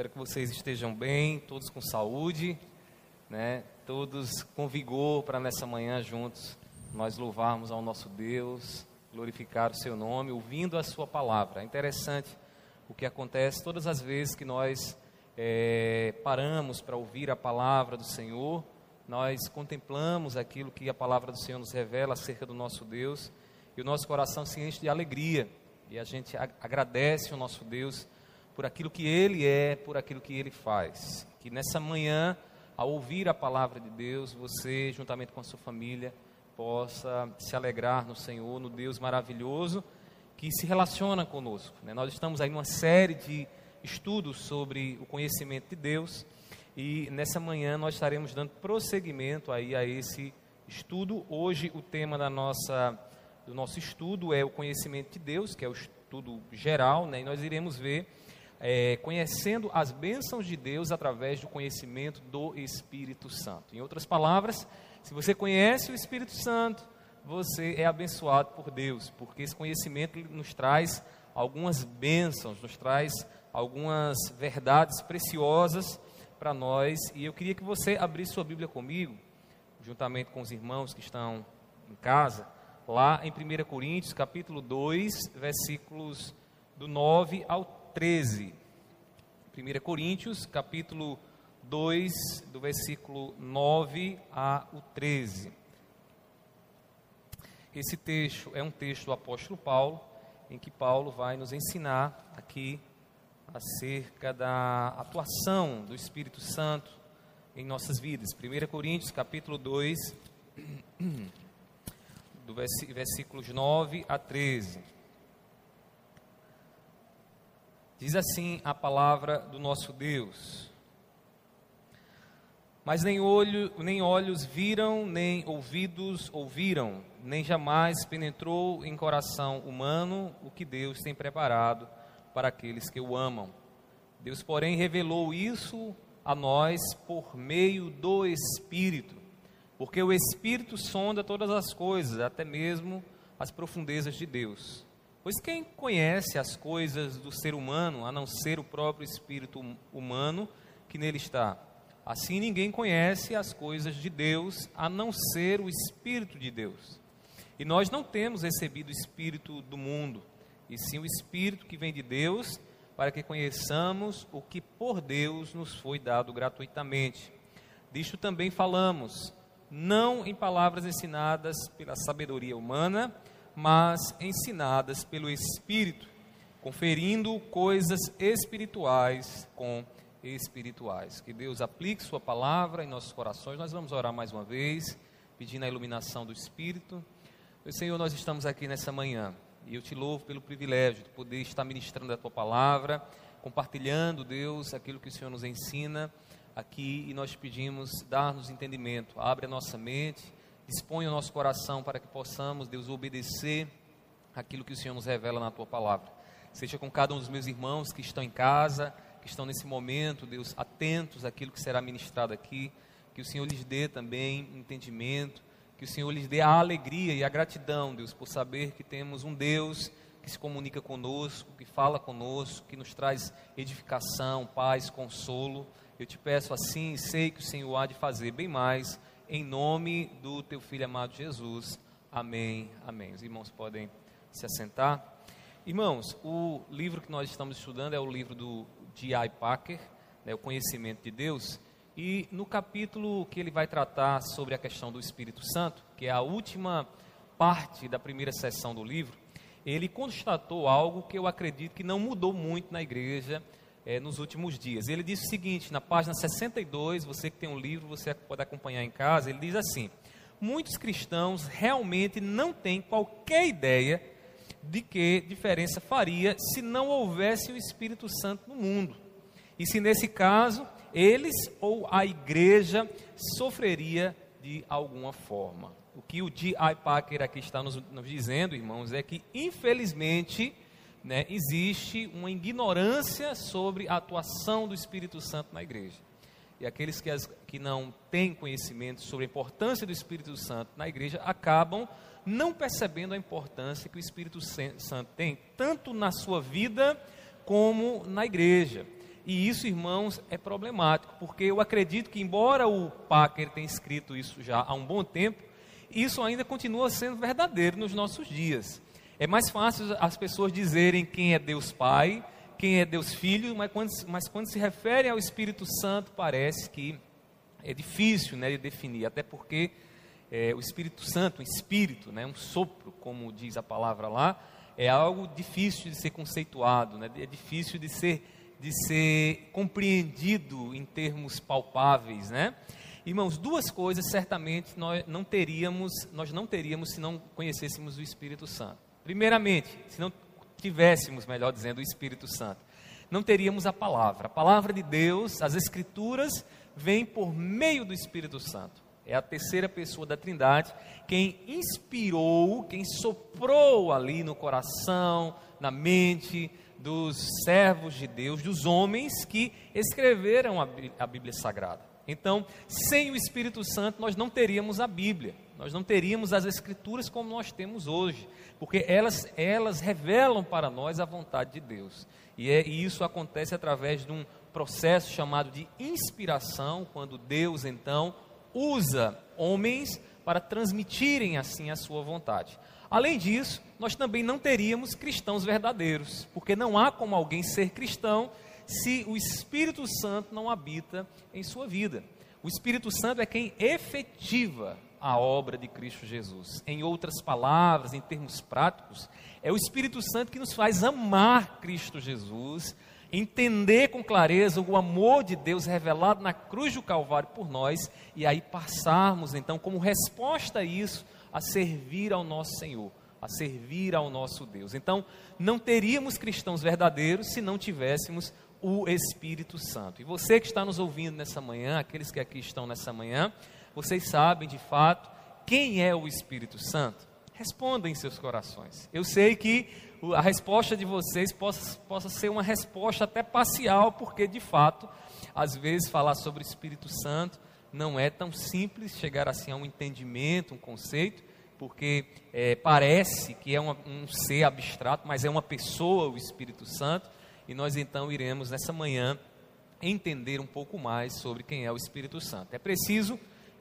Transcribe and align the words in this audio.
Espero 0.00 0.12
que 0.12 0.18
vocês 0.18 0.50
estejam 0.50 0.94
bem, 0.94 1.40
todos 1.40 1.68
com 1.68 1.78
saúde, 1.78 2.58
né? 3.28 3.64
Todos 3.84 4.42
com 4.56 4.66
vigor 4.66 5.22
para 5.24 5.38
nessa 5.38 5.66
manhã 5.66 6.02
juntos 6.02 6.56
nós 6.94 7.18
louvarmos 7.18 7.70
ao 7.70 7.82
nosso 7.82 8.08
Deus, 8.08 8.86
glorificar 9.12 9.72
o 9.72 9.74
seu 9.74 9.94
nome, 9.98 10.30
ouvindo 10.30 10.78
a 10.78 10.82
sua 10.82 11.06
palavra. 11.06 11.60
É 11.60 11.64
interessante 11.66 12.34
o 12.88 12.94
que 12.94 13.04
acontece 13.04 13.62
todas 13.62 13.86
as 13.86 14.00
vezes 14.00 14.34
que 14.34 14.42
nós 14.42 14.96
é, 15.36 16.14
paramos 16.24 16.80
para 16.80 16.96
ouvir 16.96 17.30
a 17.30 17.36
palavra 17.36 17.94
do 17.98 18.04
Senhor, 18.04 18.64
nós 19.06 19.48
contemplamos 19.48 20.34
aquilo 20.34 20.70
que 20.70 20.88
a 20.88 20.94
palavra 20.94 21.30
do 21.30 21.38
Senhor 21.38 21.58
nos 21.58 21.72
revela 21.72 22.14
acerca 22.14 22.46
do 22.46 22.54
nosso 22.54 22.86
Deus 22.86 23.30
e 23.76 23.82
o 23.82 23.84
nosso 23.84 24.08
coração 24.08 24.46
se 24.46 24.62
enche 24.62 24.80
de 24.80 24.88
alegria 24.88 25.46
e 25.90 25.98
a 25.98 26.04
gente 26.04 26.38
agradece 26.38 27.34
ao 27.34 27.38
nosso 27.38 27.66
Deus 27.66 28.08
por 28.54 28.66
aquilo 28.66 28.90
que 28.90 29.06
Ele 29.06 29.46
é, 29.46 29.76
por 29.76 29.96
aquilo 29.96 30.20
que 30.20 30.34
Ele 30.34 30.50
faz. 30.50 31.26
Que 31.40 31.50
nessa 31.50 31.80
manhã, 31.80 32.36
ao 32.76 32.90
ouvir 32.90 33.28
a 33.28 33.34
palavra 33.34 33.80
de 33.80 33.90
Deus, 33.90 34.32
você, 34.32 34.92
juntamente 34.92 35.32
com 35.32 35.40
a 35.40 35.44
sua 35.44 35.58
família, 35.58 36.12
possa 36.56 37.28
se 37.38 37.56
alegrar 37.56 38.06
no 38.06 38.14
Senhor, 38.14 38.60
no 38.60 38.68
Deus 38.68 38.98
maravilhoso 38.98 39.82
que 40.40 40.50
se 40.52 40.64
relaciona 40.64 41.26
conosco. 41.26 41.76
Né? 41.82 41.92
Nós 41.92 42.10
estamos 42.14 42.40
aí 42.40 42.48
numa 42.48 42.64
série 42.64 43.12
de 43.12 43.46
estudos 43.84 44.38
sobre 44.38 44.98
o 44.98 45.04
conhecimento 45.04 45.68
de 45.68 45.76
Deus 45.76 46.24
e 46.74 47.10
nessa 47.10 47.38
manhã 47.38 47.76
nós 47.76 47.92
estaremos 47.92 48.32
dando 48.32 48.48
prosseguimento 48.48 49.52
aí 49.52 49.76
a 49.76 49.84
esse 49.84 50.32
estudo. 50.66 51.26
Hoje 51.28 51.70
o 51.74 51.82
tema 51.82 52.16
da 52.16 52.30
nossa 52.30 52.98
do 53.46 53.54
nosso 53.54 53.78
estudo 53.78 54.32
é 54.32 54.42
o 54.42 54.48
conhecimento 54.48 55.12
de 55.12 55.18
Deus, 55.18 55.54
que 55.54 55.62
é 55.62 55.68
o 55.68 55.72
estudo 55.72 56.40
geral, 56.52 57.06
né? 57.06 57.20
E 57.20 57.24
nós 57.24 57.42
iremos 57.42 57.76
ver 57.76 58.06
é, 58.60 58.98
conhecendo 58.98 59.70
as 59.72 59.90
bênçãos 59.90 60.46
de 60.46 60.54
Deus 60.54 60.92
através 60.92 61.40
do 61.40 61.48
conhecimento 61.48 62.20
do 62.20 62.54
Espírito 62.54 63.30
Santo. 63.30 63.74
Em 63.74 63.80
outras 63.80 64.04
palavras, 64.04 64.68
se 65.02 65.14
você 65.14 65.34
conhece 65.34 65.90
o 65.90 65.94
Espírito 65.94 66.32
Santo, 66.32 66.86
você 67.24 67.74
é 67.78 67.86
abençoado 67.86 68.50
por 68.50 68.70
Deus, 68.70 69.10
porque 69.10 69.42
esse 69.42 69.56
conhecimento 69.56 70.18
nos 70.30 70.52
traz 70.52 71.02
algumas 71.34 71.84
bênçãos, 71.84 72.60
nos 72.60 72.76
traz 72.76 73.12
algumas 73.52 74.16
verdades 74.38 75.00
preciosas 75.02 75.98
para 76.38 76.52
nós. 76.52 76.98
E 77.14 77.24
eu 77.24 77.32
queria 77.32 77.54
que 77.54 77.64
você 77.64 77.96
abrisse 77.96 78.34
sua 78.34 78.44
Bíblia 78.44 78.68
comigo, 78.68 79.16
juntamente 79.80 80.30
com 80.30 80.42
os 80.42 80.50
irmãos 80.50 80.92
que 80.92 81.00
estão 81.00 81.44
em 81.90 81.94
casa, 81.94 82.46
lá 82.86 83.20
em 83.24 83.30
1 83.30 83.64
Coríntios, 83.64 84.12
capítulo 84.12 84.60
2, 84.60 85.32
versículos 85.34 86.34
do 86.76 86.86
9 86.86 87.44
ao 87.48 87.79
13. 87.94 88.54
1 89.56 89.80
Coríntios, 89.80 90.46
capítulo 90.46 91.18
2, 91.64 92.12
do 92.52 92.60
versículo 92.60 93.34
9 93.38 94.18
a 94.32 94.66
o 94.72 94.80
13. 94.94 95.52
Esse 97.74 97.96
texto 97.96 98.50
é 98.54 98.62
um 98.62 98.70
texto 98.70 99.06
do 99.06 99.12
apóstolo 99.12 99.56
Paulo, 99.56 100.00
em 100.48 100.58
que 100.58 100.70
Paulo 100.70 101.10
vai 101.10 101.36
nos 101.36 101.52
ensinar 101.52 102.32
aqui 102.36 102.80
acerca 103.52 104.32
da 104.32 104.88
atuação 104.88 105.84
do 105.84 105.94
Espírito 105.94 106.40
Santo 106.40 106.90
em 107.56 107.64
nossas 107.64 108.00
vidas. 108.00 108.30
1 108.32 108.66
Coríntios, 108.68 109.10
capítulo 109.10 109.58
2, 109.58 109.98
do 112.46 112.54
versículos 112.54 113.48
9 113.48 114.04
a 114.08 114.16
13. 114.16 114.99
Diz 118.00 118.16
assim 118.16 118.62
a 118.64 118.72
palavra 118.72 119.40
do 119.40 119.58
nosso 119.58 119.92
Deus. 119.92 120.70
Mas 122.82 123.04
nem, 123.04 123.20
olho, 123.20 123.70
nem 123.76 124.00
olhos 124.00 124.42
viram, 124.42 125.04
nem 125.04 125.44
ouvidos 125.46 126.30
ouviram, 126.32 127.04
nem 127.22 127.44
jamais 127.44 128.02
penetrou 128.06 128.86
em 128.86 128.96
coração 128.96 129.58
humano 129.58 130.34
o 130.42 130.50
que 130.50 130.64
Deus 130.64 130.98
tem 131.00 131.14
preparado 131.14 131.86
para 132.32 132.48
aqueles 132.48 132.88
que 132.88 132.98
o 132.98 133.14
amam. 133.14 133.50
Deus, 134.20 134.42
porém, 134.42 134.78
revelou 134.78 135.34
isso 135.34 135.94
a 136.24 136.34
nós 136.34 136.80
por 137.06 137.36
meio 137.36 137.90
do 137.90 138.24
Espírito, 138.24 139.14
porque 139.76 140.02
o 140.02 140.10
Espírito 140.10 140.78
sonda 140.78 141.22
todas 141.22 141.50
as 141.50 141.74
coisas, 141.74 142.18
até 142.18 142.46
mesmo 142.46 143.04
as 143.38 143.50
profundezas 143.50 144.14
de 144.14 144.24
Deus. 144.24 144.88
Pois 145.30 145.40
quem 145.40 145.62
conhece 145.62 146.40
as 146.40 146.56
coisas 146.56 147.16
do 147.16 147.30
ser 147.30 147.54
humano, 147.54 148.04
a 148.04 148.10
não 148.10 148.26
ser 148.26 148.58
o 148.58 148.64
próprio 148.64 149.04
espírito 149.04 149.60
hum, 149.60 149.76
humano 149.92 150.48
que 150.88 150.98
nele 150.98 151.18
está? 151.18 151.56
Assim 152.04 152.40
ninguém 152.40 152.72
conhece 152.72 153.36
as 153.36 153.52
coisas 153.52 153.94
de 153.94 154.10
Deus, 154.10 154.68
a 154.74 154.88
não 154.88 155.12
ser 155.12 155.60
o 155.60 155.68
espírito 155.68 156.36
de 156.36 156.50
Deus. 156.50 157.00
E 157.60 157.64
nós 157.64 157.88
não 157.90 158.02
temos 158.02 158.42
recebido 158.42 158.88
o 158.88 158.90
espírito 158.90 159.62
do 159.62 159.76
mundo, 159.76 160.20
e 160.68 160.76
sim 160.76 160.98
o 160.98 161.06
espírito 161.06 161.64
que 161.64 161.76
vem 161.76 161.92
de 161.92 162.02
Deus, 162.02 162.60
para 162.96 163.12
que 163.12 163.22
conheçamos 163.22 164.26
o 164.32 164.42
que 164.42 164.60
por 164.60 165.00
Deus 165.00 165.54
nos 165.54 165.76
foi 165.76 166.00
dado 166.00 166.32
gratuitamente. 166.32 167.32
Disto 167.92 168.16
também 168.16 168.50
falamos, 168.50 169.32
não 169.70 170.26
em 170.26 170.34
palavras 170.34 170.84
ensinadas 170.84 171.54
pela 171.78 171.94
sabedoria 171.94 172.56
humana, 172.56 173.14
mas 173.54 174.00
ensinadas 174.20 175.04
pelo 175.04 175.30
Espírito, 175.30 176.08
conferindo 176.60 177.38
coisas 177.50 178.00
espirituais 178.18 179.48
com 179.54 179.84
espirituais. 180.22 181.20
Que 181.20 181.32
Deus 181.32 181.60
aplique 181.60 182.02
Sua 182.02 182.20
palavra 182.20 182.84
em 182.84 182.86
nossos 182.86 183.12
corações. 183.12 183.58
Nós 183.58 183.72
vamos 183.72 183.92
orar 183.92 184.12
mais 184.12 184.32
uma 184.32 184.44
vez, 184.44 184.98
pedindo 185.38 185.64
a 185.64 185.68
iluminação 185.68 186.26
do 186.26 186.32
Espírito. 186.32 187.04
Meu 187.64 187.72
Senhor, 187.72 187.98
nós 187.98 188.12
estamos 188.12 188.46
aqui 188.46 188.68
nessa 188.68 188.92
manhã 188.92 189.34
e 189.66 189.74
eu 189.74 189.82
te 189.82 189.94
louvo 189.94 190.24
pelo 190.24 190.40
privilégio 190.40 191.04
de 191.04 191.10
poder 191.10 191.40
estar 191.40 191.64
ministrando 191.64 192.12
a 192.12 192.16
Tua 192.16 192.30
palavra, 192.30 193.02
compartilhando, 193.42 194.24
Deus, 194.24 194.74
aquilo 194.74 195.00
que 195.00 195.08
o 195.08 195.12
Senhor 195.12 195.30
nos 195.30 195.44
ensina 195.44 196.12
aqui 196.54 197.06
e 197.08 197.14
nós 197.14 197.34
pedimos 197.36 197.90
dar-nos 198.08 198.50
entendimento. 198.50 199.18
Abre 199.18 199.46
a 199.46 199.48
nossa 199.48 199.78
mente 199.78 200.32
Dispõe 200.70 201.08
o 201.08 201.10
nosso 201.10 201.32
coração 201.32 201.82
para 201.82 201.98
que 201.98 202.06
possamos, 202.06 202.68
Deus, 202.68 202.88
obedecer 202.88 203.66
aquilo 204.32 204.64
que 204.64 204.72
o 204.72 204.76
Senhor 204.76 204.94
nos 204.94 205.04
revela 205.04 205.40
na 205.40 205.50
tua 205.50 205.66
palavra. 205.66 206.08
Seja 206.52 206.78
com 206.78 206.88
cada 206.88 207.12
um 207.12 207.18
dos 207.18 207.28
meus 207.28 207.48
irmãos 207.48 207.92
que 207.92 208.00
estão 208.00 208.22
em 208.22 208.30
casa, 208.30 208.94
que 209.20 209.26
estão 209.26 209.44
nesse 209.44 209.66
momento, 209.66 210.26
Deus, 210.26 210.54
atentos 210.56 211.24
àquilo 211.24 211.50
que 211.50 211.60
será 211.60 211.82
ministrado 211.82 212.32
aqui. 212.32 212.70
Que 213.12 213.20
o 213.20 213.24
Senhor 213.24 213.46
lhes 213.46 213.64
dê 213.64 213.88
também 213.88 214.48
entendimento, 214.54 215.42
que 215.76 215.84
o 215.84 215.88
Senhor 215.88 216.08
lhes 216.12 216.28
dê 216.28 216.40
a 216.40 216.60
alegria 216.60 217.14
e 217.14 217.24
a 217.24 217.28
gratidão, 217.28 217.92
Deus, 217.92 218.14
por 218.14 218.28
saber 218.28 218.70
que 218.70 218.84
temos 218.84 219.24
um 219.24 219.34
Deus 219.34 219.90
que 220.22 220.30
se 220.30 220.38
comunica 220.38 220.80
conosco, 220.80 221.50
que 221.58 221.64
fala 221.64 221.98
conosco, 221.98 222.64
que 222.68 222.76
nos 222.76 222.94
traz 222.94 223.32
edificação, 223.56 224.46
paz, 224.46 224.88
consolo. 224.88 225.66
Eu 225.98 226.06
te 226.06 226.16
peço 226.16 226.54
assim, 226.54 226.96
sei 226.96 227.32
que 227.32 227.40
o 227.40 227.44
Senhor 227.44 227.74
há 227.74 227.86
de 227.86 227.94
fazer 227.94 228.30
bem 228.30 228.46
mais 228.46 229.00
em 229.32 229.44
nome 229.44 230.06
do 230.20 230.42
teu 230.42 230.60
filho 230.60 230.84
amado 230.84 231.14
Jesus. 231.14 231.78
Amém. 232.10 232.68
Amém. 232.84 233.12
Os 233.12 233.22
irmãos 233.22 233.48
podem 233.48 233.88
se 234.32 234.44
assentar. 234.44 235.22
Irmãos, 235.64 236.18
o 236.24 236.62
livro 236.68 237.00
que 237.00 237.12
nós 237.12 237.30
estamos 237.30 237.56
estudando 237.56 237.94
é 237.94 238.00
o 238.00 238.10
livro 238.10 238.34
do 238.34 238.66
D.I. 239.00 239.28
Packer, 239.28 239.78
né, 240.26 240.34
O 240.34 240.38
Conhecimento 240.38 241.04
de 241.04 241.12
Deus. 241.12 241.60
E 241.96 242.26
no 242.32 242.44
capítulo 242.44 243.24
que 243.26 243.38
ele 243.38 243.52
vai 243.52 243.68
tratar 243.68 244.20
sobre 244.20 244.52
a 244.52 244.58
questão 244.58 244.90
do 244.90 244.98
Espírito 244.98 245.40
Santo, 245.52 245.84
que 245.96 246.06
é 246.06 246.10
a 246.10 246.20
última 246.20 246.88
parte 247.38 247.86
da 247.86 248.00
primeira 248.00 248.32
sessão 248.32 248.74
do 248.74 248.82
livro, 248.82 249.16
ele 249.64 249.88
constatou 249.88 250.66
algo 250.66 251.04
que 251.04 251.16
eu 251.16 251.28
acredito 251.28 251.74
que 251.74 251.84
não 251.84 252.00
mudou 252.00 252.32
muito 252.32 252.72
na 252.72 252.82
igreja 252.82 253.40
é, 253.90 253.98
nos 253.98 254.20
últimos 254.20 254.56
dias. 254.56 254.86
Ele 254.86 255.02
diz 255.02 255.20
o 255.20 255.28
seguinte, 255.28 255.72
na 255.72 255.80
página 255.80 256.14
62, 256.14 257.04
você 257.04 257.28
que 257.28 257.36
tem 257.36 257.48
um 257.48 257.58
livro, 257.58 257.88
você 257.88 258.14
pode 258.14 258.40
acompanhar 258.40 258.84
em 258.84 258.90
casa, 258.90 259.30
ele 259.30 259.40
diz 259.40 259.56
assim: 259.56 259.90
muitos 260.40 260.76
cristãos 260.76 261.48
realmente 261.48 262.20
não 262.20 262.52
têm 262.52 262.80
qualquer 262.80 263.48
ideia 263.48 264.00
de 264.62 264.80
que 264.80 265.24
diferença 265.26 265.80
faria 265.80 266.36
se 266.38 266.62
não 266.62 266.86
houvesse 266.86 267.50
o 267.50 267.56
Espírito 267.56 268.08
Santo 268.08 268.48
no 268.48 268.54
mundo. 268.54 268.96
E 269.58 269.66
se 269.66 269.80
nesse 269.80 270.06
caso, 270.06 270.64
eles 270.94 271.34
ou 271.60 271.88
a 271.90 272.06
igreja 272.06 272.88
sofreria 273.36 274.16
de 274.40 274.64
alguma 274.68 275.12
forma. 275.12 275.74
O 275.96 276.00
que 276.00 276.22
o 276.22 276.30
D.I. 276.30 276.76
Packer 276.76 277.22
aqui 277.22 277.40
está 277.40 277.60
nos, 277.60 277.74
nos 277.90 278.08
dizendo, 278.08 278.54
irmãos, 278.54 278.92
é 278.92 279.02
que 279.02 279.20
infelizmente 279.34 280.54
né, 281.02 281.24
existe 281.28 282.10
uma 282.14 282.30
ignorância 282.30 283.34
sobre 283.34 283.88
a 283.88 283.96
atuação 283.96 284.68
do 284.68 284.74
Espírito 284.74 285.20
Santo 285.20 285.48
na 285.52 285.62
igreja. 285.62 285.96
E 286.60 286.66
aqueles 286.66 287.00
que, 287.00 287.08
as, 287.08 287.26
que 287.46 287.58
não 287.58 287.92
têm 288.10 288.34
conhecimento 288.34 289.02
sobre 289.02 289.24
a 289.24 289.28
importância 289.28 289.86
do 289.86 289.92
Espírito 289.92 290.36
Santo 290.36 290.70
na 290.76 290.86
igreja 290.86 291.18
acabam 291.24 291.88
não 292.24 292.52
percebendo 292.52 293.14
a 293.14 293.16
importância 293.16 293.88
que 293.88 293.96
o 293.96 294.00
Espírito 294.00 294.40
Santo 294.42 295.08
tem, 295.16 295.38
tanto 295.56 295.94
na 295.94 296.12
sua 296.12 296.40
vida 296.40 297.00
como 297.46 298.04
na 298.06 298.26
igreja. 298.26 298.86
E 299.24 299.48
isso, 299.48 299.66
irmãos, 299.66 300.20
é 300.28 300.36
problemático, 300.36 301.14
porque 301.18 301.44
eu 301.44 301.60
acredito 301.60 302.10
que, 302.10 302.20
embora 302.20 302.66
o 302.66 302.90
Packer 302.90 303.50
tenha 303.50 303.66
escrito 303.66 304.16
isso 304.16 304.42
já 304.42 304.62
há 304.62 304.74
um 304.74 304.84
bom 304.84 305.02
tempo, 305.02 305.42
isso 305.90 306.22
ainda 306.22 306.44
continua 306.44 306.90
sendo 306.90 307.16
verdadeiro 307.16 307.78
nos 307.78 307.94
nossos 307.94 308.28
dias. 308.28 308.82
É 309.22 309.26
mais 309.26 309.50
fácil 309.50 309.94
as 310.00 310.16
pessoas 310.16 310.50
dizerem 310.50 311.04
quem 311.04 311.34
é 311.34 311.38
Deus 311.38 311.70
Pai, 311.70 312.24
quem 312.56 312.80
é 312.80 312.86
Deus 312.86 313.12
Filho, 313.12 313.54
mas 313.54 313.70
quando, 313.70 313.90
mas 314.08 314.26
quando 314.26 314.50
se 314.50 314.58
refere 314.58 315.10
ao 315.10 315.18
Espírito 315.18 315.66
Santo, 315.78 316.10
parece 316.12 316.70
que 316.70 316.98
é 317.62 317.74
difícil 317.74 318.38
né, 318.38 318.48
de 318.48 318.56
definir, 318.56 319.04
até 319.04 319.22
porque 319.22 319.72
é, 320.32 320.54
o 320.54 320.58
Espírito 320.58 321.04
Santo, 321.04 321.40
um 321.40 321.42
espírito, 321.42 322.10
né, 322.10 322.24
um 322.24 322.34
sopro, 322.34 322.92
como 322.92 323.30
diz 323.30 323.58
a 323.58 323.62
palavra 323.62 324.08
lá, 324.08 324.42
é 324.74 324.88
algo 324.88 325.26
difícil 325.26 325.90
de 325.90 326.00
ser 326.00 326.08
conceituado, 326.08 326.96
né, 326.96 327.10
é 327.14 327.26
difícil 327.26 327.78
de 327.78 327.90
ser 327.90 328.26
de 328.58 328.72
ser 328.86 329.50
compreendido 329.52 330.74
em 330.74 330.84
termos 330.84 331.40
palpáveis, 331.40 332.28
né? 332.30 332.54
Irmãos, 333.06 333.38
duas 333.38 333.70
coisas 333.70 334.10
certamente 334.10 334.78
nós 334.78 335.02
não 335.06 335.24
teríamos, 335.24 335.92
nós 336.12 336.30
não 336.30 336.46
teríamos 336.46 336.92
se 336.92 337.00
não 337.00 337.18
conhecêssemos 337.18 337.96
o 337.96 338.02
Espírito 338.02 338.46
Santo. 338.46 338.89
Primeiramente, 339.04 339.68
se 339.88 340.00
não 340.00 340.12
tivéssemos, 340.56 341.26
melhor 341.26 341.52
dizendo, 341.52 341.78
o 341.78 341.82
Espírito 341.82 342.26
Santo, 342.28 342.60
não 343.10 343.22
teríamos 343.22 343.66
a 343.66 343.72
palavra. 343.72 344.26
A 344.26 344.30
palavra 344.30 344.72
de 344.72 344.82
Deus, 344.82 345.42
as 345.42 345.54
escrituras, 345.54 346.44
vêm 346.76 347.04
por 347.04 347.34
meio 347.34 347.84
do 347.84 347.92
Espírito 347.92 348.38
Santo. 348.38 348.82
É 349.04 349.14
a 349.14 349.22
terceira 349.22 349.68
pessoa 349.68 350.06
da 350.06 350.16
Trindade 350.16 350.72
quem 351.10 351.40
inspirou, 351.48 352.62
quem 352.62 352.84
soprou 352.84 353.92
ali 353.92 354.22
no 354.22 354.32
coração, 354.32 355.34
na 355.58 355.68
mente, 355.68 356.48
dos 356.78 357.18
servos 357.44 357.94
de 357.94 358.06
Deus, 358.06 358.40
dos 358.40 358.64
homens 358.64 359.24
que 359.24 359.52
escreveram 359.74 360.60
a 360.60 361.06
Bíblia 361.08 361.32
Sagrada. 361.32 361.84
Então, 362.06 362.46
sem 362.68 363.10
o 363.10 363.16
Espírito 363.16 363.64
Santo, 363.64 364.00
nós 364.00 364.14
não 364.14 364.30
teríamos 364.30 364.78
a 364.78 364.86
Bíblia, 364.86 365.34
nós 365.60 365.74
não 365.74 365.82
teríamos 365.82 366.32
as 366.32 366.46
Escrituras 366.46 367.10
como 367.10 367.28
nós 367.28 367.52
temos 367.52 367.86
hoje, 367.86 368.26
porque 368.58 368.82
elas, 368.88 369.30
elas 369.36 369.78
revelam 369.78 370.42
para 370.42 370.70
nós 370.70 370.98
a 370.98 371.04
vontade 371.04 371.52
de 371.52 371.60
Deus. 371.60 372.06
E, 372.38 372.50
é, 372.50 372.66
e 372.66 372.82
isso 372.82 373.04
acontece 373.04 373.54
através 373.54 374.06
de 374.06 374.10
um 374.10 374.24
processo 374.54 375.12
chamado 375.12 375.50
de 375.50 375.68
inspiração, 375.78 376.88
quando 376.90 377.18
Deus 377.18 377.66
então 377.66 378.14
usa 378.54 379.22
homens 379.36 380.00
para 380.24 380.40
transmitirem 380.40 381.36
assim 381.36 381.70
a 381.70 381.76
sua 381.76 382.02
vontade. 382.02 382.58
Além 382.90 383.18
disso, 383.18 383.62
nós 383.78 383.94
também 383.94 384.22
não 384.22 384.38
teríamos 384.38 384.94
cristãos 384.94 385.44
verdadeiros, 385.44 386.26
porque 386.32 386.56
não 386.56 386.78
há 386.78 386.90
como 386.90 387.14
alguém 387.14 387.42
ser 387.42 387.68
cristão 387.68 388.30
se 388.64 389.04
o 389.06 389.14
Espírito 389.14 389.84
Santo 390.00 390.34
não 390.34 390.48
habita 390.48 391.06
em 391.34 391.42
sua 391.42 391.66
vida. 391.66 392.02
O 392.42 392.48
Espírito 392.48 392.90
Santo 392.90 393.20
é 393.20 393.26
quem 393.26 393.52
efetiva 393.58 394.78
a 395.00 395.18
obra 395.18 395.56
de 395.56 395.66
Cristo 395.66 396.04
Jesus. 396.04 396.62
Em 396.66 396.82
outras 396.82 397.22
palavras, 397.22 397.94
em 397.94 398.00
termos 398.00 398.40
práticos, 398.40 399.08
é 399.42 399.50
o 399.50 399.56
Espírito 399.56 400.02
Santo 400.02 400.30
que 400.30 400.38
nos 400.38 400.52
faz 400.52 400.84
amar 400.84 401.60
Cristo 401.60 401.98
Jesus, 401.98 402.76
entender 403.10 403.88
com 403.88 404.04
clareza 404.04 404.60
o 404.60 404.76
amor 404.76 405.24
de 405.24 405.34
Deus 405.34 405.64
revelado 405.64 406.22
na 406.22 406.32
cruz 406.32 406.74
do 406.74 406.82
Calvário 406.82 407.30
por 407.34 407.48
nós 407.48 407.90
e 408.14 408.26
aí 408.26 408.40
passarmos 408.40 409.34
então 409.34 409.58
como 409.58 409.78
resposta 409.78 410.60
a 410.60 410.64
isso 410.64 411.04
a 411.32 411.40
servir 411.40 412.12
ao 412.12 412.22
nosso 412.22 412.58
Senhor, 412.58 412.92
a 413.22 413.28
servir 413.28 413.94
ao 413.94 414.10
nosso 414.10 414.44
Deus. 414.44 414.74
Então, 414.74 415.04
não 415.38 415.58
teríamos 415.58 416.18
cristãos 416.18 416.62
verdadeiros 416.62 417.32
se 417.32 417.40
não 417.40 417.56
tivéssemos 417.56 418.32
o 418.60 418.88
Espírito 418.88 419.58
Santo. 419.58 420.02
E 420.02 420.04
você 420.04 420.38
que 420.38 420.46
está 420.46 420.64
nos 420.64 420.78
ouvindo 420.78 421.16
nessa 421.16 421.40
manhã, 421.40 421.78
aqueles 421.78 422.10
que 422.10 422.20
aqui 422.20 422.38
estão 422.38 422.66
nessa 422.66 422.92
manhã, 422.92 423.32
vocês 423.74 424.08
sabem 424.08 424.48
de 424.48 424.58
fato 424.58 425.10
quem 425.46 425.82
é 425.82 425.94
o 425.94 426.06
Espírito 426.06 426.58
Santo? 426.58 427.08
Responda 427.32 427.88
em 427.88 427.94
seus 427.94 428.18
corações. 428.18 428.88
Eu 428.92 429.02
sei 429.02 429.34
que 429.34 429.68
a 430.14 430.20
resposta 430.20 430.76
de 430.76 430.84
vocês 430.84 431.32
possa, 431.32 431.78
possa 431.80 432.08
ser 432.08 432.28
uma 432.28 432.42
resposta 432.42 433.04
até 433.04 433.22
parcial, 433.22 433.92
porque 433.92 434.26
de 434.26 434.40
fato, 434.40 434.88
às 435.34 435.56
vezes 435.56 435.90
falar 435.90 436.14
sobre 436.14 436.42
Espírito 436.42 436.88
Santo 437.02 437.40
não 437.72 437.98
é 437.98 438.10
tão 438.10 438.32
simples 438.32 438.96
chegar 438.96 439.28
assim 439.28 439.50
a 439.50 439.56
um 439.56 439.64
entendimento, 439.64 440.54
um 440.54 440.58
conceito, 440.58 441.22
porque 441.58 442.06
é, 442.32 442.54
parece 442.54 443.34
que 443.34 443.54
é 443.54 443.60
um 443.60 444.06
ser 444.06 444.44
abstrato, 444.44 445.06
mas 445.06 445.24
é 445.24 445.30
uma 445.30 445.42
pessoa, 445.42 446.08
o 446.08 446.16
Espírito 446.16 446.64
Santo, 446.64 447.10
e 447.48 447.54
nós 447.54 447.76
então 447.76 448.10
iremos 448.10 448.50
nessa 448.50 448.72
manhã 448.72 449.18
entender 449.82 450.40
um 450.40 450.46
pouco 450.46 450.78
mais 450.78 451.18
sobre 451.20 451.42
quem 451.42 451.64
é 451.64 451.72
o 451.72 451.76
Espírito 451.76 452.20
Santo. 452.20 452.54
É 452.54 452.58
preciso 452.58 453.18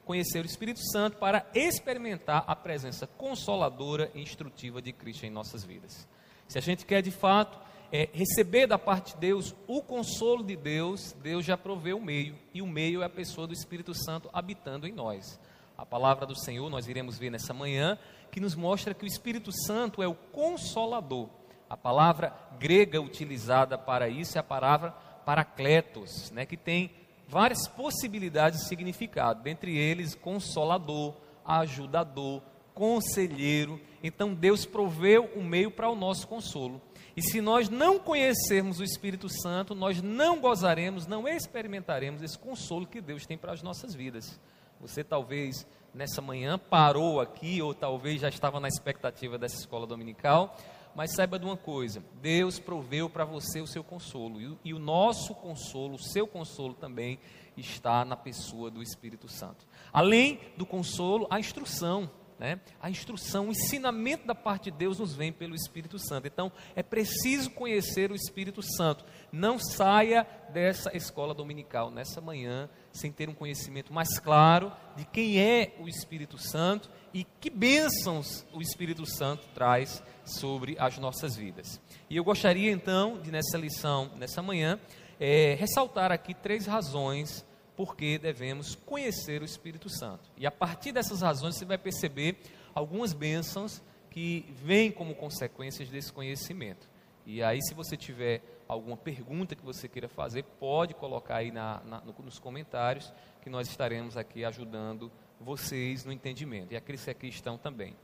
conhecer 0.10 0.44
o 0.44 0.48
Espírito 0.48 0.80
Santo 0.92 1.18
para 1.18 1.46
experimentar 1.54 2.44
a 2.48 2.56
presença 2.56 3.06
consoladora 3.06 4.10
e 4.16 4.22
instrutiva 4.24 4.82
de 4.82 4.92
Cristo 4.92 5.24
em 5.24 5.30
nossas 5.30 5.64
vidas. 5.64 6.08
Se 6.48 6.58
a 6.58 6.62
gente 6.62 6.84
quer 6.84 7.04
de 7.04 7.12
fato 7.12 7.60
é, 7.92 8.10
receber 8.12 8.66
da 8.66 8.80
parte 8.80 9.14
de 9.14 9.20
Deus 9.20 9.54
o 9.68 9.84
consolo 9.84 10.44
de 10.44 10.56
Deus, 10.56 11.16
Deus 11.22 11.46
já 11.46 11.56
proveu 11.56 11.98
o 11.98 12.04
meio, 12.04 12.36
e 12.52 12.60
o 12.60 12.66
meio 12.66 13.04
é 13.04 13.06
a 13.06 13.10
pessoa 13.10 13.46
do 13.46 13.54
Espírito 13.54 13.94
Santo 13.94 14.32
habitando 14.34 14.88
em 14.88 14.92
nós. 14.92 15.40
A 15.78 15.86
palavra 15.86 16.26
do 16.26 16.36
Senhor, 16.36 16.72
nós 16.72 16.88
iremos 16.88 17.20
ver 17.20 17.30
nessa 17.30 17.54
manhã, 17.54 17.96
que 18.32 18.40
nos 18.40 18.56
mostra 18.56 18.96
que 18.96 19.06
o 19.06 19.08
Espírito 19.08 19.52
Santo 19.52 20.02
é 20.02 20.08
o 20.08 20.16
consolador. 20.16 21.30
A 21.70 21.78
palavra 21.78 22.34
grega 22.58 23.00
utilizada 23.00 23.78
para 23.78 24.10
isso 24.10 24.40
é 24.40 24.42
a 24.42 24.44
palavra 24.44 24.90
paracletos, 25.24 26.32
né, 26.32 26.48
que 26.48 26.58
tem 26.58 26.90
várias 27.30 27.68
possibilidades 27.68 28.62
de 28.62 28.68
significado, 28.68 29.44
dentre 29.44 29.78
eles 29.78 30.16
consolador, 30.16 31.14
ajudador, 31.46 32.42
conselheiro. 32.74 33.80
Então 34.04 34.34
Deus 34.34 34.66
proveu 34.66 35.26
o 35.36 35.44
meio 35.44 35.70
para 35.70 35.90
o 35.90 35.96
nosso 35.96 36.28
consolo. 36.28 36.82
E 37.16 37.22
se 37.22 37.40
nós 37.40 37.70
não 37.70 38.00
conhecermos 38.00 38.80
o 38.80 38.84
Espírito 38.84 39.30
Santo, 39.30 39.76
nós 39.76 40.02
não 40.02 40.40
gozaremos, 40.40 41.06
não 41.06 41.28
experimentaremos 41.28 42.24
esse 42.24 42.38
consolo 42.38 42.88
que 42.88 43.02
Deus 43.02 43.26
tem 43.26 43.38
para 43.38 43.52
as 43.52 43.62
nossas 43.62 43.94
vidas. 43.94 44.40
Você 44.80 45.04
talvez 45.04 45.68
nessa 45.94 46.22
manhã 46.22 46.58
parou 46.58 47.20
aqui, 47.20 47.62
ou 47.62 47.74
talvez 47.74 48.22
já 48.22 48.30
estava 48.30 48.60
na 48.60 48.68
expectativa 48.68 49.38
dessa 49.38 49.58
escola 49.58 49.86
dominical, 49.86 50.58
mas 50.96 51.14
saiba 51.16 51.40
de 51.40 51.46
uma 51.46 51.58
coisa: 51.58 52.04
Deus 52.22 52.60
proveu 52.60 53.10
para 53.10 53.26
você 53.26 53.62
o 53.62 53.68
seu 53.68 53.84
consolo, 53.84 54.42
e, 54.42 54.58
e 54.66 54.74
o 54.74 54.80
nosso 54.80 55.34
consolo, 55.36 55.96
o 55.96 56.02
seu 56.02 56.28
consolo 56.28 56.74
também 56.74 57.20
está 57.56 58.06
na 58.06 58.16
pessoa 58.16 58.70
do 58.72 58.82
Espírito 58.82 59.28
Santo. 59.28 59.66
Além 59.92 60.40
do 60.58 60.66
consolo, 60.66 61.28
a 61.30 61.40
instrução 61.40 62.10
né? 62.40 62.58
A 62.82 62.90
instrução, 62.90 63.50
o 63.50 63.52
ensinamento 63.52 64.26
da 64.26 64.34
parte 64.34 64.72
de 64.72 64.78
Deus 64.78 64.98
nos 64.98 65.14
vem 65.14 65.30
pelo 65.30 65.54
Espírito 65.54 66.00
Santo. 66.00 66.26
Então, 66.26 66.50
é 66.74 66.82
preciso 66.82 67.52
conhecer 67.52 68.12
o 68.12 68.16
Espírito 68.16 68.62
Santo. 68.64 69.04
Não 69.30 69.60
saia 69.60 70.26
dessa 70.54 70.96
escola 70.96 71.34
dominical 71.34 71.92
nessa 71.92 72.22
manhã 72.22 72.70
sem 72.94 73.12
ter 73.12 73.28
um 73.28 73.34
conhecimento 73.34 73.94
mais 73.94 74.18
claro 74.20 74.72
de 74.96 75.06
quem 75.06 75.38
é 75.38 75.76
o 75.80 75.88
Espírito 75.90 76.38
Santo 76.38 76.90
e 77.14 77.24
que 77.24 77.50
bênçãos 77.50 78.46
o 78.54 78.62
Espírito 78.62 79.06
Santo 79.06 79.48
traz 79.54 80.04
sobre 80.24 80.76
as 80.80 80.98
nossas 80.98 81.36
vidas. 81.36 81.80
E 82.10 82.16
eu 82.16 82.24
gostaria 82.24 82.72
então 82.72 83.20
de 83.20 83.32
nessa 83.32 83.58
lição, 83.58 84.12
nessa 84.16 84.42
manhã, 84.42 84.80
é, 85.20 85.56
ressaltar 85.56 86.12
aqui 86.12 86.34
três 86.34 86.66
razões 86.66 87.46
porque 87.76 88.18
devemos 88.18 88.76
conhecer 88.76 89.42
o 89.42 89.46
Espírito 89.46 89.90
Santo. 89.90 90.30
E 90.38 90.46
a 90.46 90.52
partir 90.52 90.92
dessas 90.92 91.22
razões 91.22 91.56
você 91.56 91.66
vai 91.66 91.78
perceber 91.78 92.38
algumas 92.74 93.14
bênçãos 93.14 93.82
que 94.10 94.46
vêm 94.64 94.92
como 94.92 95.16
consequências 95.16 95.90
desse 95.90 96.12
conhecimento. 96.12 96.90
E 97.26 97.44
aí, 97.44 97.62
se 97.62 97.74
você 97.74 97.96
tiver 97.96 98.42
alguma 98.68 98.98
pergunta 98.98 99.56
que 99.56 99.64
você 99.64 99.88
queira 99.88 100.10
fazer, 100.10 100.44
pode 100.60 100.94
colocar 100.94 101.38
aí 101.38 101.52
na, 101.52 101.80
na, 101.86 102.02
nos 102.02 102.40
comentários, 102.40 103.14
que 103.42 103.50
nós 103.50 103.70
estaremos 103.70 104.18
aqui 104.18 104.44
ajudando 104.44 105.12
vocês 105.40 106.04
no 106.06 106.12
entendimento, 106.12 106.74
e 106.74 106.78
aqueles 106.78 107.04
que 107.04 107.10
aqui 107.10 107.28
estão 107.28 107.58
também. 107.58 107.96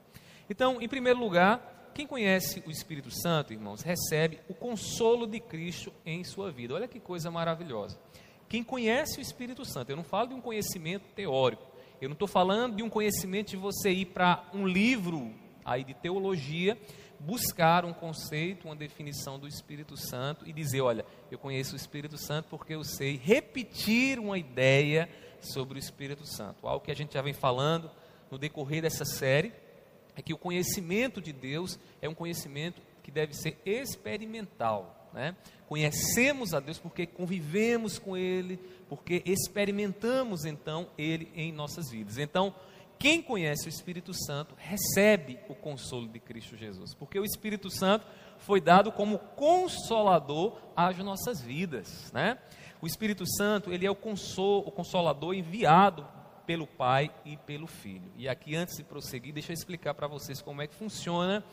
Então, 0.49 0.81
em 0.81 0.87
primeiro 0.87 1.19
lugar, 1.19 1.91
quem 1.93 2.05
conhece 2.05 2.61
o 2.67 2.71
Espírito 2.71 3.09
Santo, 3.09 3.53
irmãos, 3.53 3.81
recebe 3.81 4.39
o 4.49 4.53
consolo 4.53 5.25
de 5.25 5.39
Cristo 5.39 5.93
em 6.05 6.23
sua 6.23 6.51
vida. 6.51 6.73
Olha 6.73 6.87
que 6.87 6.99
coisa 6.99 7.31
maravilhosa. 7.31 7.97
Quem 8.47 8.63
conhece 8.63 9.19
o 9.19 9.21
Espírito 9.21 9.65
Santo, 9.65 9.89
eu 9.89 9.95
não 9.95 10.03
falo 10.03 10.29
de 10.29 10.33
um 10.35 10.41
conhecimento 10.41 11.05
teórico, 11.15 11.63
eu 12.01 12.09
não 12.09 12.13
estou 12.13 12.27
falando 12.27 12.75
de 12.75 12.83
um 12.83 12.89
conhecimento 12.89 13.51
de 13.51 13.57
você 13.57 13.91
ir 13.91 14.05
para 14.07 14.43
um 14.53 14.67
livro 14.67 15.33
aí 15.63 15.83
de 15.83 15.93
teologia, 15.93 16.77
buscar 17.19 17.85
um 17.85 17.93
conceito, 17.93 18.67
uma 18.67 18.75
definição 18.75 19.39
do 19.39 19.47
Espírito 19.47 19.97
Santo 19.97 20.47
e 20.47 20.53
dizer, 20.53 20.81
olha, 20.81 21.05
eu 21.31 21.37
conheço 21.37 21.73
o 21.73 21.75
Espírito 21.75 22.17
Santo 22.17 22.47
porque 22.49 22.75
eu 22.75 22.83
sei 22.83 23.17
repetir 23.17 24.19
uma 24.19 24.37
ideia 24.37 25.09
sobre 25.39 25.77
o 25.77 25.79
Espírito 25.79 26.25
Santo. 26.25 26.67
Algo 26.67 26.83
que 26.83 26.91
a 26.91 26.95
gente 26.95 27.13
já 27.13 27.21
vem 27.21 27.33
falando 27.33 27.89
no 28.29 28.37
decorrer 28.37 28.81
dessa 28.81 29.05
série 29.05 29.53
é 30.15 30.21
que 30.21 30.33
o 30.33 30.37
conhecimento 30.37 31.21
de 31.21 31.33
Deus 31.33 31.79
é 32.01 32.07
um 32.07 32.15
conhecimento 32.15 32.81
que 33.03 33.11
deve 33.11 33.33
ser 33.33 33.59
experimental 33.65 35.05
né? 35.15 35.33
Conhecemos 35.67 36.53
a 36.53 36.59
Deus 36.59 36.77
porque 36.77 37.07
convivemos 37.07 37.97
com 37.97 38.17
Ele, 38.17 38.59
porque 38.89 39.23
experimentamos 39.25 40.43
então 40.43 40.89
Ele 40.97 41.31
em 41.33 41.51
nossas 41.53 41.89
vidas. 41.89 42.17
Então, 42.17 42.53
quem 42.97 43.21
conhece 43.21 43.67
o 43.67 43.69
Espírito 43.69 44.13
Santo 44.13 44.55
recebe 44.57 45.39
o 45.49 45.55
consolo 45.55 46.07
de 46.07 46.19
Cristo 46.19 46.55
Jesus, 46.55 46.93
porque 46.93 47.19
o 47.19 47.25
Espírito 47.25 47.69
Santo 47.69 48.05
foi 48.39 48.61
dado 48.61 48.91
como 48.91 49.19
consolador 49.19 50.57
às 50.75 50.97
nossas 50.97 51.41
vidas, 51.41 52.11
né? 52.11 52.37
O 52.81 52.87
Espírito 52.87 53.25
Santo, 53.37 53.71
ele 53.71 53.85
é 53.85 53.89
o, 53.91 53.95
consolo, 53.95 54.67
o 54.67 54.71
consolador 54.71 55.33
enviado 55.33 56.05
pelo 56.45 56.67
Pai 56.67 57.11
e 57.23 57.37
pelo 57.37 57.67
Filho. 57.67 58.11
E 58.15 58.29
aqui, 58.29 58.55
antes 58.55 58.77
de 58.77 58.83
prosseguir, 58.83 59.33
deixa 59.33 59.51
eu 59.51 59.55
explicar 59.55 59.93
para 59.93 60.07
vocês 60.07 60.41
como 60.41 60.61
é 60.61 60.67
que 60.67 60.75
funciona 60.75 61.43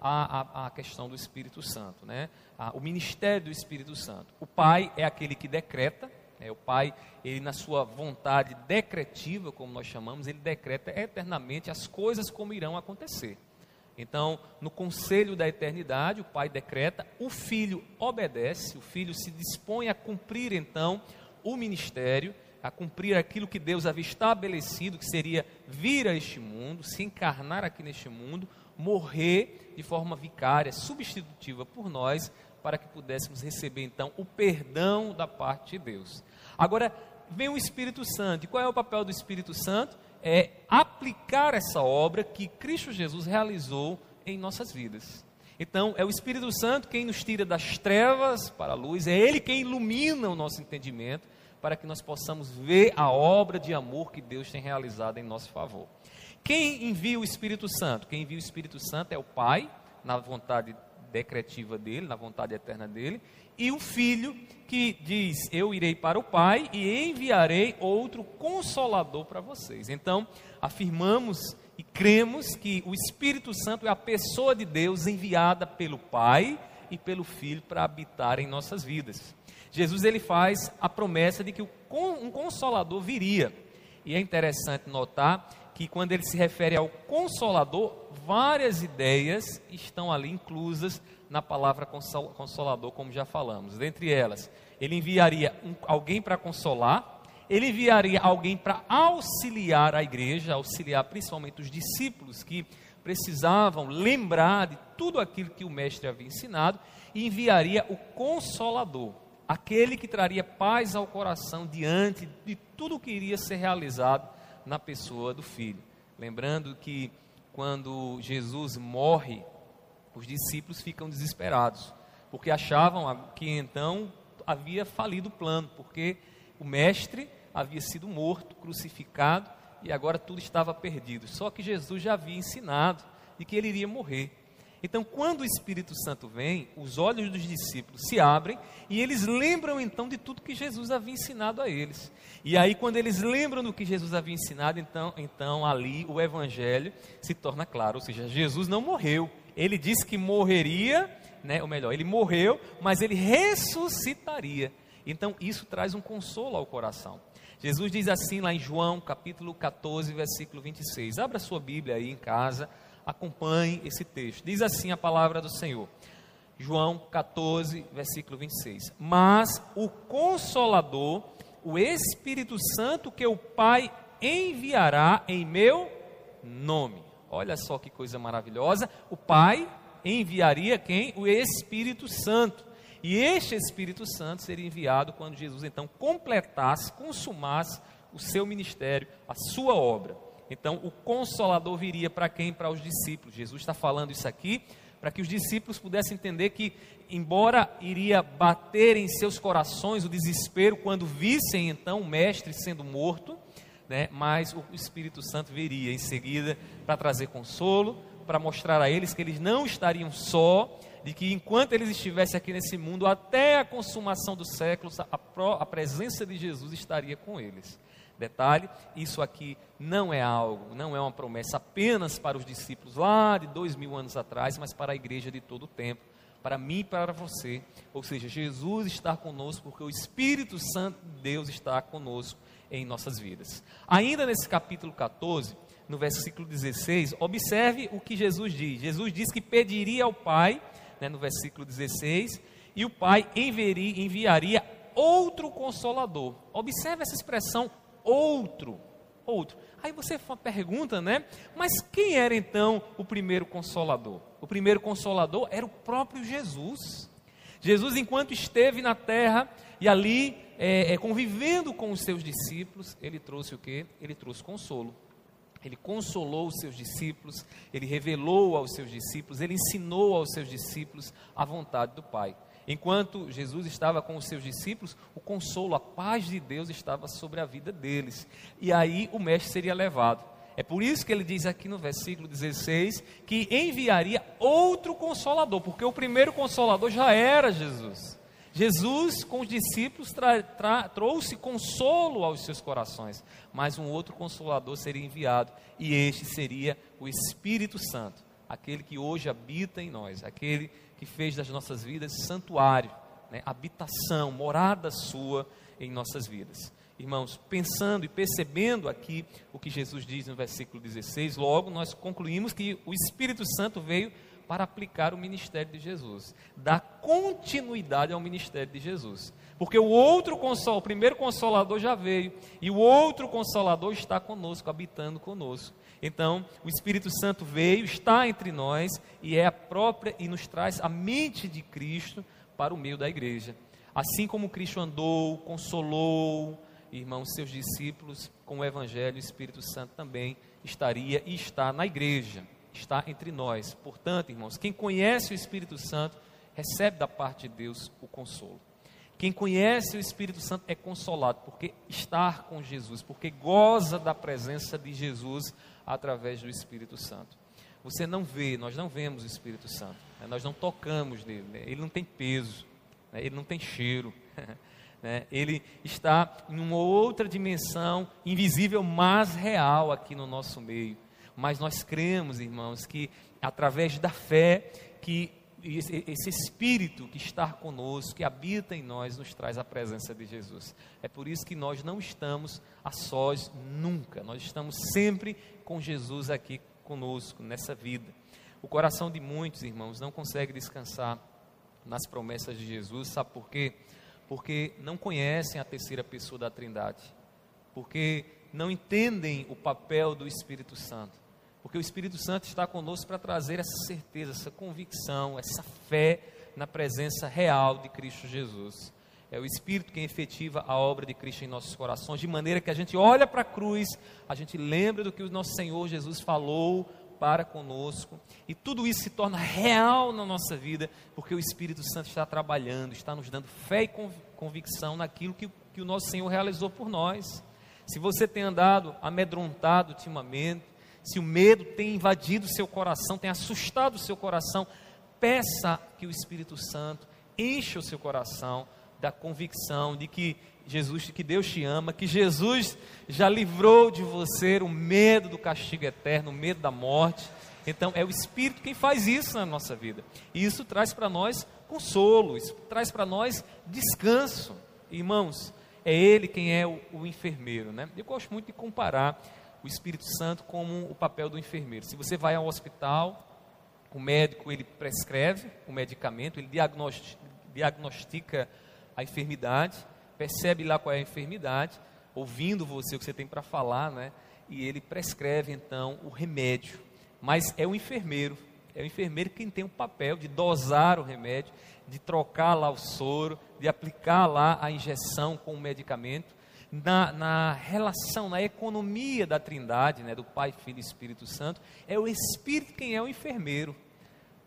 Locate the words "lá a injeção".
484.26-485.36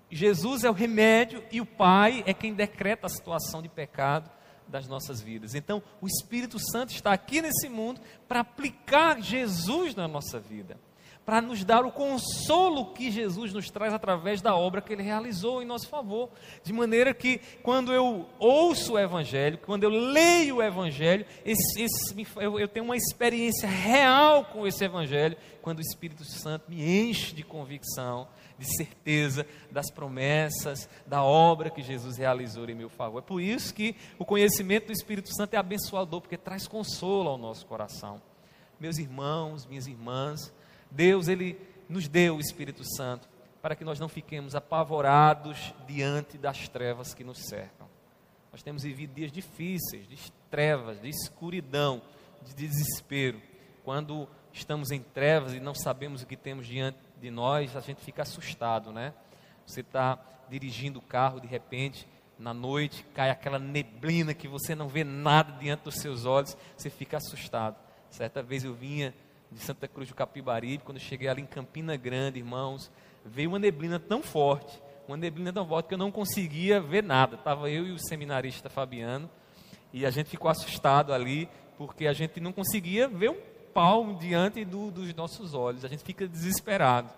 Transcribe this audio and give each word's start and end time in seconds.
Jesus 0.09 0.63
é 0.63 0.69
o 0.69 0.73
remédio 0.73 1.43
e 1.51 1.59
o 1.59 1.65
Pai 1.65 2.23
é 2.25 2.33
quem 2.33 2.53
decreta 2.53 3.07
a 3.07 3.09
situação 3.09 3.61
de 3.61 3.69
pecado 3.69 4.29
das 4.67 4.87
nossas 4.87 5.21
vidas. 5.21 5.55
Então, 5.55 5.81
o 6.01 6.07
Espírito 6.07 6.57
Santo 6.59 6.93
está 6.93 7.11
aqui 7.11 7.41
nesse 7.41 7.69
mundo 7.69 8.01
para 8.27 8.39
aplicar 8.39 9.21
Jesus 9.21 9.95
na 9.95 10.07
nossa 10.07 10.39
vida, 10.39 10.77
para 11.25 11.41
nos 11.41 11.63
dar 11.63 11.83
o 11.83 11.91
consolo 11.91 12.93
que 12.93 13.09
Jesus 13.09 13.51
nos 13.51 13.69
traz 13.71 13.93
através 13.93 14.41
da 14.41 14.55
obra 14.55 14.81
que 14.81 14.93
ele 14.93 15.01
realizou 15.01 15.61
em 15.61 15.65
nosso 15.65 15.89
favor. 15.89 16.29
De 16.63 16.71
maneira 16.71 17.13
que, 17.15 17.39
quando 17.63 17.91
eu 17.91 18.27
ouço 18.37 18.93
o 18.93 18.99
Evangelho, 18.99 19.57
quando 19.57 19.83
eu 19.83 19.89
leio 19.89 20.57
o 20.57 20.63
Evangelho, 20.63 21.25
esse, 21.43 21.81
esse, 21.81 22.27
eu, 22.35 22.59
eu 22.59 22.67
tenho 22.67 22.85
uma 22.85 22.95
experiência 22.95 23.67
real 23.67 24.45
com 24.45 24.67
esse 24.67 24.85
Evangelho, 24.85 25.35
quando 25.63 25.79
o 25.79 25.81
Espírito 25.81 26.23
Santo 26.23 26.65
me 26.69 27.09
enche 27.09 27.33
de 27.33 27.43
convicção 27.43 28.27
de 28.57 28.77
certeza 28.77 29.45
das 29.71 29.91
promessas, 29.91 30.87
da 31.05 31.23
obra 31.23 31.69
que 31.69 31.81
Jesus 31.81 32.17
realizou 32.17 32.69
em 32.69 32.75
meu 32.75 32.89
favor. 32.89 33.19
É 33.19 33.25
por 33.25 33.41
isso 33.41 33.73
que 33.73 33.95
o 34.17 34.23
conhecimento 34.23 34.87
do 34.87 34.93
Espírito 34.93 35.35
Santo 35.35 35.55
é 35.55 35.57
abençoador, 35.57 36.21
porque 36.21 36.37
traz 36.37 36.67
consolo 36.67 37.29
ao 37.29 37.37
nosso 37.37 37.65
coração. 37.65 38.21
Meus 38.79 38.97
irmãos, 38.97 39.65
minhas 39.65 39.87
irmãs, 39.87 40.53
Deus, 40.91 41.27
Ele 41.27 41.59
nos 41.89 42.07
deu 42.07 42.37
o 42.37 42.39
Espírito 42.39 42.83
Santo 42.95 43.27
para 43.61 43.75
que 43.75 43.83
nós 43.83 43.99
não 43.99 44.07
fiquemos 44.07 44.53
apavorados 44.53 45.73
diante 45.87 46.37
das 46.37 46.67
trevas 46.69 47.13
que 47.13 47.23
nos 47.23 47.39
cercam. 47.47 47.87
Nós 48.51 48.61
temos 48.61 48.83
vivido 48.83 49.13
dias 49.13 49.31
difíceis, 49.31 50.07
de 50.07 50.17
trevas, 50.49 51.01
de 51.01 51.09
escuridão, 51.09 52.01
de 52.43 52.53
desespero. 52.53 53.41
Quando 53.83 54.29
estamos 54.53 54.91
em 54.91 55.01
trevas 55.01 55.53
e 55.53 55.59
não 55.59 55.73
sabemos 55.73 56.21
o 56.21 56.27
que 56.27 56.37
temos 56.37 56.67
diante 56.67 56.97
de 57.19 57.29
nós, 57.31 57.75
a 57.75 57.81
gente 57.81 58.01
fica 58.01 58.21
assustado, 58.21 58.91
né? 58.91 59.13
Você 59.65 59.81
está 59.81 60.19
dirigindo 60.47 60.99
o 60.99 61.01
carro, 61.01 61.41
de 61.41 61.47
repente, 61.47 62.07
na 62.37 62.53
noite, 62.53 63.03
cai 63.13 63.29
aquela 63.29 63.57
neblina 63.57 64.33
que 64.33 64.47
você 64.47 64.75
não 64.75 64.87
vê 64.87 65.03
nada 65.03 65.53
diante 65.53 65.83
dos 65.83 65.95
seus 65.95 66.25
olhos, 66.25 66.55
você 66.77 66.89
fica 66.89 67.17
assustado. 67.17 67.75
Certa 68.09 68.43
vez 68.43 68.63
eu 68.63 68.73
vinha 68.73 69.13
de 69.55 69.61
Santa 69.61 69.87
Cruz 69.87 70.09
do 70.09 70.15
Capibaribe, 70.15 70.83
quando 70.83 70.99
cheguei 70.99 71.29
ali 71.29 71.41
em 71.41 71.45
Campina 71.45 71.95
Grande, 71.95 72.39
irmãos, 72.39 72.91
veio 73.23 73.49
uma 73.49 73.57
neblina 73.57 73.97
tão 73.97 74.21
forte, 74.21 74.81
uma 75.07 75.15
neblina 75.15 75.51
tão 75.53 75.65
forte 75.65 75.87
que 75.87 75.93
eu 75.93 75.97
não 75.97 76.11
conseguia 76.11 76.81
ver 76.81 77.01
nada. 77.01 77.35
Estava 77.35 77.69
eu 77.69 77.87
e 77.87 77.91
o 77.91 77.97
seminarista 77.97 78.69
Fabiano, 78.69 79.29
e 79.93 80.05
a 80.05 80.09
gente 80.11 80.29
ficou 80.29 80.51
assustado 80.51 81.13
ali, 81.13 81.47
porque 81.77 82.05
a 82.05 82.13
gente 82.13 82.41
não 82.41 82.51
conseguia 82.51 83.07
ver 83.07 83.29
um 83.29 83.39
palmo 83.73 84.19
diante 84.19 84.65
do, 84.65 84.91
dos 84.91 85.13
nossos 85.15 85.53
olhos, 85.53 85.85
a 85.85 85.87
gente 85.87 86.03
fica 86.03 86.27
desesperado. 86.27 87.09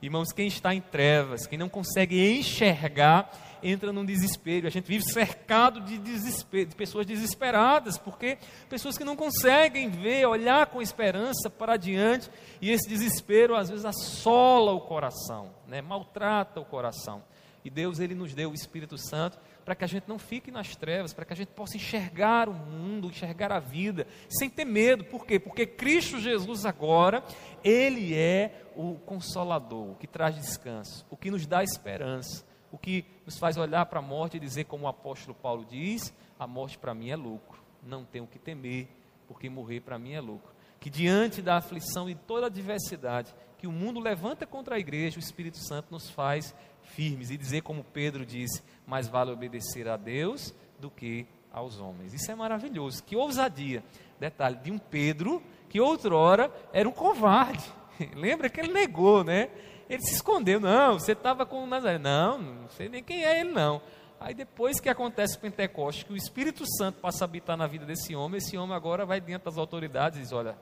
Irmãos, 0.00 0.32
quem 0.32 0.46
está 0.46 0.72
em 0.72 0.80
trevas, 0.80 1.46
quem 1.46 1.58
não 1.58 1.68
consegue 1.68 2.38
enxergar, 2.38 3.32
entra 3.60 3.92
num 3.92 4.04
desespero. 4.04 4.68
A 4.68 4.70
gente 4.70 4.86
vive 4.86 5.02
cercado 5.04 5.80
de 5.80 5.98
de 5.98 6.74
pessoas 6.76 7.04
desesperadas, 7.04 7.98
porque 7.98 8.38
pessoas 8.68 8.96
que 8.96 9.02
não 9.02 9.16
conseguem 9.16 9.90
ver, 9.90 10.24
olhar 10.26 10.66
com 10.66 10.80
esperança 10.80 11.50
para 11.50 11.74
adiante, 11.74 12.30
e 12.60 12.70
esse 12.70 12.88
desespero 12.88 13.56
às 13.56 13.68
vezes 13.68 13.84
assola 13.84 14.72
o 14.72 14.82
coração, 14.82 15.50
né? 15.66 15.82
maltrata 15.82 16.60
o 16.60 16.64
coração. 16.64 17.22
E 17.64 17.70
Deus 17.70 17.98
ele 17.98 18.14
nos 18.14 18.32
deu 18.34 18.50
o 18.50 18.54
Espírito 18.54 18.96
Santo 18.96 19.36
para 19.68 19.76
que 19.76 19.84
a 19.84 19.86
gente 19.86 20.08
não 20.08 20.18
fique 20.18 20.50
nas 20.50 20.74
trevas, 20.74 21.12
para 21.12 21.26
que 21.26 21.32
a 21.34 21.36
gente 21.36 21.48
possa 21.48 21.76
enxergar 21.76 22.48
o 22.48 22.54
mundo, 22.54 23.08
enxergar 23.08 23.52
a 23.52 23.58
vida, 23.58 24.06
sem 24.26 24.48
ter 24.48 24.64
medo. 24.64 25.04
Por 25.04 25.26
quê? 25.26 25.38
Porque 25.38 25.66
Cristo 25.66 26.18
Jesus 26.18 26.64
agora, 26.64 27.22
ele 27.62 28.14
é 28.14 28.64
o 28.74 28.94
consolador, 28.94 29.90
o 29.90 29.94
que 29.94 30.06
traz 30.06 30.36
descanso, 30.36 31.04
o 31.10 31.18
que 31.18 31.30
nos 31.30 31.46
dá 31.46 31.62
esperança, 31.62 32.46
o 32.72 32.78
que 32.78 33.04
nos 33.26 33.36
faz 33.36 33.58
olhar 33.58 33.84
para 33.84 33.98
a 33.98 34.02
morte 34.02 34.38
e 34.38 34.40
dizer, 34.40 34.64
como 34.64 34.86
o 34.86 34.88
apóstolo 34.88 35.34
Paulo 35.34 35.66
diz: 35.68 36.14
a 36.38 36.46
morte 36.46 36.78
para 36.78 36.94
mim 36.94 37.10
é 37.10 37.16
lucro, 37.16 37.62
não 37.82 38.06
tenho 38.06 38.26
que 38.26 38.38
temer, 38.38 38.88
porque 39.26 39.50
morrer 39.50 39.80
para 39.80 39.98
mim 39.98 40.14
é 40.14 40.20
lucro. 40.22 40.50
Que 40.80 40.88
diante 40.88 41.42
da 41.42 41.58
aflição 41.58 42.08
e 42.08 42.14
toda 42.14 42.46
a 42.46 42.48
adversidade 42.48 43.34
que 43.58 43.66
o 43.66 43.72
mundo 43.72 44.00
levanta 44.00 44.46
contra 44.46 44.76
a 44.76 44.78
igreja, 44.78 45.16
o 45.16 45.20
Espírito 45.20 45.58
Santo 45.58 45.88
nos 45.90 46.08
faz 46.08 46.54
firmes 46.82 47.30
e 47.30 47.36
dizer, 47.36 47.62
como 47.62 47.84
Pedro 47.84 48.24
disse: 48.24 48.62
mais 48.86 49.08
vale 49.08 49.30
obedecer 49.30 49.88
a 49.88 49.96
Deus 49.96 50.54
do 50.78 50.90
que 50.90 51.26
aos 51.52 51.78
homens. 51.78 52.14
Isso 52.14 52.30
é 52.30 52.34
maravilhoso. 52.34 53.02
Que 53.02 53.16
ousadia. 53.16 53.82
Detalhe, 54.18 54.56
de 54.56 54.70
um 54.70 54.78
Pedro 54.78 55.42
que 55.68 55.80
outrora 55.80 56.52
era 56.72 56.88
um 56.88 56.92
covarde. 56.92 57.64
Lembra 58.14 58.48
que 58.48 58.60
ele 58.60 58.72
negou, 58.72 59.22
né? 59.22 59.50
Ele 59.88 60.02
se 60.02 60.14
escondeu. 60.14 60.60
Não, 60.60 60.98
você 60.98 61.12
estava 61.12 61.44
com 61.44 61.62
o 61.62 61.66
Nazaré. 61.66 61.98
Não, 61.98 62.38
não 62.38 62.68
sei 62.70 62.88
nem 62.88 63.02
quem 63.02 63.24
é 63.24 63.40
ele, 63.40 63.50
não. 63.50 63.80
Aí 64.20 64.34
depois 64.34 64.80
que 64.80 64.88
acontece 64.88 65.36
o 65.36 65.40
Pentecoste, 65.40 66.04
que 66.04 66.12
o 66.12 66.16
Espírito 66.16 66.64
Santo 66.76 67.00
passa 67.00 67.24
a 67.24 67.26
habitar 67.26 67.56
na 67.56 67.66
vida 67.66 67.86
desse 67.86 68.16
homem, 68.16 68.38
esse 68.38 68.56
homem 68.56 68.74
agora 68.74 69.06
vai 69.06 69.20
diante 69.20 69.44
das 69.44 69.56
autoridades 69.56 70.18
e 70.18 70.22
diz, 70.22 70.32
olha, 70.32 70.58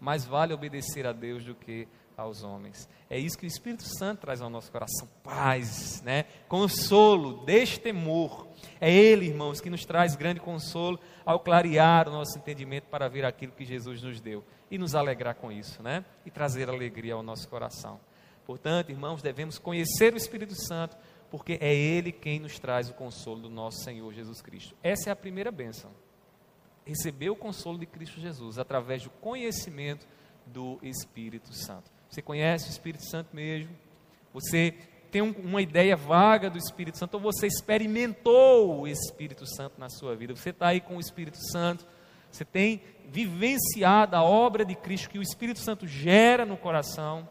mais 0.00 0.24
vale 0.24 0.52
obedecer 0.52 1.06
a 1.06 1.12
Deus 1.12 1.44
do 1.44 1.54
que 1.54 1.86
aos 2.20 2.42
homens. 2.42 2.88
É 3.08 3.18
isso 3.18 3.38
que 3.38 3.46
o 3.46 3.48
Espírito 3.48 3.84
Santo 3.84 4.20
traz 4.20 4.40
ao 4.40 4.50
nosso 4.50 4.70
coração: 4.70 5.08
paz, 5.22 6.02
né? 6.02 6.24
consolo, 6.48 7.44
destemor. 7.44 8.46
É 8.80 8.92
Ele, 8.92 9.26
irmãos, 9.26 9.60
que 9.60 9.70
nos 9.70 9.84
traz 9.84 10.14
grande 10.14 10.40
consolo 10.40 11.00
ao 11.24 11.40
clarear 11.40 12.08
o 12.08 12.12
nosso 12.12 12.38
entendimento 12.38 12.84
para 12.84 13.08
ver 13.08 13.24
aquilo 13.24 13.52
que 13.52 13.64
Jesus 13.64 14.02
nos 14.02 14.20
deu 14.20 14.44
e 14.70 14.78
nos 14.78 14.94
alegrar 14.94 15.34
com 15.34 15.50
isso, 15.50 15.82
né? 15.82 16.04
E 16.24 16.30
trazer 16.30 16.68
alegria 16.68 17.14
ao 17.14 17.22
nosso 17.22 17.48
coração. 17.48 17.98
Portanto, 18.44 18.90
irmãos, 18.90 19.22
devemos 19.22 19.58
conhecer 19.58 20.12
o 20.12 20.16
Espírito 20.16 20.54
Santo, 20.54 20.96
porque 21.30 21.58
é 21.60 21.74
Ele 21.74 22.12
quem 22.12 22.40
nos 22.40 22.58
traz 22.58 22.90
o 22.90 22.94
consolo 22.94 23.42
do 23.42 23.50
nosso 23.50 23.82
Senhor 23.82 24.12
Jesus 24.12 24.42
Cristo. 24.42 24.74
Essa 24.82 25.10
é 25.10 25.12
a 25.12 25.16
primeira 25.16 25.50
bênção. 25.50 25.90
Receber 26.84 27.30
o 27.30 27.36
consolo 27.36 27.78
de 27.78 27.86
Cristo 27.86 28.20
Jesus 28.20 28.58
através 28.58 29.04
do 29.04 29.10
conhecimento 29.10 30.06
do 30.46 30.78
Espírito 30.82 31.52
Santo. 31.54 31.90
Você 32.10 32.20
conhece 32.20 32.68
o 32.68 32.70
Espírito 32.70 33.08
Santo 33.08 33.34
mesmo? 33.34 33.70
Você 34.34 34.74
tem 35.12 35.22
um, 35.22 35.30
uma 35.30 35.62
ideia 35.62 35.96
vaga 35.96 36.50
do 36.50 36.58
Espírito 36.58 36.98
Santo, 36.98 37.14
ou 37.14 37.20
você 37.20 37.46
experimentou 37.46 38.80
o 38.80 38.88
Espírito 38.88 39.46
Santo 39.46 39.78
na 39.78 39.88
sua 39.88 40.16
vida? 40.16 40.34
Você 40.34 40.50
está 40.50 40.68
aí 40.68 40.80
com 40.80 40.96
o 40.96 41.00
Espírito 41.00 41.38
Santo, 41.50 41.86
você 42.30 42.44
tem 42.44 42.82
vivenciado 43.08 44.16
a 44.16 44.22
obra 44.22 44.64
de 44.64 44.74
Cristo 44.74 45.08
que 45.08 45.18
o 45.18 45.22
Espírito 45.22 45.60
Santo 45.60 45.86
gera 45.86 46.44
no 46.44 46.56
coração. 46.56 47.28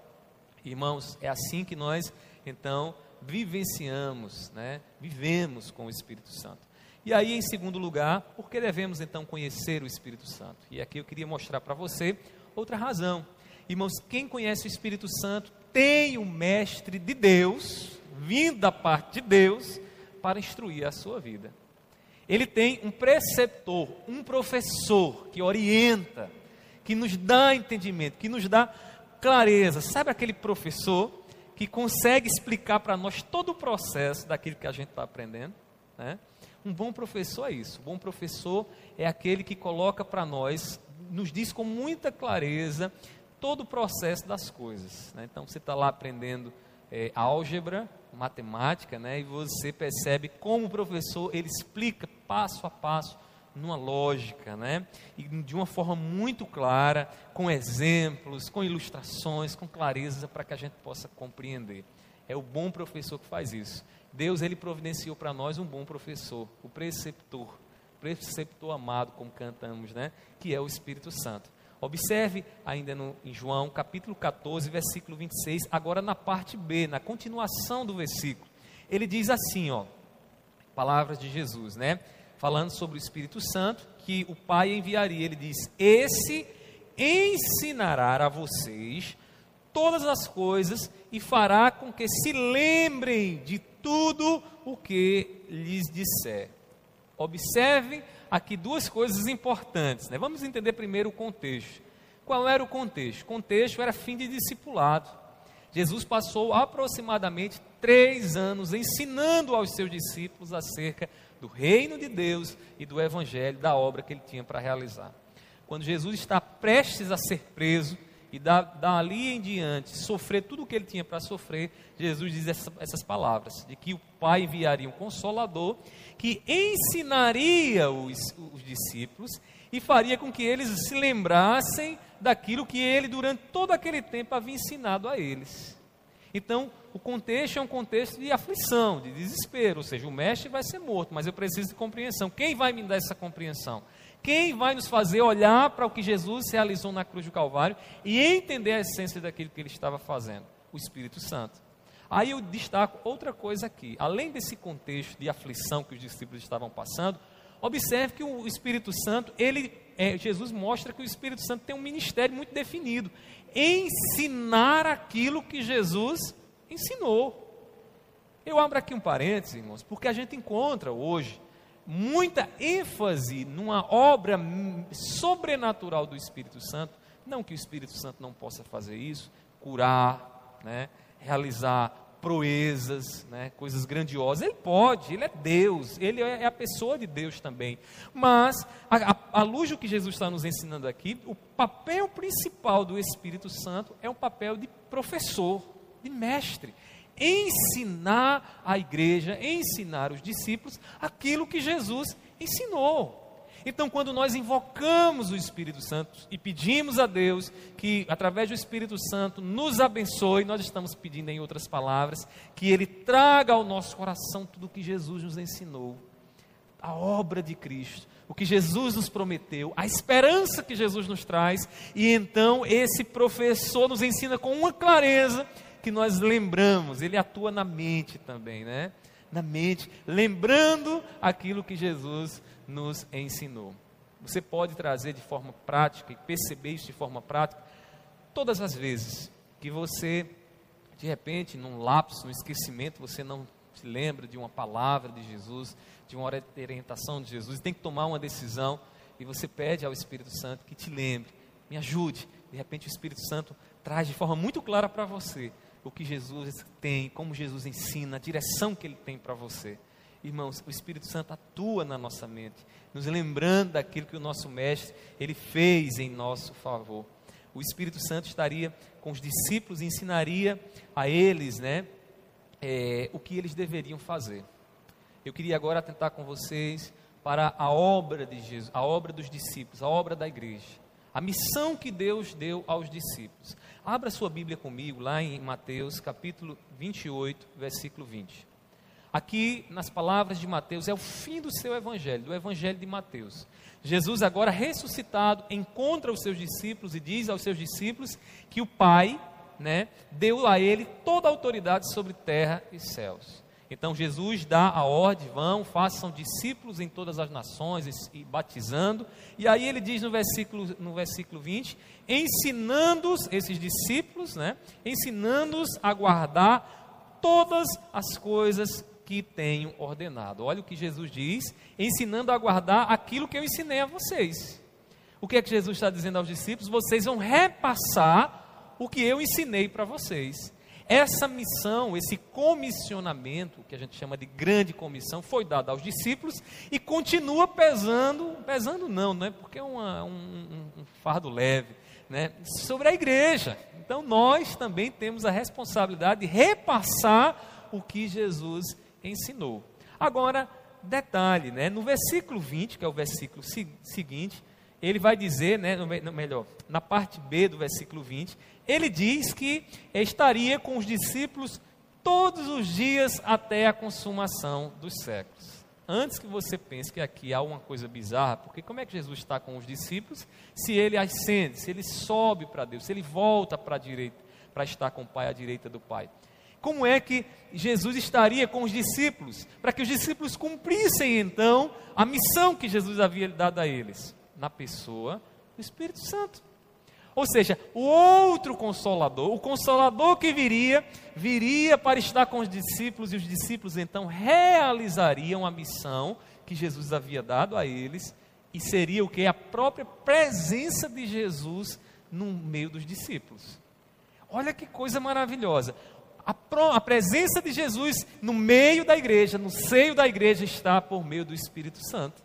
Irmãos, 0.64 1.18
é 1.22 1.28
assim 1.28 1.64
que 1.64 1.76
nós, 1.76 2.12
então, 2.46 2.96
vivenciamos, 3.22 4.50
né? 4.52 4.82
vivemos 5.00 5.72
com 5.72 5.86
o 5.86 5.90
Espírito 5.90 6.30
Santo. 6.42 6.68
E 7.06 7.14
aí, 7.14 7.34
em 7.34 7.42
segundo 7.42 7.80
lugar, 7.80 8.22
por 8.36 8.50
que 8.50 8.60
devemos 8.60 9.00
então 9.00 9.26
conhecer 9.26 9.82
o 9.82 9.86
Espírito 9.86 10.30
Santo? 10.30 10.68
E 10.70 10.82
aqui 10.82 11.00
eu 11.00 11.06
queria 11.06 11.26
mostrar 11.26 11.62
para 11.62 11.74
você 11.74 12.18
outra 12.56 12.76
razão. 12.76 13.26
Irmãos, 13.70 14.00
quem 14.10 14.28
conhece 14.28 14.66
o 14.66 14.68
Espírito 14.68 15.08
Santo 15.08 15.52
tem 15.72 16.18
o 16.18 16.26
mestre 16.26 16.98
de 16.98 17.14
Deus, 17.14 18.00
vindo 18.18 18.58
da 18.58 18.72
parte 18.72 19.22
de 19.22 19.28
Deus, 19.28 19.80
para 20.24 20.40
instruir 20.40 20.88
a 20.88 20.92
sua 20.92 21.20
vida. 21.20 21.54
Ele 22.28 22.48
tem 22.48 22.80
um 22.84 22.90
preceptor, 22.90 23.88
um 24.08 24.24
professor 24.24 25.28
que 25.28 25.40
orienta, 25.40 26.32
que 26.84 26.96
nos 26.96 27.16
dá 27.16 27.54
entendimento, 27.54 28.18
que 28.18 28.28
nos 28.28 28.50
dá 28.50 28.74
clareza. 29.22 29.82
Sabe 29.82 30.10
aquele 30.10 30.34
professor 30.34 31.12
que 31.56 31.68
consegue 31.68 32.28
explicar 32.28 32.80
para 32.80 32.98
nós 32.98 33.22
todo 33.22 33.50
o 33.50 33.56
processo 33.56 34.28
daquilo 34.28 34.56
que 34.56 34.66
a 34.66 34.72
gente 34.72 34.90
está 34.90 35.04
aprendendo? 35.04 35.54
Né? 35.96 36.18
Um 36.66 36.74
bom 36.74 36.92
professor 36.92 37.46
é 37.46 37.52
isso. 37.52 37.80
Um 37.82 37.84
bom 37.84 37.98
professor 38.00 38.66
é 38.98 39.06
aquele 39.06 39.44
que 39.44 39.56
coloca 39.56 40.04
para 40.04 40.26
nós, 40.26 40.80
nos 41.12 41.32
diz 41.32 41.54
com 41.54 41.64
muita 41.64 42.12
clareza 42.12 42.92
todo 43.40 43.62
o 43.62 43.66
processo 43.66 44.28
das 44.28 44.50
coisas. 44.50 45.14
Né? 45.14 45.28
Então 45.30 45.48
você 45.48 45.58
está 45.58 45.76
lá 45.76 45.88
aprendendo 45.88 46.54
é, 46.92 47.12
álgebra, 47.16 47.90
matemática, 48.14 48.98
né? 48.98 49.20
e 49.20 49.24
você 49.24 49.72
percebe 49.72 50.30
como 50.30 50.66
o 50.66 50.70
professor 50.70 51.34
ele 51.34 51.48
explica 51.48 52.08
passo 52.28 52.66
a 52.66 52.70
passo 52.70 53.18
numa 53.56 53.76
lógica, 53.76 54.56
né? 54.56 54.88
E 55.18 55.24
de 55.24 55.56
uma 55.56 55.66
forma 55.66 55.96
muito 55.96 56.46
clara, 56.46 57.10
com 57.34 57.50
exemplos, 57.50 58.50
com 58.50 58.64
ilustrações, 58.64 59.56
com 59.56 59.68
clareza 59.68 60.28
para 60.28 60.44
que 60.44 60.54
a 60.54 60.58
gente 60.58 60.74
possa 60.84 61.08
compreender. 61.08 61.84
É 62.28 62.36
o 62.36 62.42
bom 62.42 62.72
professor 62.72 63.18
que 63.20 63.26
faz 63.26 63.54
isso. 63.54 63.84
Deus 64.14 64.42
ele 64.42 64.56
providenciou 64.56 65.16
para 65.16 65.34
nós 65.34 65.58
um 65.58 65.66
bom 65.66 65.84
professor, 65.86 66.48
o 66.64 66.70
preceptor, 66.70 67.60
preceptor 68.00 68.72
amado, 68.72 69.12
como 69.14 69.32
cantamos, 69.32 69.94
né? 69.94 70.12
Que 70.40 70.54
é 70.54 70.60
o 70.60 70.68
Espírito 70.68 71.12
Santo. 71.12 71.52
Observe 71.82 72.44
ainda 72.66 72.94
no, 72.94 73.16
em 73.24 73.34
João, 73.34 73.70
capítulo 73.70 74.16
14, 74.16 74.70
versículo 74.70 75.16
26, 75.16 75.64
agora 75.72 76.02
na 76.02 76.14
parte 76.14 76.58
B, 76.58 76.88
na 76.88 77.00
continuação 77.00 77.86
do 77.86 77.96
versículo. 77.96 78.50
Ele 78.90 79.08
diz 79.08 79.30
assim, 79.30 79.72
ó, 79.72 79.86
palavras 80.76 81.18
de 81.18 81.30
Jesus, 81.30 81.76
né? 81.76 82.00
Falando 82.38 82.72
sobre 82.72 82.98
o 82.98 82.98
Espírito 82.98 83.40
Santo, 83.42 83.88
que 84.00 84.26
o 84.30 84.36
Pai 84.36 84.74
enviaria. 84.74 85.26
Ele 85.26 85.36
diz: 85.36 85.58
Esse 85.78 86.48
ensinará 86.98 88.26
a 88.26 88.30
vocês 88.30 89.18
todas 89.74 90.06
as 90.06 90.28
coisas 90.28 90.90
e 91.12 91.20
fará 91.20 91.70
com 91.72 91.92
que 91.92 92.08
se 92.08 92.32
lembrem 92.32 93.44
de 93.44 93.60
tudo 93.60 94.42
o 94.66 94.76
que 94.76 95.44
lhes 95.50 95.84
disser. 95.92 96.50
Observe 97.18 98.04
aqui 98.30 98.56
duas 98.56 98.90
coisas 98.90 99.28
importantes. 99.28 100.10
Né? 100.10 100.18
Vamos 100.18 100.44
entender 100.44 100.74
primeiro 100.74 101.10
o 101.10 101.12
contexto. 101.12 101.82
Qual 102.26 102.48
era 102.48 102.64
o 102.64 102.68
contexto? 102.68 103.24
O 103.24 103.26
contexto 103.26 103.82
era 103.82 103.92
fim 103.92 104.16
de 104.16 104.28
discipulado. 104.28 105.10
Jesus 105.72 106.04
passou 106.04 106.54
aproximadamente 106.54 107.62
três 107.80 108.36
anos 108.36 108.74
ensinando 108.74 109.56
aos 109.56 109.76
seus 109.76 109.90
discípulos 109.90 110.52
acerca 110.54 111.10
do 111.40 111.48
reino 111.48 111.98
de 111.98 112.10
Deus 112.10 112.58
e 112.78 112.86
do 112.86 113.00
evangelho, 113.00 113.60
da 113.60 113.76
obra 113.76 114.02
que 114.02 114.14
ele 114.14 114.22
tinha 114.26 114.44
para 114.44 114.60
realizar. 114.60 115.14
Quando 115.68 115.84
Jesus 115.84 116.20
está 116.20 116.42
prestes 116.42 117.12
a 117.12 117.18
ser 117.18 117.40
preso, 117.56 117.98
e 118.32 118.38
da, 118.38 118.62
dali 118.62 119.36
em 119.36 119.42
diante 119.42 119.90
sofrer 119.98 120.44
tudo 120.44 120.64
o 120.64 120.66
que 120.66 120.76
ele 120.76 120.86
tinha 120.86 121.04
para 121.04 121.20
sofrer, 121.20 121.72
Jesus 121.98 122.32
diz 122.32 122.48
essa, 122.48 122.72
essas 122.80 123.04
palavras: 123.04 123.66
de 123.68 123.76
que 123.76 123.94
o 123.94 124.02
Pai 124.20 124.44
enviaria 124.44 124.88
um 124.88 124.92
consolador 124.92 125.78
que 126.18 126.42
ensinaria 126.48 127.90
os, 127.90 128.20
os 128.54 128.64
discípulos 128.64 129.32
e 129.72 129.80
faria 129.80 130.18
com 130.18 130.32
que 130.32 130.44
eles 130.44 130.88
se 130.88 130.96
lembrassem 130.96 131.98
daquilo 132.20 132.66
que 132.66 132.80
ele, 132.80 133.08
durante 133.08 133.42
todo 133.52 133.72
aquele 133.72 134.02
tempo, 134.02 134.36
havia 134.36 134.56
ensinado 134.56 135.08
a 135.08 135.18
eles. 135.18 135.79
Então, 136.34 136.72
o 136.94 137.00
contexto 137.00 137.58
é 137.58 137.62
um 137.62 137.68
contexto 137.68 138.20
de 138.20 138.32
aflição, 138.32 139.02
de 139.02 139.12
desespero, 139.12 139.80
ou 139.80 139.84
seja, 139.84 140.08
o 140.08 140.12
mestre 140.12 140.50
vai 140.50 140.64
ser 140.64 140.80
morto, 140.80 141.14
mas 141.14 141.26
eu 141.26 141.34
preciso 141.34 141.70
de 141.70 141.76
compreensão. 141.76 142.30
Quem 142.30 142.56
vai 142.56 142.72
me 142.72 142.84
dar 142.84 142.98
essa 142.98 143.16
compreensão? 143.16 143.84
Quem 144.22 144.56
vai 144.56 144.76
nos 144.76 144.88
fazer 144.88 145.22
olhar 145.22 145.70
para 145.72 145.86
o 145.86 145.90
que 145.90 146.02
Jesus 146.02 146.52
realizou 146.52 146.92
na 146.92 147.06
cruz 147.06 147.26
do 147.26 147.32
Calvário 147.32 147.76
e 148.04 148.20
entender 148.20 148.74
a 148.74 148.80
essência 148.82 149.22
daquilo 149.22 149.50
que 149.50 149.62
ele 149.62 149.70
estava 149.70 149.98
fazendo? 149.98 150.46
O 150.72 150.78
Espírito 150.78 151.20
Santo. 151.20 151.60
Aí 152.10 152.32
eu 152.32 152.42
destaco 152.42 153.00
outra 153.08 153.32
coisa 153.32 153.68
aqui. 153.68 153.96
Além 154.00 154.32
desse 154.32 154.56
contexto 154.56 155.18
de 155.20 155.30
aflição 155.30 155.84
que 155.84 155.94
os 155.94 156.02
discípulos 156.02 156.42
estavam 156.42 156.70
passando, 156.70 157.20
observe 157.62 158.16
que 158.16 158.24
o 158.24 158.48
Espírito 158.48 158.92
Santo, 159.04 159.34
ele, 159.38 159.72
é, 159.98 160.18
Jesus 160.18 160.52
mostra 160.52 160.94
que 160.94 161.02
o 161.02 161.06
Espírito 161.06 161.42
Santo 161.46 161.66
tem 161.66 161.76
um 161.76 161.82
ministério 161.82 162.36
muito 162.36 162.54
definido: 162.54 163.12
ensinar 163.56 164.86
aquilo 164.86 165.44
que 165.44 165.62
Jesus 165.62 166.36
ensinou. 166.70 167.46
Eu 168.46 168.58
abro 168.58 168.78
aqui 168.78 168.94
um 168.94 169.00
parênteses, 169.00 169.56
irmãos, 169.56 169.84
porque 169.84 170.08
a 170.08 170.14
gente 170.14 170.36
encontra 170.36 170.92
hoje 170.92 171.40
muita 171.86 172.48
ênfase 172.60 173.46
numa 173.46 173.86
obra 173.94 174.40
sobrenatural 174.92 176.06
do 176.06 176.16
Espírito 176.16 176.62
Santo. 176.62 176.94
Não 177.26 177.44
que 177.44 177.54
o 177.54 177.56
Espírito 177.56 177.94
Santo 178.00 178.22
não 178.22 178.32
possa 178.32 178.64
fazer 178.64 178.96
isso, 178.96 179.32
curar, 179.60 180.60
né, 180.64 180.90
realizar 181.20 182.09
proezas, 182.22 183.26
né, 183.30 183.52
coisas 183.58 183.86
grandiosas. 183.86 184.44
Ele 184.44 184.54
pode, 184.56 185.14
ele 185.14 185.24
é 185.24 185.30
Deus, 185.30 185.98
ele 186.00 186.22
é 186.22 186.46
a 186.46 186.52
pessoa 186.52 186.98
de 186.98 187.08
Deus 187.08 187.40
também. 187.40 187.78
Mas, 188.14 188.56
à 188.90 189.44
luz 189.44 189.70
do 189.70 189.78
que 189.78 189.88
Jesus 189.88 190.16
está 190.16 190.30
nos 190.30 190.46
ensinando 190.46 190.88
aqui, 190.88 191.20
o 191.26 191.36
papel 191.36 192.08
principal 192.08 192.84
do 192.86 192.98
Espírito 192.98 193.50
Santo 193.50 193.96
é 194.02 194.10
um 194.10 194.16
papel 194.16 194.58
de 194.58 194.68
professor, 194.90 195.64
de 196.04 196.10
mestre 196.10 196.74
ensinar 197.20 198.62
a 198.64 198.78
igreja, 198.78 199.38
ensinar 199.42 200.12
os 200.12 200.22
discípulos 200.22 200.80
aquilo 201.02 201.46
que 201.46 201.60
Jesus 201.60 202.16
ensinou. 202.40 203.19
Então, 203.66 203.90
quando 203.90 204.14
nós 204.14 204.36
invocamos 204.36 205.32
o 205.32 205.36
Espírito 205.36 205.82
Santo 205.82 206.28
e 206.32 206.38
pedimos 206.38 207.00
a 207.00 207.06
Deus 207.06 207.52
que, 207.78 208.06
através 208.10 208.50
do 208.50 208.56
Espírito 208.56 208.98
Santo, 208.98 209.42
nos 209.42 209.80
abençoe, 209.80 210.46
nós 210.46 210.62
estamos 210.62 210.96
pedindo, 210.96 211.30
em 211.30 211.40
outras 211.40 211.68
palavras, 211.68 212.28
que 212.56 212.72
Ele 212.72 212.86
traga 212.86 213.54
ao 213.54 213.64
nosso 213.64 213.96
coração 213.96 214.46
tudo 214.46 214.66
o 214.66 214.70
que 214.70 214.82
Jesus 214.82 215.24
nos 215.24 215.38
ensinou, 215.38 215.98
a 216.82 216.94
obra 216.94 217.44
de 217.44 217.56
Cristo, 217.56 218.08
o 218.28 218.34
que 218.34 218.46
Jesus 218.46 218.96
nos 218.96 219.10
prometeu, 219.10 219.74
a 219.76 219.86
esperança 219.86 220.64
que 220.64 220.76
Jesus 220.76 221.08
nos 221.08 221.26
traz, 221.26 221.68
e 221.96 222.14
então 222.14 222.66
esse 222.66 223.04
professor 223.04 223.90
nos 223.90 224.02
ensina 224.02 224.38
com 224.38 224.54
uma 224.54 224.72
clareza 224.72 225.46
que 225.82 225.92
nós 225.92 226.20
lembramos, 226.20 227.02
ele 227.02 227.18
atua 227.18 227.52
na 227.52 227.64
mente 227.64 228.18
também, 228.18 228.64
né? 228.64 228.92
Na 229.32 229.42
mente, 229.42 229.90
lembrando 230.08 231.04
aquilo 231.22 231.64
que 231.64 231.76
Jesus 231.76 232.42
nos 232.70 233.06
ensinou. 233.12 233.74
Você 234.22 234.42
pode 234.42 234.76
trazer 234.76 235.14
de 235.14 235.22
forma 235.22 235.54
prática 235.66 236.14
e 236.14 236.16
perceber 236.16 236.72
isso 236.72 236.86
de 236.86 236.94
forma 236.94 237.22
prática 237.22 237.62
todas 238.34 238.62
as 238.62 238.74
vezes 238.74 239.32
que 239.60 239.70
você, 239.70 240.26
de 240.98 241.08
repente, 241.08 241.58
num 241.58 241.80
lapso, 241.80 242.26
num 242.26 242.32
esquecimento, 242.32 243.02
você 243.02 243.24
não 243.24 243.48
se 243.74 243.86
lembra 243.86 244.28
de 244.28 244.38
uma 244.38 244.50
palavra 244.50 245.12
de 245.12 245.24
Jesus, 245.24 245.76
de 246.08 246.16
uma 246.16 246.26
orientação 246.26 247.22
de 247.22 247.30
Jesus, 247.30 247.60
tem 247.60 247.74
que 247.74 247.82
tomar 247.82 248.06
uma 248.06 248.20
decisão 248.20 248.80
e 249.20 249.26
você 249.26 249.48
pede 249.48 249.86
ao 249.86 249.92
Espírito 249.92 250.30
Santo 250.40 250.66
que 250.66 250.76
te 250.76 250.90
lembre, 250.90 251.32
me 251.70 251.78
ajude. 251.78 252.28
De 252.52 252.58
repente, 252.58 252.88
o 252.88 252.90
Espírito 252.90 253.22
Santo 253.28 253.56
traz 253.84 254.08
de 254.08 254.14
forma 254.14 254.36
muito 254.36 254.62
clara 254.62 254.88
para 254.88 255.06
você 255.06 255.52
o 255.84 255.92
que 255.92 256.04
Jesus 256.04 256.66
tem, 256.82 257.10
como 257.10 257.34
Jesus 257.34 257.66
ensina, 257.66 258.18
a 258.18 258.20
direção 258.20 258.76
que 258.76 258.86
ele 258.88 258.96
tem 258.96 259.18
para 259.18 259.34
você. 259.34 259.78
Irmãos, 260.24 260.62
o 260.68 260.70
Espírito 260.70 261.08
Santo 261.08 261.32
atua 261.32 261.86
na 261.86 261.98
nossa 261.98 262.28
mente, 262.28 262.66
nos 262.94 263.06
lembrando 263.06 263.74
daquilo 263.74 264.06
que 264.06 264.18
o 264.18 264.20
nosso 264.20 264.50
mestre 264.50 264.94
ele 265.18 265.34
fez 265.34 265.98
em 265.98 266.10
nosso 266.10 266.54
favor. 266.54 267.06
O 267.54 267.62
Espírito 267.62 268.00
Santo 268.06 268.28
estaria 268.28 268.74
com 269.00 269.12
os 269.12 269.22
discípulos 269.22 269.82
e 269.82 269.86
ensinaria 269.86 270.60
a 270.94 271.08
eles, 271.08 271.60
né, 271.60 271.88
é, 272.62 273.10
o 273.14 273.20
que 273.20 273.38
eles 273.38 273.56
deveriam 273.56 273.98
fazer. 273.98 274.44
Eu 275.24 275.32
queria 275.32 275.56
agora 275.56 275.80
atentar 275.80 276.12
com 276.12 276.26
vocês 276.26 276.94
para 277.24 277.54
a 277.58 277.72
obra 277.72 278.26
de 278.26 278.42
Jesus, 278.42 278.72
a 278.74 278.84
obra 278.84 279.14
dos 279.14 279.30
discípulos, 279.30 279.82
a 279.82 279.88
obra 279.88 280.16
da 280.16 280.28
igreja, 280.28 280.68
a 281.14 281.22
missão 281.22 281.78
que 281.78 281.92
Deus 281.92 282.34
deu 282.34 282.64
aos 282.68 282.90
discípulos. 282.90 283.56
Abra 283.86 284.10
sua 284.10 284.30
Bíblia 284.30 284.58
comigo 284.58 285.00
lá 285.00 285.22
em 285.24 285.40
Mateus 285.40 286.02
capítulo 286.02 286.58
28, 286.78 287.48
versículo 287.58 288.06
20. 288.06 288.49
Aqui, 289.12 289.66
nas 289.70 289.90
palavras 289.90 290.40
de 290.40 290.46
Mateus, 290.46 290.88
é 290.88 290.94
o 290.94 290.98
fim 290.98 291.42
do 291.42 291.52
seu 291.52 291.76
evangelho, 291.76 292.26
do 292.26 292.34
evangelho 292.34 292.78
de 292.78 292.86
Mateus. 292.86 293.48
Jesus, 293.84 294.22
agora 294.22 294.52
ressuscitado, 294.52 295.44
encontra 295.50 296.12
os 296.12 296.22
seus 296.22 296.38
discípulos 296.38 296.94
e 296.94 297.00
diz 297.00 297.30
aos 297.30 297.42
seus 297.42 297.58
discípulos 297.58 298.20
que 298.50 298.62
o 298.62 298.66
Pai 298.66 299.20
né, 299.60 299.88
deu 300.12 300.46
a 300.46 300.60
ele 300.60 300.86
toda 301.04 301.28
a 301.28 301.32
autoridade 301.32 301.92
sobre 301.94 302.14
terra 302.14 302.62
e 302.72 302.80
céus. 302.80 303.44
Então 303.72 303.94
Jesus 303.94 304.46
dá 304.46 304.68
a 304.70 304.84
ordem, 304.84 305.30
vão, 305.30 305.64
façam 305.64 306.10
discípulos 306.10 306.80
em 306.80 306.90
todas 306.90 307.20
as 307.20 307.30
nações 307.30 308.10
e, 308.12 308.24
batizando. 308.24 309.06
E 309.38 309.48
aí 309.48 309.68
ele 309.68 309.80
diz 309.80 310.02
no 310.02 310.10
versículo, 310.10 310.76
no 310.80 310.94
versículo 310.96 311.40
20, 311.40 311.78
ensinando-os, 312.08 313.28
esses 313.32 313.60
discípulos, 313.60 314.36
né, 314.36 314.58
ensinando-os 314.84 315.70
a 315.84 315.94
guardar 315.94 317.20
todas 317.22 317.68
as 317.94 318.18
coisas 318.18 318.84
que 319.10 319.24
tenho 319.24 319.74
ordenado. 319.80 320.46
Olha 320.46 320.60
o 320.60 320.64
que 320.64 320.76
Jesus 320.76 321.10
diz, 321.10 321.44
ensinando 321.80 322.32
a 322.32 322.38
guardar 322.38 322.92
aquilo 322.92 323.28
que 323.28 323.36
eu 323.36 323.44
ensinei 323.44 323.80
a 323.80 323.88
vocês. 323.88 324.62
O 325.20 325.28
que 325.28 325.36
é 325.36 325.42
que 325.42 325.50
Jesus 325.50 325.78
está 325.78 325.90
dizendo 325.90 326.20
aos 326.20 326.28
discípulos? 326.28 326.70
Vocês 326.70 327.06
vão 327.06 327.18
repassar 327.18 328.76
o 328.78 328.88
que 328.88 329.02
eu 329.02 329.20
ensinei 329.20 329.68
para 329.68 329.84
vocês. 329.84 330.54
Essa 330.88 331.28
missão, 331.28 331.98
esse 331.98 332.18
comissionamento, 332.18 333.66
que 333.68 333.74
a 333.74 333.80
gente 333.80 333.96
chama 333.98 334.16
de 334.16 334.28
grande 334.28 334.74
comissão, 334.74 335.24
foi 335.24 335.44
dado 335.44 335.72
aos 335.72 335.82
discípulos 335.82 336.36
e 336.72 336.78
continua 336.78 337.48
pesando, 337.48 338.38
pesando 338.46 338.88
não, 338.88 339.16
não 339.16 339.26
é 339.26 339.32
porque 339.32 339.58
é 339.58 339.64
uma, 339.64 340.04
um, 340.04 340.70
um 340.78 340.86
fardo 341.02 341.30
leve, 341.30 341.76
né, 342.08 342.32
sobre 342.60 342.88
a 342.88 342.94
igreja. 342.94 343.58
Então 343.80 344.04
nós 344.04 344.56
também 344.56 344.92
temos 344.92 345.26
a 345.26 345.32
responsabilidade 345.32 346.22
de 346.22 346.28
repassar 346.28 347.70
o 347.72 347.82
que 347.82 348.08
Jesus 348.08 348.66
ensinou. 348.68 348.89
Agora, 350.00 350.48
detalhe, 350.82 351.52
né, 351.52 351.70
no 351.70 351.82
versículo 351.82 352.40
20, 352.40 352.78
que 352.78 352.86
é 352.86 352.88
o 352.88 352.94
versículo 352.94 353.44
se, 353.44 353.68
seguinte, 353.84 354.44
ele 354.82 355.00
vai 355.00 355.16
dizer, 355.16 355.60
né, 355.60 355.76
no, 355.76 355.86
no, 355.86 356.14
melhor, 356.14 356.46
na 356.68 356.80
parte 356.80 357.20
B 357.20 357.48
do 357.48 357.58
versículo 357.58 358.02
20, 358.02 358.38
ele 358.68 358.90
diz 358.90 359.34
que 359.34 359.66
estaria 359.94 360.58
com 360.58 360.78
os 360.78 360.86
discípulos 360.86 361.60
todos 362.04 362.48
os 362.48 362.68
dias 362.68 363.22
até 363.26 363.68
a 363.68 363.74
consumação 363.74 364.74
dos 364.80 364.94
séculos. 365.04 365.60
Antes 365.92 366.20
que 366.20 366.28
você 366.28 366.58
pense 366.58 366.94
que 366.94 367.02
aqui 367.02 367.34
há 367.34 367.42
uma 367.42 367.60
coisa 367.60 367.88
bizarra, 367.88 368.38
porque 368.38 368.62
como 368.62 368.80
é 368.80 368.86
que 368.86 368.92
Jesus 368.92 369.20
está 369.20 369.40
com 369.40 369.58
os 369.58 369.66
discípulos 369.66 370.28
se 370.54 370.74
ele 370.74 370.96
ascende, 370.96 371.60
se 371.60 371.72
ele 371.72 371.84
sobe 371.84 372.46
para 372.46 372.64
Deus, 372.64 372.86
se 372.86 372.94
ele 372.94 373.02
volta 373.02 373.58
para 373.58 373.76
a 373.76 373.80
direita, 373.80 374.16
para 374.54 374.64
estar 374.64 374.92
com 374.92 375.02
o 375.02 375.08
Pai 375.08 375.28
à 375.28 375.34
direita 375.34 375.68
do 375.68 375.80
Pai? 375.80 376.08
Como 376.62 376.86
é 376.86 377.00
que 377.00 377.26
Jesus 377.54 377.96
estaria 377.96 378.48
com 378.48 378.64
os 378.64 378.72
discípulos, 378.72 379.48
para 379.62 379.72
que 379.72 379.82
os 379.82 379.88
discípulos 379.88 380.36
cumprissem 380.36 381.20
então 381.20 381.72
a 381.96 382.06
missão 382.06 382.56
que 382.56 382.68
Jesus 382.68 383.00
havia 383.00 383.28
dado 383.28 383.60
a 383.60 383.68
eles? 383.68 384.16
Na 384.38 384.50
pessoa 384.50 385.22
do 385.56 385.62
Espírito 385.62 386.00
Santo. 386.00 386.42
Ou 387.16 387.26
seja, 387.28 387.60
o 387.74 387.82
outro 387.82 388.56
consolador, 388.56 389.34
o 389.34 389.40
consolador 389.40 390.16
que 390.18 390.32
viria, 390.32 390.86
viria 391.16 391.78
para 391.78 392.00
estar 392.00 392.26
com 392.28 392.40
os 392.40 392.48
discípulos 392.48 393.12
e 393.12 393.18
os 393.18 393.24
discípulos 393.24 393.76
então 393.76 394.06
realizariam 394.06 395.46
a 395.46 395.52
missão 395.52 396.16
que 396.46 396.56
Jesus 396.56 396.94
havia 396.94 397.22
dado 397.22 397.58
a 397.58 397.66
eles 397.66 398.16
e 398.54 398.60
seria 398.60 399.04
o 399.04 399.10
que? 399.10 399.26
A 399.26 399.34
própria 399.34 399.86
presença 399.86 400.88
de 400.88 401.06
Jesus 401.06 401.80
no 402.12 402.26
meio 402.26 402.70
dos 402.70 402.86
discípulos. 402.86 403.60
Olha 404.30 404.54
que 404.54 404.66
coisa 404.66 405.00
maravilhosa. 405.00 405.76
A, 406.32 406.82
presença 406.82 407.42
de 407.42 407.52
Jesus 407.52 408.06
no 408.22 408.34
meio 408.34 408.86
da 408.86 408.98
igreja, 408.98 409.38
no 409.38 409.50
seio 409.50 409.96
da 409.96 410.08
igreja, 410.08 410.44
está 410.44 410.80
por 410.80 411.04
meio 411.04 411.26
do 411.26 411.34
Espírito 411.34 411.80
Santo 411.90 412.22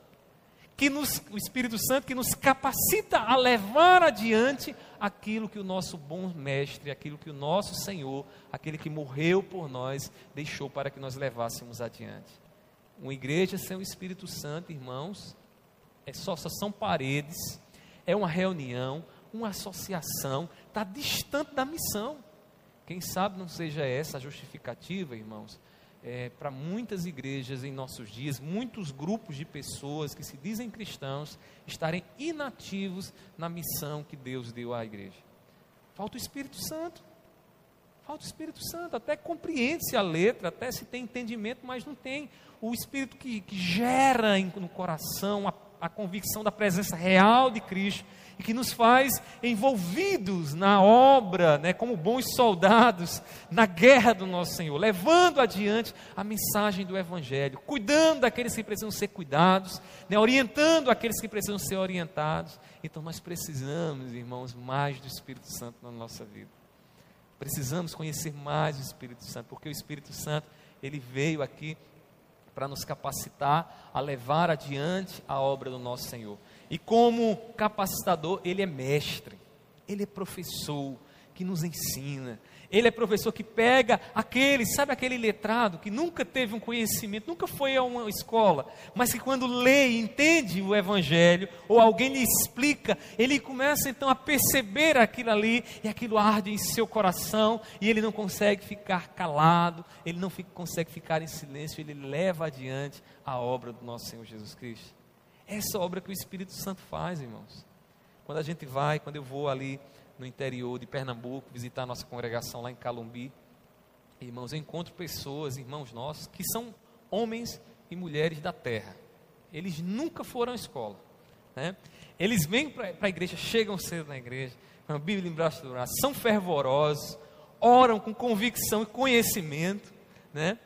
que 0.76 0.90
nos, 0.90 1.22
o 1.30 1.36
Espírito 1.36 1.78
Santo 1.78 2.06
que 2.06 2.14
nos 2.14 2.34
capacita 2.34 3.18
a 3.18 3.36
levar 3.36 4.02
adiante 4.02 4.74
aquilo 4.98 5.48
que 5.48 5.58
o 5.58 5.64
nosso 5.64 5.96
bom 5.96 6.32
mestre, 6.34 6.90
aquilo 6.90 7.18
que 7.18 7.30
o 7.30 7.34
nosso 7.34 7.74
Senhor, 7.74 8.26
aquele 8.50 8.78
que 8.78 8.90
morreu 8.90 9.42
por 9.42 9.68
nós, 9.68 10.10
deixou 10.34 10.68
para 10.68 10.90
que 10.90 10.98
nós 10.98 11.14
levássemos 11.14 11.80
adiante. 11.80 12.32
Uma 13.00 13.14
igreja 13.14 13.56
sem 13.56 13.76
o 13.76 13.82
Espírito 13.82 14.26
Santo, 14.26 14.72
irmãos, 14.72 15.36
é 16.06 16.12
só, 16.12 16.34
só 16.36 16.48
são 16.48 16.72
paredes, 16.72 17.36
é 18.06 18.14
uma 18.14 18.28
reunião, 18.28 19.04
uma 19.32 19.48
associação, 19.48 20.48
está 20.68 20.84
distante 20.84 21.54
da 21.54 21.64
missão. 21.64 22.18
Quem 22.86 23.00
sabe 23.00 23.38
não 23.38 23.48
seja 23.48 23.84
essa 23.84 24.18
a 24.18 24.20
justificativa, 24.20 25.16
irmãos, 25.16 25.58
é, 26.02 26.28
para 26.28 26.50
muitas 26.50 27.06
igrejas 27.06 27.64
em 27.64 27.72
nossos 27.72 28.10
dias, 28.10 28.38
muitos 28.38 28.90
grupos 28.90 29.36
de 29.36 29.44
pessoas 29.46 30.14
que 30.14 30.22
se 30.22 30.36
dizem 30.36 30.70
cristãos 30.70 31.38
estarem 31.66 32.04
inativos 32.18 33.12
na 33.38 33.48
missão 33.48 34.04
que 34.04 34.16
Deus 34.16 34.52
deu 34.52 34.74
à 34.74 34.84
igreja. 34.84 35.16
Falta 35.94 36.16
o 36.16 36.20
Espírito 36.20 36.56
Santo. 36.68 37.02
Falta 38.06 38.22
o 38.22 38.26
Espírito 38.26 38.60
Santo. 38.68 38.96
Até 38.96 39.16
compreende-se 39.16 39.96
a 39.96 40.02
letra, 40.02 40.48
até 40.48 40.70
se 40.70 40.84
tem 40.84 41.04
entendimento, 41.04 41.60
mas 41.64 41.86
não 41.86 41.94
tem 41.94 42.28
o 42.60 42.74
Espírito 42.74 43.16
que, 43.16 43.40
que 43.40 43.56
gera 43.56 44.38
no 44.38 44.68
coração 44.68 45.48
a, 45.48 45.54
a 45.80 45.88
convicção 45.88 46.44
da 46.44 46.52
presença 46.52 46.94
real 46.94 47.50
de 47.50 47.62
Cristo 47.62 48.04
e 48.38 48.42
que 48.42 48.54
nos 48.54 48.72
faz 48.72 49.12
envolvidos 49.42 50.54
na 50.54 50.82
obra, 50.82 51.58
né, 51.58 51.72
como 51.72 51.96
bons 51.96 52.34
soldados 52.34 53.22
na 53.50 53.66
guerra 53.66 54.12
do 54.12 54.26
nosso 54.26 54.54
Senhor, 54.54 54.76
levando 54.76 55.40
adiante 55.40 55.94
a 56.16 56.24
mensagem 56.24 56.84
do 56.84 56.96
Evangelho, 56.96 57.58
cuidando 57.66 58.20
daqueles 58.20 58.54
que 58.54 58.64
precisam 58.64 58.90
ser 58.90 59.08
cuidados, 59.08 59.80
né, 60.08 60.18
orientando 60.18 60.90
aqueles 60.90 61.20
que 61.20 61.28
precisam 61.28 61.58
ser 61.58 61.76
orientados. 61.76 62.58
Então 62.82 63.02
nós 63.02 63.20
precisamos, 63.20 64.12
irmãos, 64.12 64.54
mais 64.54 64.98
do 65.00 65.06
Espírito 65.06 65.50
Santo 65.50 65.76
na 65.82 65.90
nossa 65.90 66.24
vida. 66.24 66.50
Precisamos 67.38 67.94
conhecer 67.94 68.32
mais 68.32 68.78
o 68.78 68.82
Espírito 68.82 69.24
Santo, 69.24 69.46
porque 69.48 69.68
o 69.68 69.72
Espírito 69.72 70.12
Santo 70.12 70.46
ele 70.82 70.98
veio 70.98 71.42
aqui 71.42 71.76
para 72.54 72.68
nos 72.68 72.84
capacitar 72.84 73.90
a 73.92 74.00
levar 74.00 74.50
adiante 74.50 75.22
a 75.26 75.40
obra 75.40 75.70
do 75.70 75.78
nosso 75.78 76.04
Senhor. 76.04 76.38
E 76.70 76.78
como 76.78 77.36
capacitador, 77.56 78.40
ele 78.44 78.62
é 78.62 78.66
mestre, 78.66 79.38
ele 79.88 80.04
é 80.04 80.06
professor 80.06 80.96
que 81.34 81.44
nos 81.44 81.64
ensina. 81.64 82.38
Ele 82.70 82.88
é 82.88 82.90
professor 82.90 83.32
que 83.32 83.44
pega 83.44 84.00
aquele, 84.14 84.66
sabe 84.66 84.92
aquele 84.92 85.16
letrado 85.16 85.78
que 85.78 85.90
nunca 85.90 86.24
teve 86.24 86.54
um 86.54 86.60
conhecimento, 86.60 87.28
nunca 87.28 87.46
foi 87.46 87.76
a 87.76 87.82
uma 87.82 88.08
escola, 88.08 88.66
mas 88.94 89.12
que 89.12 89.20
quando 89.20 89.46
lê 89.46 89.88
e 89.88 90.00
entende 90.00 90.62
o 90.62 90.74
evangelho, 90.74 91.48
ou 91.68 91.80
alguém 91.80 92.08
lhe 92.08 92.22
explica, 92.22 92.98
ele 93.18 93.38
começa 93.38 93.88
então 93.88 94.08
a 94.08 94.14
perceber 94.14 94.96
aquilo 94.96 95.30
ali, 95.30 95.64
e 95.84 95.88
aquilo 95.88 96.18
arde 96.18 96.50
em 96.50 96.58
seu 96.58 96.86
coração, 96.86 97.60
e 97.80 97.88
ele 97.88 98.00
não 98.00 98.10
consegue 98.10 98.64
ficar 98.64 99.08
calado, 99.08 99.84
ele 100.04 100.18
não 100.18 100.30
fica, 100.30 100.50
consegue 100.52 100.90
ficar 100.90 101.22
em 101.22 101.26
silêncio, 101.26 101.80
ele 101.80 101.94
leva 101.94 102.46
adiante 102.46 103.02
a 103.24 103.38
obra 103.38 103.72
do 103.72 103.84
nosso 103.84 104.06
Senhor 104.06 104.24
Jesus 104.24 104.54
Cristo. 104.54 104.94
Essa 105.46 105.78
obra 105.78 106.00
que 106.00 106.10
o 106.10 106.12
Espírito 106.12 106.52
Santo 106.52 106.80
faz, 106.82 107.20
irmãos. 107.20 107.64
Quando 108.24 108.38
a 108.38 108.42
gente 108.42 108.64
vai, 108.64 108.98
quando 108.98 109.16
eu 109.16 109.22
vou 109.22 109.48
ali 109.48 109.78
no 110.18 110.26
interior 110.26 110.78
de 110.78 110.86
Pernambuco, 110.86 111.48
visitar 111.52 111.82
a 111.82 111.86
nossa 111.86 112.06
congregação 112.06 112.62
lá 112.62 112.70
em 112.70 112.74
Calumbi, 112.74 113.32
irmãos, 114.20 114.52
eu 114.52 114.58
encontro 114.58 114.94
pessoas, 114.94 115.56
irmãos 115.56 115.92
nossos, 115.92 116.26
que 116.26 116.44
são 116.44 116.74
homens 117.10 117.60
e 117.90 117.96
mulheres 117.96 118.40
da 118.40 118.52
terra. 118.52 118.96
Eles 119.52 119.80
nunca 119.80 120.24
foram 120.24 120.52
à 120.52 120.54
escola. 120.54 120.96
Né? 121.54 121.76
Eles 122.18 122.46
vêm 122.46 122.70
para 122.70 122.94
a 123.00 123.08
igreja, 123.08 123.36
chegam 123.36 123.78
cedo 123.78 124.08
na 124.08 124.16
igreja, 124.16 124.54
com 124.86 124.94
a 124.94 124.98
Bíblia 124.98 125.30
embaixo 125.30 125.62
do 125.62 125.70
braço, 125.70 125.92
são 126.00 126.12
fervorosos, 126.12 127.18
oram 127.60 127.98
com 127.98 128.14
convicção 128.14 128.82
e 128.82 128.86
conhecimento, 128.86 129.92
né? 130.32 130.58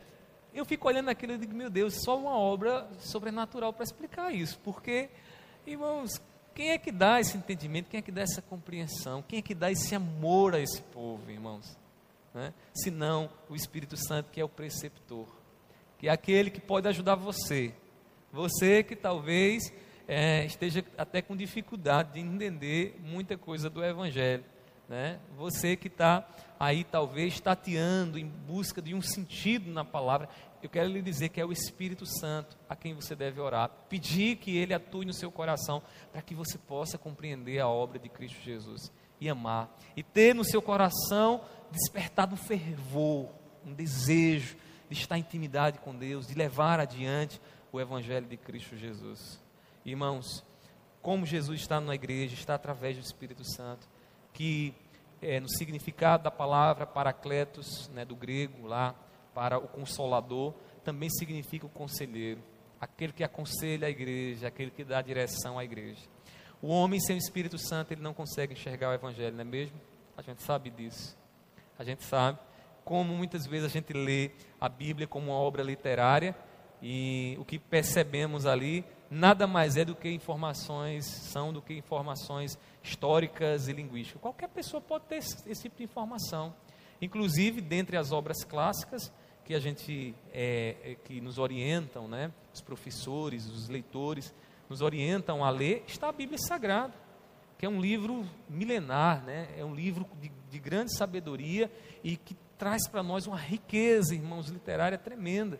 Eu 0.52 0.64
fico 0.64 0.88
olhando 0.88 1.08
aquilo 1.08 1.34
e 1.34 1.38
digo, 1.38 1.54
meu 1.54 1.70
Deus, 1.70 2.02
só 2.02 2.18
uma 2.18 2.36
obra 2.36 2.88
sobrenatural 2.98 3.72
para 3.72 3.84
explicar 3.84 4.34
isso, 4.34 4.58
porque, 4.64 5.08
irmãos, 5.64 6.20
quem 6.58 6.70
é 6.70 6.78
que 6.78 6.90
dá 6.90 7.20
esse 7.20 7.36
entendimento, 7.36 7.88
quem 7.88 7.98
é 7.98 8.02
que 8.02 8.10
dá 8.10 8.22
essa 8.22 8.42
compreensão, 8.42 9.22
quem 9.22 9.38
é 9.38 9.42
que 9.42 9.54
dá 9.54 9.70
esse 9.70 9.94
amor 9.94 10.56
a 10.56 10.58
esse 10.58 10.82
povo, 10.82 11.30
irmãos? 11.30 11.78
Né? 12.34 12.52
Se 12.74 12.90
não 12.90 13.30
o 13.48 13.54
Espírito 13.54 13.96
Santo, 13.96 14.32
que 14.32 14.40
é 14.40 14.44
o 14.44 14.48
preceptor, 14.48 15.28
que 16.00 16.08
é 16.08 16.10
aquele 16.10 16.50
que 16.50 16.60
pode 16.60 16.88
ajudar 16.88 17.14
você, 17.14 17.72
você 18.32 18.82
que 18.82 18.96
talvez 18.96 19.72
é, 20.08 20.44
esteja 20.46 20.84
até 20.96 21.22
com 21.22 21.36
dificuldade 21.36 22.14
de 22.14 22.18
entender 22.18 22.98
muita 23.04 23.38
coisa 23.38 23.70
do 23.70 23.84
Evangelho. 23.84 24.44
Né? 24.88 25.20
Você 25.36 25.76
que 25.76 25.86
está 25.86 26.26
aí 26.58 26.82
talvez 26.82 27.38
tateando 27.38 28.18
em 28.18 28.26
busca 28.26 28.82
de 28.82 28.96
um 28.96 29.00
sentido 29.00 29.70
na 29.70 29.84
palavra, 29.84 30.28
eu 30.62 30.68
quero 30.68 30.88
lhe 30.88 31.00
dizer 31.00 31.28
que 31.28 31.40
é 31.40 31.44
o 31.44 31.52
Espírito 31.52 32.04
Santo 32.04 32.56
a 32.68 32.74
quem 32.74 32.94
você 32.94 33.14
deve 33.14 33.40
orar, 33.40 33.70
pedir 33.88 34.36
que 34.36 34.56
ele 34.56 34.74
atue 34.74 35.06
no 35.06 35.12
seu 35.12 35.30
coração 35.30 35.82
para 36.12 36.22
que 36.22 36.34
você 36.34 36.58
possa 36.58 36.98
compreender 36.98 37.60
a 37.60 37.68
obra 37.68 37.98
de 37.98 38.08
Cristo 38.08 38.40
Jesus 38.42 38.92
e 39.20 39.28
amar 39.28 39.76
e 39.96 40.02
ter 40.02 40.34
no 40.34 40.44
seu 40.44 40.60
coração 40.60 41.42
despertado 41.70 42.34
um 42.34 42.38
fervor, 42.38 43.28
um 43.64 43.72
desejo 43.72 44.56
de 44.88 44.98
estar 44.98 45.16
em 45.16 45.20
intimidade 45.20 45.78
com 45.78 45.94
Deus, 45.94 46.26
de 46.26 46.34
levar 46.34 46.80
adiante 46.80 47.40
o 47.70 47.80
evangelho 47.80 48.26
de 48.26 48.36
Cristo 48.36 48.76
Jesus. 48.76 49.40
Irmãos, 49.84 50.44
como 51.02 51.26
Jesus 51.26 51.60
está 51.60 51.80
na 51.80 51.94
igreja, 51.94 52.34
está 52.34 52.54
através 52.54 52.96
do 52.96 53.02
Espírito 53.02 53.44
Santo, 53.44 53.88
que 54.32 54.74
é, 55.20 55.40
no 55.40 55.48
significado 55.48 56.24
da 56.24 56.30
palavra 56.30 56.86
paracletos, 56.86 57.88
né, 57.88 58.04
do 58.04 58.16
grego 58.16 58.66
lá, 58.66 58.94
para 59.38 59.56
o 59.56 59.68
consolador, 59.68 60.52
também 60.82 61.08
significa 61.08 61.64
o 61.64 61.68
conselheiro, 61.68 62.42
aquele 62.80 63.12
que 63.12 63.22
aconselha 63.22 63.86
a 63.86 63.90
igreja, 63.90 64.48
aquele 64.48 64.68
que 64.68 64.82
dá 64.82 65.00
direção 65.00 65.56
à 65.56 65.62
igreja. 65.62 66.02
O 66.60 66.66
homem 66.66 66.98
sem 66.98 67.14
o 67.14 67.18
Espírito 67.20 67.56
Santo, 67.56 67.92
ele 67.92 68.02
não 68.02 68.12
consegue 68.12 68.54
enxergar 68.54 68.90
o 68.90 68.94
Evangelho, 68.94 69.36
não 69.36 69.42
é 69.42 69.44
mesmo? 69.44 69.80
A 70.16 70.22
gente 70.22 70.42
sabe 70.42 70.70
disso. 70.70 71.16
A 71.78 71.84
gente 71.84 72.02
sabe 72.02 72.36
como 72.84 73.14
muitas 73.14 73.46
vezes 73.46 73.66
a 73.66 73.68
gente 73.68 73.92
lê 73.92 74.32
a 74.60 74.68
Bíblia 74.68 75.06
como 75.06 75.30
uma 75.30 75.38
obra 75.38 75.62
literária 75.62 76.34
e 76.82 77.36
o 77.38 77.44
que 77.44 77.60
percebemos 77.60 78.44
ali 78.44 78.84
nada 79.08 79.46
mais 79.46 79.76
é 79.76 79.84
do 79.84 79.94
que 79.94 80.10
informações, 80.10 81.06
são 81.06 81.52
do 81.52 81.62
que 81.62 81.74
informações 81.74 82.58
históricas 82.82 83.68
e 83.68 83.72
linguísticas. 83.72 84.20
Qualquer 84.20 84.48
pessoa 84.48 84.80
pode 84.80 85.04
ter 85.04 85.18
esse, 85.18 85.48
esse 85.48 85.62
tipo 85.62 85.76
de 85.76 85.84
informação. 85.84 86.52
Inclusive, 87.00 87.60
dentre 87.60 87.96
as 87.96 88.10
obras 88.10 88.42
clássicas, 88.42 89.12
que 89.48 89.54
a 89.54 89.60
gente 89.60 90.14
é, 90.30 90.76
é, 90.84 90.94
que 90.94 91.22
nos 91.22 91.38
orientam, 91.38 92.06
né? 92.06 92.30
Os 92.52 92.60
professores, 92.60 93.46
os 93.46 93.66
leitores 93.66 94.34
nos 94.68 94.82
orientam 94.82 95.42
a 95.42 95.48
ler 95.48 95.84
está 95.88 96.10
a 96.10 96.12
Bíblia 96.12 96.38
Sagrada, 96.46 96.92
que 97.56 97.64
é 97.64 97.68
um 97.68 97.80
livro 97.80 98.28
milenar, 98.46 99.24
né? 99.24 99.48
É 99.56 99.64
um 99.64 99.74
livro 99.74 100.06
de, 100.20 100.30
de 100.50 100.58
grande 100.58 100.94
sabedoria 100.94 101.72
e 102.04 102.18
que 102.18 102.36
traz 102.58 102.86
para 102.90 103.02
nós 103.02 103.26
uma 103.26 103.38
riqueza, 103.38 104.14
irmãos, 104.14 104.48
literária 104.48 104.98
tremenda. 104.98 105.58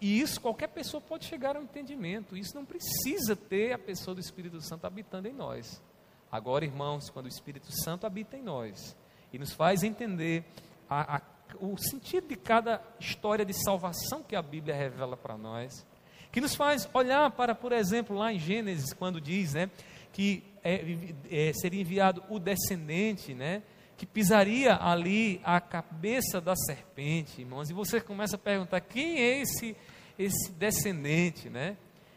E 0.00 0.18
isso 0.18 0.40
qualquer 0.40 0.68
pessoa 0.68 1.02
pode 1.02 1.26
chegar 1.26 1.56
ao 1.56 1.62
entendimento. 1.62 2.34
Isso 2.34 2.54
não 2.54 2.64
precisa 2.64 3.36
ter 3.36 3.74
a 3.74 3.78
pessoa 3.78 4.14
do 4.14 4.20
Espírito 4.22 4.62
Santo 4.62 4.86
habitando 4.86 5.28
em 5.28 5.34
nós. 5.34 5.82
Agora, 6.32 6.64
irmãos, 6.64 7.10
quando 7.10 7.26
o 7.26 7.28
Espírito 7.28 7.70
Santo 7.84 8.06
habita 8.06 8.34
em 8.34 8.42
nós 8.42 8.96
e 9.30 9.38
nos 9.38 9.52
faz 9.52 9.82
entender 9.82 10.42
a, 10.88 11.16
a 11.16 11.20
o 11.58 11.76
sentido 11.78 12.28
de 12.28 12.36
cada 12.36 12.82
história 12.98 13.44
de 13.44 13.52
salvação 13.52 14.22
que 14.22 14.36
a 14.36 14.42
Bíblia 14.42 14.74
revela 14.74 15.16
para 15.16 15.36
nós, 15.36 15.86
que 16.30 16.40
nos 16.40 16.54
faz 16.54 16.88
olhar 16.92 17.30
para, 17.32 17.54
por 17.54 17.72
exemplo, 17.72 18.16
lá 18.16 18.32
em 18.32 18.38
Gênesis, 18.38 18.92
quando 18.92 19.20
diz 19.20 19.54
né, 19.54 19.70
que 20.12 20.44
é, 20.62 20.84
é, 21.30 21.52
seria 21.52 21.80
enviado 21.80 22.22
o 22.28 22.38
descendente, 22.38 23.34
né, 23.34 23.62
que 23.96 24.06
pisaria 24.06 24.76
ali 24.80 25.40
a 25.44 25.60
cabeça 25.60 26.40
da 26.40 26.54
serpente, 26.56 27.40
irmãos, 27.40 27.68
e 27.68 27.74
você 27.74 28.00
começa 28.00 28.36
a 28.36 28.38
perguntar: 28.38 28.80
quem 28.80 29.18
é 29.18 29.40
esse, 29.40 29.76
esse 30.18 30.52
descendente? 30.52 31.50
Né? 31.50 31.76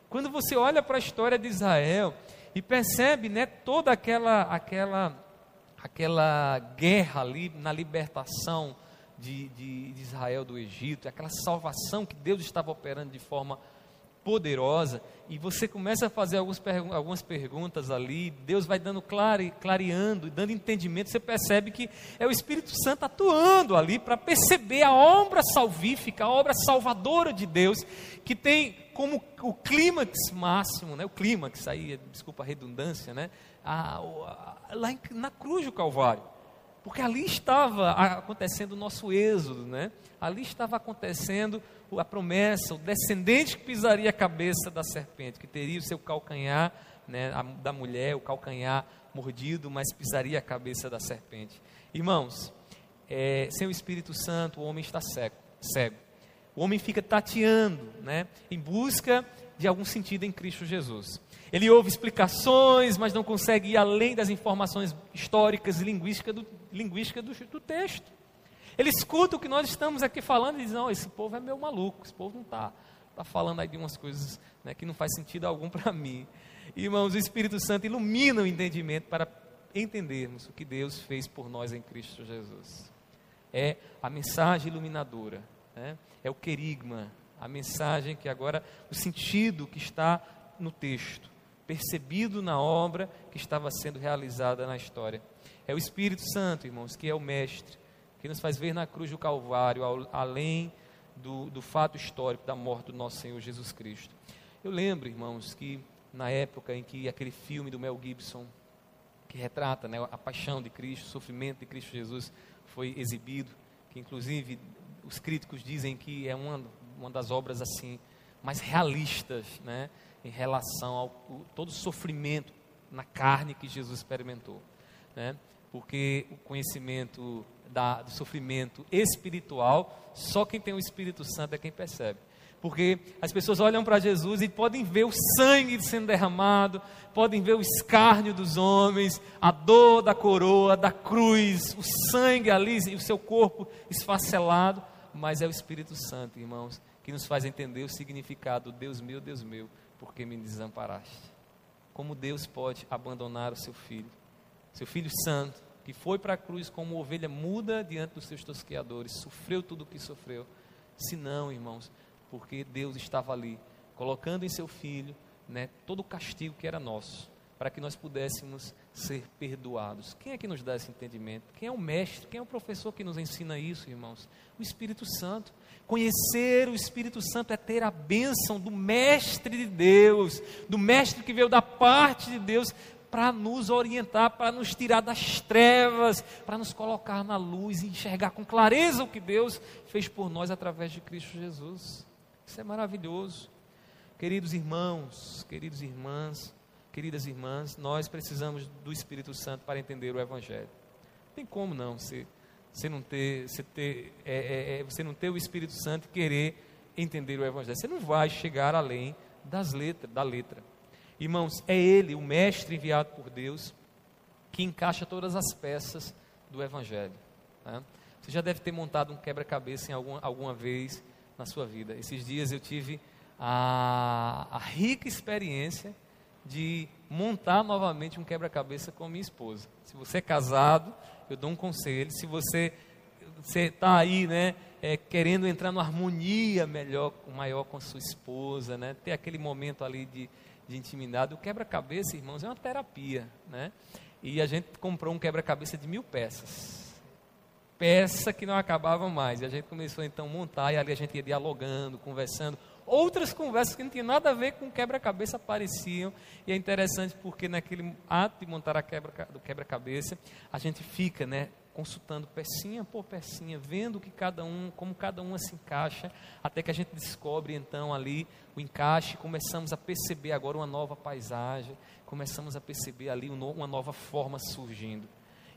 Quando 0.10 0.30
você 0.30 0.56
olha 0.56 0.82
para 0.82 0.98
a 0.98 1.00
história 1.00 1.38
de 1.38 1.48
Israel 1.48 2.14
e 2.56 2.62
percebe 2.62 3.30
né, 3.30 3.46
toda 3.46 3.92
aquela, 3.92 4.44
aquela, 4.44 5.26
aquela 5.82 6.60
guerra 6.78 7.22
ali 7.22 7.50
na 7.50 7.72
libertação 7.72 8.76
de, 9.24 9.48
de, 9.50 9.94
de 9.94 10.02
Israel 10.02 10.44
do 10.44 10.58
Egito, 10.58 11.08
aquela 11.08 11.30
salvação 11.30 12.06
que 12.06 12.16
Deus 12.16 12.42
estava 12.42 12.70
operando 12.70 13.12
de 13.12 13.20
forma 13.20 13.58
poderosa, 14.22 15.02
e 15.28 15.38
você 15.38 15.68
começa 15.68 16.08
a 16.08 16.10
fazer 16.10 16.38
algumas, 16.38 16.62
algumas 16.92 17.22
perguntas 17.22 17.92
ali, 17.92 18.32
Deus 18.32 18.66
vai 18.66 18.80
dando 18.80 19.02
clare, 19.02 19.52
clareando, 19.60 20.30
dando 20.30 20.52
entendimento, 20.52 21.10
você 21.10 21.20
percebe 21.20 21.72
que 21.72 21.90
é 22.18 22.26
o 22.26 22.32
Espírito 22.32 22.72
Santo 22.84 23.04
atuando 23.04 23.76
ali 23.76 24.00
para 24.00 24.16
perceber 24.16 24.84
a 24.84 24.94
obra 24.94 25.42
salvífica, 25.44 26.24
a 26.24 26.30
obra 26.30 26.54
salvadora 26.54 27.34
de 27.34 27.46
Deus, 27.46 27.80
que 28.24 28.34
tem 28.34 28.78
como 28.94 29.22
o 29.42 29.54
clímax 29.54 30.32
máximo, 30.32 30.96
né, 30.96 31.04
o 31.04 31.10
clímax, 31.10 31.68
aí, 31.68 32.00
desculpa 32.12 32.44
a 32.44 32.46
redundância, 32.46 33.14
né, 33.14 33.30
a, 33.64 33.98
a, 33.98 34.58
lá 34.74 34.92
em, 34.92 35.00
na 35.12 35.32
cruz 35.32 35.66
do 35.66 35.72
Calvário. 35.72 36.33
Porque 36.84 37.02
ali 37.02 37.26
estava 37.26 37.92
acontecendo 37.92 38.74
o 38.74 38.76
nosso 38.76 39.14
êxodo, 39.14 39.66
né? 39.66 39.92
Ali 40.20 40.42
estava 40.42 40.76
acontecendo 40.76 41.62
a 41.98 42.04
promessa, 42.04 42.74
o 42.74 42.78
descendente 42.78 43.58
que 43.58 43.64
pisaria 43.64 44.10
a 44.10 44.14
cabeça 44.14 44.70
da 44.72 44.84
serpente, 44.84 45.40
que 45.40 45.48
teria 45.48 45.80
o 45.80 45.82
seu 45.82 46.00
calcanhar, 46.00 46.74
né, 47.08 47.32
da 47.62 47.72
mulher, 47.72 48.16
o 48.16 48.20
calcanhar 48.20 48.86
mordido, 49.14 49.70
mas 49.70 49.94
pisaria 49.94 50.40
a 50.40 50.42
cabeça 50.42 50.90
da 50.90 51.00
serpente. 51.00 51.62
Irmãos, 51.94 52.54
é, 53.10 53.48
sem 53.52 53.68
o 53.68 53.72
Espírito 53.72 54.14
Santo, 54.14 54.60
o 54.60 54.64
homem 54.64 54.82
está 54.82 55.00
cego. 55.00 55.36
cego. 55.62 55.98
O 56.56 56.64
homem 56.64 56.80
fica 56.80 57.02
tateando, 57.02 57.94
né, 58.02 58.28
em 58.50 58.60
busca 58.60 59.26
de 59.64 59.68
algum 59.70 59.86
sentido 59.86 60.26
em 60.26 60.32
Cristo 60.32 60.66
Jesus. 60.66 61.22
Ele 61.52 61.70
ouve 61.70 61.88
explicações, 61.88 62.98
mas 62.98 63.14
não 63.14 63.24
consegue 63.24 63.70
ir 63.70 63.78
além 63.78 64.14
das 64.14 64.30
informações 64.30 64.94
históricas 65.14 65.80
e 65.80 65.86
linguísticas 65.86 66.36
do, 66.36 66.46
linguística 66.70 67.22
do, 67.22 67.34
do 67.34 67.60
texto. 67.62 68.12
Ele 68.78 68.90
escuta 68.90 69.38
o 69.38 69.40
que 69.40 69.48
nós 69.48 69.70
estamos 69.70 70.04
aqui 70.04 70.22
falando 70.22 70.60
e 70.60 70.64
diz: 70.64 70.74
Não, 70.74 70.92
esse 70.92 71.08
povo 71.08 71.38
é 71.38 71.40
meu 71.40 71.58
maluco, 71.58 72.04
esse 72.04 72.14
povo 72.14 72.36
não 72.36 72.44
está 72.44 72.74
tá 73.16 73.24
falando 73.24 73.62
aí 73.62 73.68
de 73.70 73.78
umas 73.78 73.96
coisas 73.96 74.38
né, 74.66 74.74
que 74.74 74.86
não 74.86 74.94
faz 74.94 75.16
sentido 75.16 75.46
algum 75.46 75.70
para 75.70 75.94
mim. 75.94 76.28
Irmãos, 76.76 77.14
o 77.14 77.18
Espírito 77.18 77.58
Santo 77.60 77.86
ilumina 77.86 78.42
o 78.42 78.48
entendimento 78.48 79.08
para 79.08 79.26
entendermos 79.74 80.48
o 80.48 80.52
que 80.52 80.66
Deus 80.66 81.00
fez 81.00 81.26
por 81.26 81.50
nós 81.50 81.72
em 81.72 81.82
Cristo 81.82 82.26
Jesus. 82.26 82.92
É 83.54 83.78
a 84.02 84.10
mensagem 84.10 84.72
iluminadora, 84.72 85.42
né? 85.74 85.98
é 86.22 86.30
o 86.30 86.36
querigma, 86.36 87.10
a 87.44 87.48
mensagem 87.50 88.16
que 88.16 88.30
agora, 88.30 88.64
o 88.90 88.96
sentido 88.96 89.68
que 89.68 89.78
está 89.78 90.22
no 90.58 90.72
texto, 90.72 91.30
percebido 91.68 92.42
na 92.42 92.58
obra 92.58 93.10
que 93.32 93.38
estava 93.38 93.70
sendo 93.70 94.00
realizada 94.00 94.66
na 94.66 94.78
história. 94.78 95.22
É 95.68 95.74
o 95.74 95.78
Espírito 95.78 96.22
Santo, 96.32 96.66
irmãos, 96.66 96.96
que 96.96 97.10
é 97.10 97.14
o 97.14 97.20
Mestre, 97.20 97.78
que 98.22 98.30
nos 98.30 98.40
faz 98.40 98.58
ver 98.58 98.74
na 98.74 98.88
cruz 98.88 99.12
do 99.12 99.18
Calvário, 99.18 99.84
ao, 99.84 100.08
além 100.14 100.72
do, 101.18 101.50
do 101.50 101.62
fato 101.62 101.98
histórico 101.98 102.48
da 102.48 102.56
morte 102.56 102.94
do 102.94 102.98
nosso 102.98 103.18
Senhor 103.18 103.42
Jesus 103.42 103.74
Cristo. 103.74 104.16
Eu 104.64 104.72
lembro, 104.72 105.10
irmãos, 105.10 105.54
que 105.54 105.84
na 106.14 106.30
época 106.30 106.74
em 106.74 106.82
que 106.82 107.10
aquele 107.10 107.32
filme 107.32 107.70
do 107.70 107.78
Mel 107.78 108.00
Gibson, 108.02 108.46
que 109.28 109.38
retrata 109.38 109.90
né, 109.90 109.98
a 110.10 110.18
paixão 110.18 110.62
de 110.62 110.70
Cristo, 110.70 111.08
o 111.08 111.10
sofrimento 111.10 111.60
de 111.60 111.66
Cristo 111.66 111.92
Jesus, 111.92 112.32
foi 112.68 112.94
exibido, 112.96 113.50
que 113.90 114.00
inclusive 114.00 114.58
os 115.04 115.20
críticos 115.20 115.62
dizem 115.62 115.98
que 115.98 116.28
é 116.28 116.36
uma, 116.36 116.64
uma 117.04 117.12
das 117.12 117.32
obras 117.32 117.62
assim 117.62 118.00
mais 118.42 118.60
realistas, 118.60 119.46
né, 119.64 119.90
em 120.24 120.30
relação 120.30 120.94
ao 120.94 121.10
todo 121.56 121.70
o 121.70 121.72
sofrimento 121.72 122.54
na 122.92 123.04
carne 123.04 123.54
que 123.54 123.68
Jesus 123.68 124.00
experimentou, 124.00 124.62
né? 125.16 125.36
Porque 125.72 126.28
o 126.30 126.38
conhecimento 126.38 127.44
da, 127.70 128.04
do 128.04 128.12
sofrimento 128.12 128.86
espiritual, 128.92 130.12
só 130.14 130.46
quem 130.46 130.60
tem 130.60 130.74
o 130.74 130.80
Espírito 130.80 131.24
Santo 131.24 131.56
é 131.56 131.58
quem 131.58 131.72
percebe. 131.72 132.20
Porque 132.62 133.00
as 133.22 133.34
pessoas 133.34 133.60
olham 133.60 133.84
para 133.84 134.00
Jesus 134.00 134.42
e 134.42 134.48
podem 134.48 134.86
ver 134.86 135.04
o 135.04 135.12
sangue 135.36 135.82
sendo 135.82 136.08
derramado, 136.08 136.82
podem 137.14 137.42
ver 137.42 137.56
o 137.56 137.62
escárnio 137.62 138.34
dos 138.34 138.56
homens, 138.56 139.20
a 139.42 139.52
dor 139.52 140.02
da 140.02 140.16
coroa, 140.16 140.78
da 140.78 140.92
cruz, 140.92 141.76
o 141.78 141.84
sangue 142.12 142.50
ali 142.50 142.78
e 142.88 142.96
o 142.96 143.02
seu 143.02 143.18
corpo 143.18 143.68
esfacelado, 143.90 144.82
mas 145.14 145.42
é 145.42 145.48
o 145.48 145.50
Espírito 145.50 145.94
Santo, 145.96 146.40
irmãos, 146.40 146.80
que 147.04 147.12
nos 147.12 147.26
faz 147.26 147.44
entender 147.44 147.84
o 147.84 147.90
significado, 147.90 148.72
Deus 148.72 149.02
meu, 149.02 149.20
Deus 149.20 149.44
meu, 149.44 149.70
porque 150.00 150.26
me 150.26 150.38
desamparaste. 150.38 151.32
Como 151.94 152.16
Deus 152.16 152.48
pode 152.48 152.88
abandonar 152.90 153.52
o 153.52 153.58
seu 153.58 153.74
filho, 153.74 154.10
seu 154.72 154.88
filho 154.88 155.12
santo, 155.24 155.62
que 155.84 155.94
foi 155.94 156.18
para 156.18 156.34
a 156.34 156.38
cruz 156.38 156.70
como 156.70 156.98
ovelha 156.98 157.28
muda 157.28 157.84
diante 157.84 158.16
dos 158.16 158.26
seus 158.26 158.44
tosqueadores, 158.44 159.20
sofreu 159.22 159.62
tudo 159.62 159.84
o 159.84 159.86
que 159.86 160.00
sofreu. 160.00 160.48
Se 160.98 161.16
não, 161.16 161.52
irmãos, 161.52 161.92
porque 162.32 162.64
Deus 162.64 162.96
estava 162.96 163.34
ali, 163.34 163.60
colocando 163.96 164.46
em 164.46 164.50
seu 164.50 164.68
filho 164.68 165.16
né, 165.48 165.70
todo 165.86 166.00
o 166.00 166.04
castigo 166.04 166.56
que 166.58 166.66
era 166.66 166.80
nosso, 166.80 167.30
para 167.64 167.70
que 167.70 167.80
nós 167.80 167.96
pudéssemos 167.96 168.76
ser 168.94 169.24
perdoados. 169.40 170.18
Quem 170.20 170.34
é 170.34 170.38
que 170.38 170.50
nos 170.50 170.62
dá 170.62 170.76
esse 170.76 170.92
entendimento? 170.92 171.46
Quem 171.54 171.70
é 171.70 171.72
o 171.72 171.78
mestre? 171.78 172.28
Quem 172.28 172.38
é 172.38 172.42
o 172.42 172.46
professor 172.46 172.92
que 172.92 173.06
nos 173.06 173.18
ensina 173.18 173.58
isso, 173.58 173.90
irmãos? 173.90 174.28
O 174.60 174.62
Espírito 174.62 175.06
Santo. 175.06 175.54
Conhecer 175.88 176.68
o 176.68 176.76
Espírito 176.76 177.22
Santo 177.22 177.54
é 177.54 177.56
ter 177.56 177.82
a 177.82 177.90
bênção 177.90 178.60
do 178.60 178.70
mestre 178.70 179.56
de 179.56 179.66
Deus, 179.66 180.42
do 180.68 180.78
mestre 180.78 181.24
que 181.24 181.32
veio 181.32 181.48
da 181.48 181.62
parte 181.62 182.32
de 182.32 182.38
Deus 182.38 182.76
para 183.10 183.32
nos 183.32 183.70
orientar, 183.70 184.32
para 184.32 184.52
nos 184.52 184.76
tirar 184.76 185.00
das 185.00 185.40
trevas, 185.40 186.22
para 186.46 186.58
nos 186.58 186.74
colocar 186.74 187.24
na 187.24 187.38
luz 187.38 187.82
e 187.82 187.88
enxergar 187.88 188.32
com 188.32 188.44
clareza 188.44 189.06
o 189.06 189.08
que 189.08 189.22
Deus 189.22 189.62
fez 189.88 190.10
por 190.10 190.30
nós 190.30 190.52
através 190.52 190.92
de 190.92 191.00
Cristo 191.00 191.40
Jesus. 191.40 192.06
Isso 192.46 192.60
é 192.60 192.64
maravilhoso. 192.66 193.50
Queridos 194.20 194.54
irmãos, 194.54 195.46
queridos 195.48 195.82
irmãs, 195.82 196.54
queridas 196.94 197.26
irmãs, 197.26 197.76
nós 197.76 198.08
precisamos 198.08 198.68
do 198.84 198.94
Espírito 198.94 199.34
Santo 199.34 199.66
para 199.66 199.80
entender 199.80 200.16
o 200.16 200.20
Evangelho. 200.20 200.70
Não 201.26 201.34
tem 201.36 201.46
como 201.46 201.74
não 201.74 201.98
você, 201.98 202.28
você 202.72 202.88
não 202.88 203.02
ter, 203.02 203.50
você 203.50 203.64
ter, 203.64 204.14
é, 204.24 204.36
é, 204.36 204.80
é, 204.80 204.84
você 204.84 205.04
não 205.04 205.16
ter 205.16 205.32
o 205.32 205.36
Espírito 205.36 205.74
Santo 205.74 206.06
e 206.06 206.10
querer 206.10 206.56
entender 206.96 207.40
o 207.40 207.46
Evangelho. 207.46 207.76
Você 207.76 207.88
não 207.88 208.00
vai 208.00 208.30
chegar 208.30 208.76
além 208.76 209.16
das 209.44 209.74
letras, 209.74 210.14
da 210.14 210.22
letra. 210.22 210.64
Irmãos, 211.20 211.64
é 211.68 211.76
Ele, 211.76 212.14
o 212.14 212.22
Mestre 212.22 212.76
enviado 212.76 213.10
por 213.16 213.28
Deus, 213.32 213.74
que 214.52 214.62
encaixa 214.62 215.04
todas 215.04 215.36
as 215.36 215.52
peças 215.52 216.14
do 216.52 216.62
Evangelho. 216.62 217.14
Né? 217.66 217.84
Você 218.22 218.30
já 218.30 218.40
deve 218.40 218.60
ter 218.60 218.72
montado 218.72 219.12
um 219.12 219.18
quebra-cabeça 219.18 219.90
em 219.90 219.96
alguma, 219.96 220.20
alguma 220.22 220.54
vez 220.54 221.04
na 221.40 221.46
sua 221.48 221.66
vida. 221.66 221.96
Esses 221.96 222.24
dias 222.24 222.52
eu 222.52 222.60
tive 222.60 223.02
a, 223.40 224.48
a 224.52 224.60
rica 224.60 225.08
experiência 225.08 225.96
de 226.46 226.88
montar 227.10 227.64
novamente 227.64 228.20
um 228.20 228.24
quebra-cabeça 228.24 228.92
com 228.92 229.08
minha 229.08 229.22
esposa. 229.22 229.68
Se 229.84 229.96
você 229.96 230.18
é 230.18 230.22
casado, 230.22 230.94
eu 231.30 231.38
dou 231.38 231.52
um 231.52 231.56
conselho. 231.56 232.12
Se 232.12 232.26
você 232.26 232.74
está 233.56 233.98
aí, 233.98 234.28
né, 234.28 234.56
é, 234.82 234.98
querendo 234.98 235.48
entrar 235.48 235.72
numa 235.72 235.82
harmonia 235.82 236.68
melhor, 236.68 237.14
maior 237.36 237.64
com 237.64 237.78
a 237.78 237.82
sua 237.82 238.00
esposa, 238.00 238.78
né, 238.78 238.96
ter 239.04 239.12
aquele 239.12 239.38
momento 239.38 239.84
ali 239.84 240.06
de, 240.06 240.30
de 240.68 240.78
intimidade, 240.78 241.34
o 241.34 241.38
quebra-cabeça, 241.38 242.16
irmãos, 242.18 242.44
é 242.44 242.48
uma 242.48 242.56
terapia, 242.56 243.28
né? 243.50 243.72
E 244.22 244.42
a 244.42 244.46
gente 244.46 244.68
comprou 244.80 245.14
um 245.14 245.20
quebra-cabeça 245.20 245.78
de 245.78 245.88
mil 245.88 246.02
peças 246.02 246.83
peça 247.78 248.32
que 248.32 248.46
não 248.46 248.56
acabava 248.56 249.10
mais. 249.10 249.42
E 249.42 249.46
a 249.46 249.50
gente 249.50 249.66
começou 249.66 250.04
então 250.04 250.26
a 250.26 250.30
montar, 250.30 250.74
e 250.74 250.78
ali 250.78 250.92
a 250.92 250.96
gente 250.96 251.16
ia 251.16 251.24
dialogando, 251.24 251.98
conversando. 251.98 252.58
Outras 252.86 253.34
conversas 253.34 253.76
que 253.76 253.84
não 253.84 253.90
tinham 253.90 254.06
nada 254.06 254.32
a 254.32 254.34
ver 254.34 254.54
com 254.54 254.70
quebra-cabeça 254.70 255.38
apareciam. 255.38 256.14
E 256.46 256.52
é 256.52 256.56
interessante 256.56 257.16
porque 257.22 257.48
naquele 257.48 257.96
ato 258.10 258.40
de 258.40 258.50
montar 258.50 258.76
a 258.76 258.82
quebra, 258.82 259.28
do 259.32 259.40
quebra-cabeça, 259.40 260.18
a 260.52 260.58
gente 260.58 260.84
fica, 260.84 261.26
né? 261.26 261.50
Consultando 261.74 262.28
pecinha 262.28 262.84
por 262.84 263.04
pecinha, 263.04 263.58
vendo 263.58 264.00
que 264.00 264.12
cada 264.12 264.44
um, 264.44 264.72
como 264.76 264.94
cada 264.94 265.24
uma 265.24 265.40
se 265.40 265.56
encaixa, 265.56 266.12
até 266.44 266.62
que 266.62 266.70
a 266.70 266.74
gente 266.74 266.94
descobre 266.94 267.56
então 267.56 267.92
ali 267.92 268.28
o 268.56 268.60
encaixe, 268.60 269.18
começamos 269.18 269.74
a 269.74 269.78
perceber 269.78 270.34
agora 270.34 270.58
uma 270.58 270.68
nova 270.68 270.96
paisagem, 270.96 271.76
começamos 272.06 272.56
a 272.56 272.62
perceber 272.62 273.10
ali 273.10 273.28
uma 273.28 273.66
nova 273.66 273.92
forma 273.92 274.38
surgindo. 274.38 275.08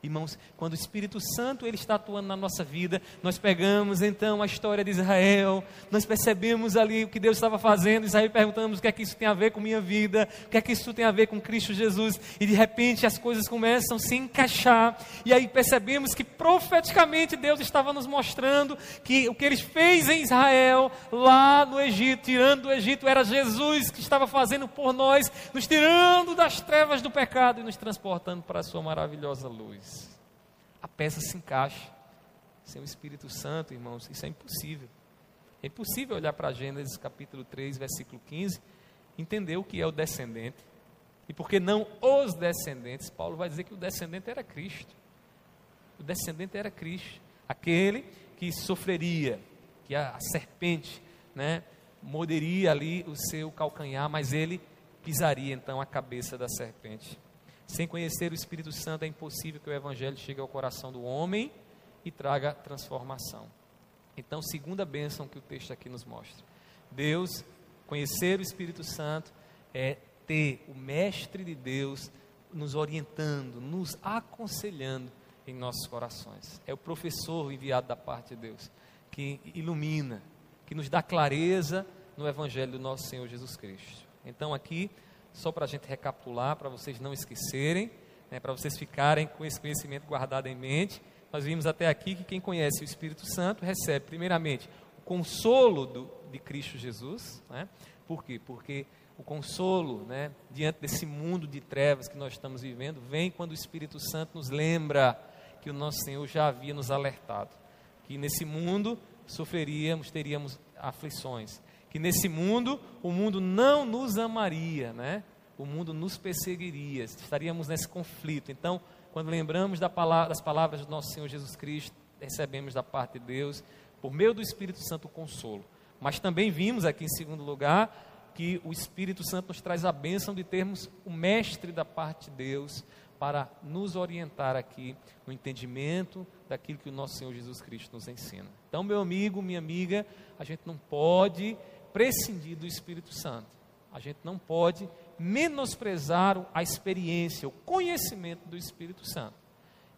Irmãos, 0.07 0.39
quando 0.57 0.73
o 0.73 0.77
Espírito 0.77 1.19
Santo 1.21 1.67
ele 1.67 1.75
está 1.75 1.97
atuando 1.97 2.29
na 2.29 2.37
nossa 2.37 2.63
vida, 2.63 3.03
nós 3.25 3.39
pegamos 3.39 4.03
então 4.03 4.41
a 4.41 4.47
história 4.47 4.85
de 4.85 4.91
Israel, 4.93 5.65
nós 5.91 6.07
percebemos 6.07 6.77
ali 6.77 7.03
o 7.05 7.09
que 7.09 7.19
Deus 7.19 7.37
estava 7.37 7.59
fazendo, 7.59 8.07
Israel 8.07 8.31
perguntamos 8.31 8.79
o 8.79 8.83
que 8.83 8.87
é 8.87 8.93
que 8.93 9.03
isso 9.03 9.17
tem 9.17 9.27
a 9.27 9.35
ver 9.35 9.51
com 9.51 9.61
minha 9.61 9.81
vida, 9.81 10.29
o 10.47 10.49
que 10.49 10.57
é 10.57 10.61
que 10.61 10.71
isso 10.71 10.95
tem 10.95 11.05
a 11.05 11.11
ver 11.11 11.27
com 11.27 11.41
Cristo 11.41 11.75
Jesus, 11.75 12.21
e 12.39 12.47
de 12.47 12.55
repente 12.55 13.05
as 13.05 13.19
coisas 13.19 13.49
começam 13.49 13.97
a 13.97 14.01
se 14.01 14.15
encaixar, 14.15 14.97
e 15.25 15.33
aí 15.33 15.49
percebemos 15.49 16.15
que 16.15 16.23
profeticamente 16.23 17.37
Deus 17.37 17.59
estava 17.59 17.93
nos 17.93 18.07
mostrando 18.07 18.79
que 19.03 19.29
o 19.29 19.35
que 19.35 19.45
ele 19.45 19.57
fez 19.57 20.09
em 20.09 20.23
Israel, 20.23 20.89
lá 21.11 21.67
no 21.67 21.81
Egito, 21.81 22.27
tirando 22.27 22.63
do 22.63 22.73
Egito, 22.73 23.09
era 23.09 23.25
Jesus 23.25 23.91
que 23.91 24.01
estava 24.01 24.29
fazendo 24.29 24.69
por 24.69 24.93
nós, 24.93 25.33
nos 25.53 25.67
tirando 25.67 26.37
das 26.37 26.61
trevas 26.61 27.03
do 27.03 27.11
pecado 27.11 27.61
e 27.61 27.65
nos 27.65 27.77
transportando 27.77 28.43
para 28.43 28.61
a 28.61 28.63
sua 28.63 28.81
maravilhosa 28.81 29.49
luz 29.49 29.96
peça 30.97 31.21
se 31.21 31.37
encaixa. 31.37 31.95
Sem 32.65 32.81
o 32.83 32.85
Espírito 32.85 33.29
Santo, 33.29 33.73
irmãos, 33.73 34.09
isso 34.11 34.27
é 34.27 34.29
impossível. 34.29 34.89
É 35.63 35.69
impossível 35.69 36.17
olhar 36.17 36.33
para 36.33 36.53
Gênesis 36.53 36.97
capítulo 36.97 37.45
3, 37.45 37.79
versículo 37.79 38.21
15, 38.27 38.61
entender 39.17 39.57
o 39.57 39.65
que 39.65 39.81
é 39.81 39.87
o 39.87 39.93
descendente. 39.93 40.65
E 41.29 41.33
porque 41.33 41.59
não 41.59 41.87
os 42.01 42.35
descendentes, 42.35 43.11
Paulo 43.11 43.37
vai 43.37 43.49
dizer 43.49 43.65
que 43.65 43.75
o 43.75 43.77
descendente 43.77 44.31
era 44.31 44.43
Cristo. 44.43 44.95
O 45.99 46.03
descendente 46.03 46.57
era 46.57 46.71
Cristo, 46.71 47.21
aquele 47.49 48.05
que 48.37 48.53
sofreria, 48.53 49.41
que 49.85 49.95
a, 49.95 50.11
a 50.11 50.21
serpente, 50.21 51.03
né, 51.35 51.63
morderia 52.03 52.71
ali 52.71 53.05
o 53.09 53.17
seu 53.17 53.51
calcanhar, 53.51 54.09
mas 54.11 54.33
ele 54.33 54.61
pisaria 55.03 55.55
então 55.55 55.81
a 55.81 55.87
cabeça 55.87 56.37
da 56.37 56.49
serpente. 56.49 57.19
Sem 57.67 57.87
conhecer 57.87 58.31
o 58.31 58.35
Espírito 58.35 58.71
Santo 58.73 59.05
é 59.05 59.07
impossível 59.07 59.61
que 59.61 59.69
o 59.69 59.73
Evangelho 59.73 60.17
chegue 60.17 60.41
ao 60.41 60.47
coração 60.47 60.93
do 60.93 61.03
homem 61.03 61.53
e 62.05 62.11
traga 62.11 62.55
transformação. 62.55 63.47
Então, 64.17 64.41
segunda 64.41 64.85
bênção 64.85 65.27
que 65.27 65.39
o 65.39 65.43
texto 65.43 65.73
aqui 65.73 65.89
nos 65.89 66.05
mostra: 66.05 66.45
Deus, 66.91 67.45
conhecer 67.87 68.39
o 68.39 68.43
Espírito 68.43 68.85
Santo 68.85 69.33
é 69.75 69.99
ter 70.27 70.65
o 70.69 70.75
Mestre 70.75 71.45
de 71.45 71.55
Deus 71.55 72.11
nos 72.53 72.75
orientando, 72.75 73.61
nos 73.61 73.99
aconselhando 74.03 75.11
em 75.47 75.55
nossos 75.55 75.87
corações. 75.87 76.61
É 76.67 76.73
o 76.73 76.77
professor 76.77 77.53
enviado 77.53 77.87
da 77.89 77.97
parte 77.97 78.35
de 78.35 78.37
Deus 78.37 78.71
que 79.11 79.41
ilumina, 79.55 80.23
que 80.67 80.75
nos 80.75 80.89
dá 80.89 81.03
clareza 81.03 81.87
no 82.17 82.27
Evangelho 82.27 82.73
do 82.73 82.79
nosso 82.79 83.09
Senhor 83.09 83.27
Jesus 83.29 83.57
Cristo. 83.57 84.07
Então, 84.25 84.55
aqui 84.55 84.91
só 85.37 85.53
para 85.53 85.65
a 85.65 85.69
gente 85.69 85.87
recapitular, 85.87 86.57
para 86.57 86.69
vocês 86.69 86.99
não 86.99 87.13
esquecerem, 87.13 87.91
né, 88.31 88.41
para 88.41 88.53
vocês 88.53 88.77
ficarem 88.77 89.27
com 89.27 89.45
esse 89.45 89.61
conhecimento 89.61 90.07
guardado 90.07 90.47
em 90.47 90.57
mente. 90.57 91.01
Nós 91.33 91.45
vimos 91.45 91.67
até 91.67 91.87
aqui 91.89 92.15
que 92.15 92.25
quem 92.25 92.41
conhece 92.41 92.81
o 92.83 92.85
Espírito 92.85 93.27
Santo 93.27 93.65
recebe, 93.65 94.07
primeiramente, 94.07 94.69
o 94.99 95.03
consolo 95.03 95.87
do, 95.87 96.11
de 96.33 96.39
Cristo 96.39 96.79
Jesus. 96.79 97.43
Né? 97.51 97.69
Por 98.07 98.25
quê? 98.25 98.41
Porque 98.45 98.87
o 99.19 99.23
consolo, 99.23 100.05
né, 100.07 100.31
diante 100.51 100.81
desse 100.81 101.05
mundo 101.05 101.47
de 101.47 101.61
trevas 101.61 102.09
que 102.09 102.17
nós 102.17 102.33
estamos 102.33 102.63
vivendo, 102.63 103.01
vem 103.01 103.31
quando 103.31 103.51
o 103.51 103.55
Espírito 103.55 103.99
Santo 104.01 104.37
nos 104.37 104.51
lembra 104.51 105.21
que 105.61 105.71
o 105.71 105.75
nosso 105.75 105.99
Senhor 106.05 106.27
já 106.27 106.49
havia 106.49 106.73
nos 106.73 106.91
alertado, 106.91 107.51
que 108.05 108.17
nesse 108.17 108.45
mundo 108.45 108.99
sofreríamos, 109.27 110.11
teríamos 110.11 110.59
aflições, 110.79 111.61
que 111.97 112.01
nesse 112.01 112.29
mundo 112.29 112.79
o 113.03 113.11
mundo 113.11 113.41
não 113.41 113.87
nos 113.87 114.19
amaria, 114.19 114.93
né? 114.93 115.25
O 115.57 115.65
mundo 115.65 115.95
nos 115.95 116.19
perseguiria, 116.19 117.05
estaríamos 117.05 117.69
nesse 117.69 117.89
conflito. 117.89 118.53
Então, 118.53 118.83
quando 119.15 119.31
lembramos 119.31 119.81
da 119.81 119.89
palavra, 119.89 120.29
das 120.29 120.43
palavras 120.43 120.85
do 120.85 120.91
nosso 120.91 121.15
Senhor 121.15 121.27
Jesus 121.27 121.57
Cristo, 121.57 121.97
recebemos 122.21 122.75
da 122.75 122.83
parte 122.83 123.19
de 123.19 123.25
Deus, 123.25 123.65
por 124.03 124.13
meio 124.13 124.35
do 124.35 124.43
Espírito 124.43 124.79
Santo, 124.87 125.07
o 125.07 125.09
consolo. 125.09 125.65
Mas 125.99 126.21
também 126.21 126.51
vimos 126.51 126.85
aqui 126.85 127.07
em 127.07 127.09
segundo 127.09 127.43
lugar 127.43 128.31
que 128.35 128.61
o 128.63 128.73
Espírito 128.73 129.27
Santo 129.27 129.49
nos 129.49 129.63
traz 129.63 129.83
a 129.87 129.91
bênção 129.91 130.35
de 130.35 130.45
termos 130.45 130.91
o 131.03 131.11
mestre 131.11 131.73
da 131.73 131.87
parte 131.87 132.29
de 132.29 132.37
Deus 132.37 132.85
para 133.19 133.49
nos 133.63 133.97
orientar 133.97 134.55
aqui 134.55 134.95
no 135.27 135.33
entendimento 135.33 136.27
daquilo 136.47 136.79
que 136.79 136.91
o 136.91 136.93
nosso 136.93 137.17
Senhor 137.17 137.33
Jesus 137.33 137.63
Cristo 137.63 137.95
nos 137.95 138.07
ensina. 138.07 138.47
Então, 138.69 138.83
meu 138.83 139.01
amigo, 139.01 139.41
minha 139.41 139.59
amiga, 139.59 140.07
a 140.39 140.45
gente 140.45 140.61
não 140.67 140.77
pode 140.77 141.57
prescindir 141.97 142.59
do 142.59 142.67
Espírito 142.67 143.11
Santo. 143.11 143.47
A 143.91 143.99
gente 143.99 144.19
não 144.23 144.37
pode 144.37 144.87
menosprezar 145.19 146.47
a 146.53 146.63
experiência, 146.63 147.49
o 147.49 147.51
conhecimento 147.51 148.47
do 148.47 148.55
Espírito 148.55 149.03
Santo. 149.09 149.33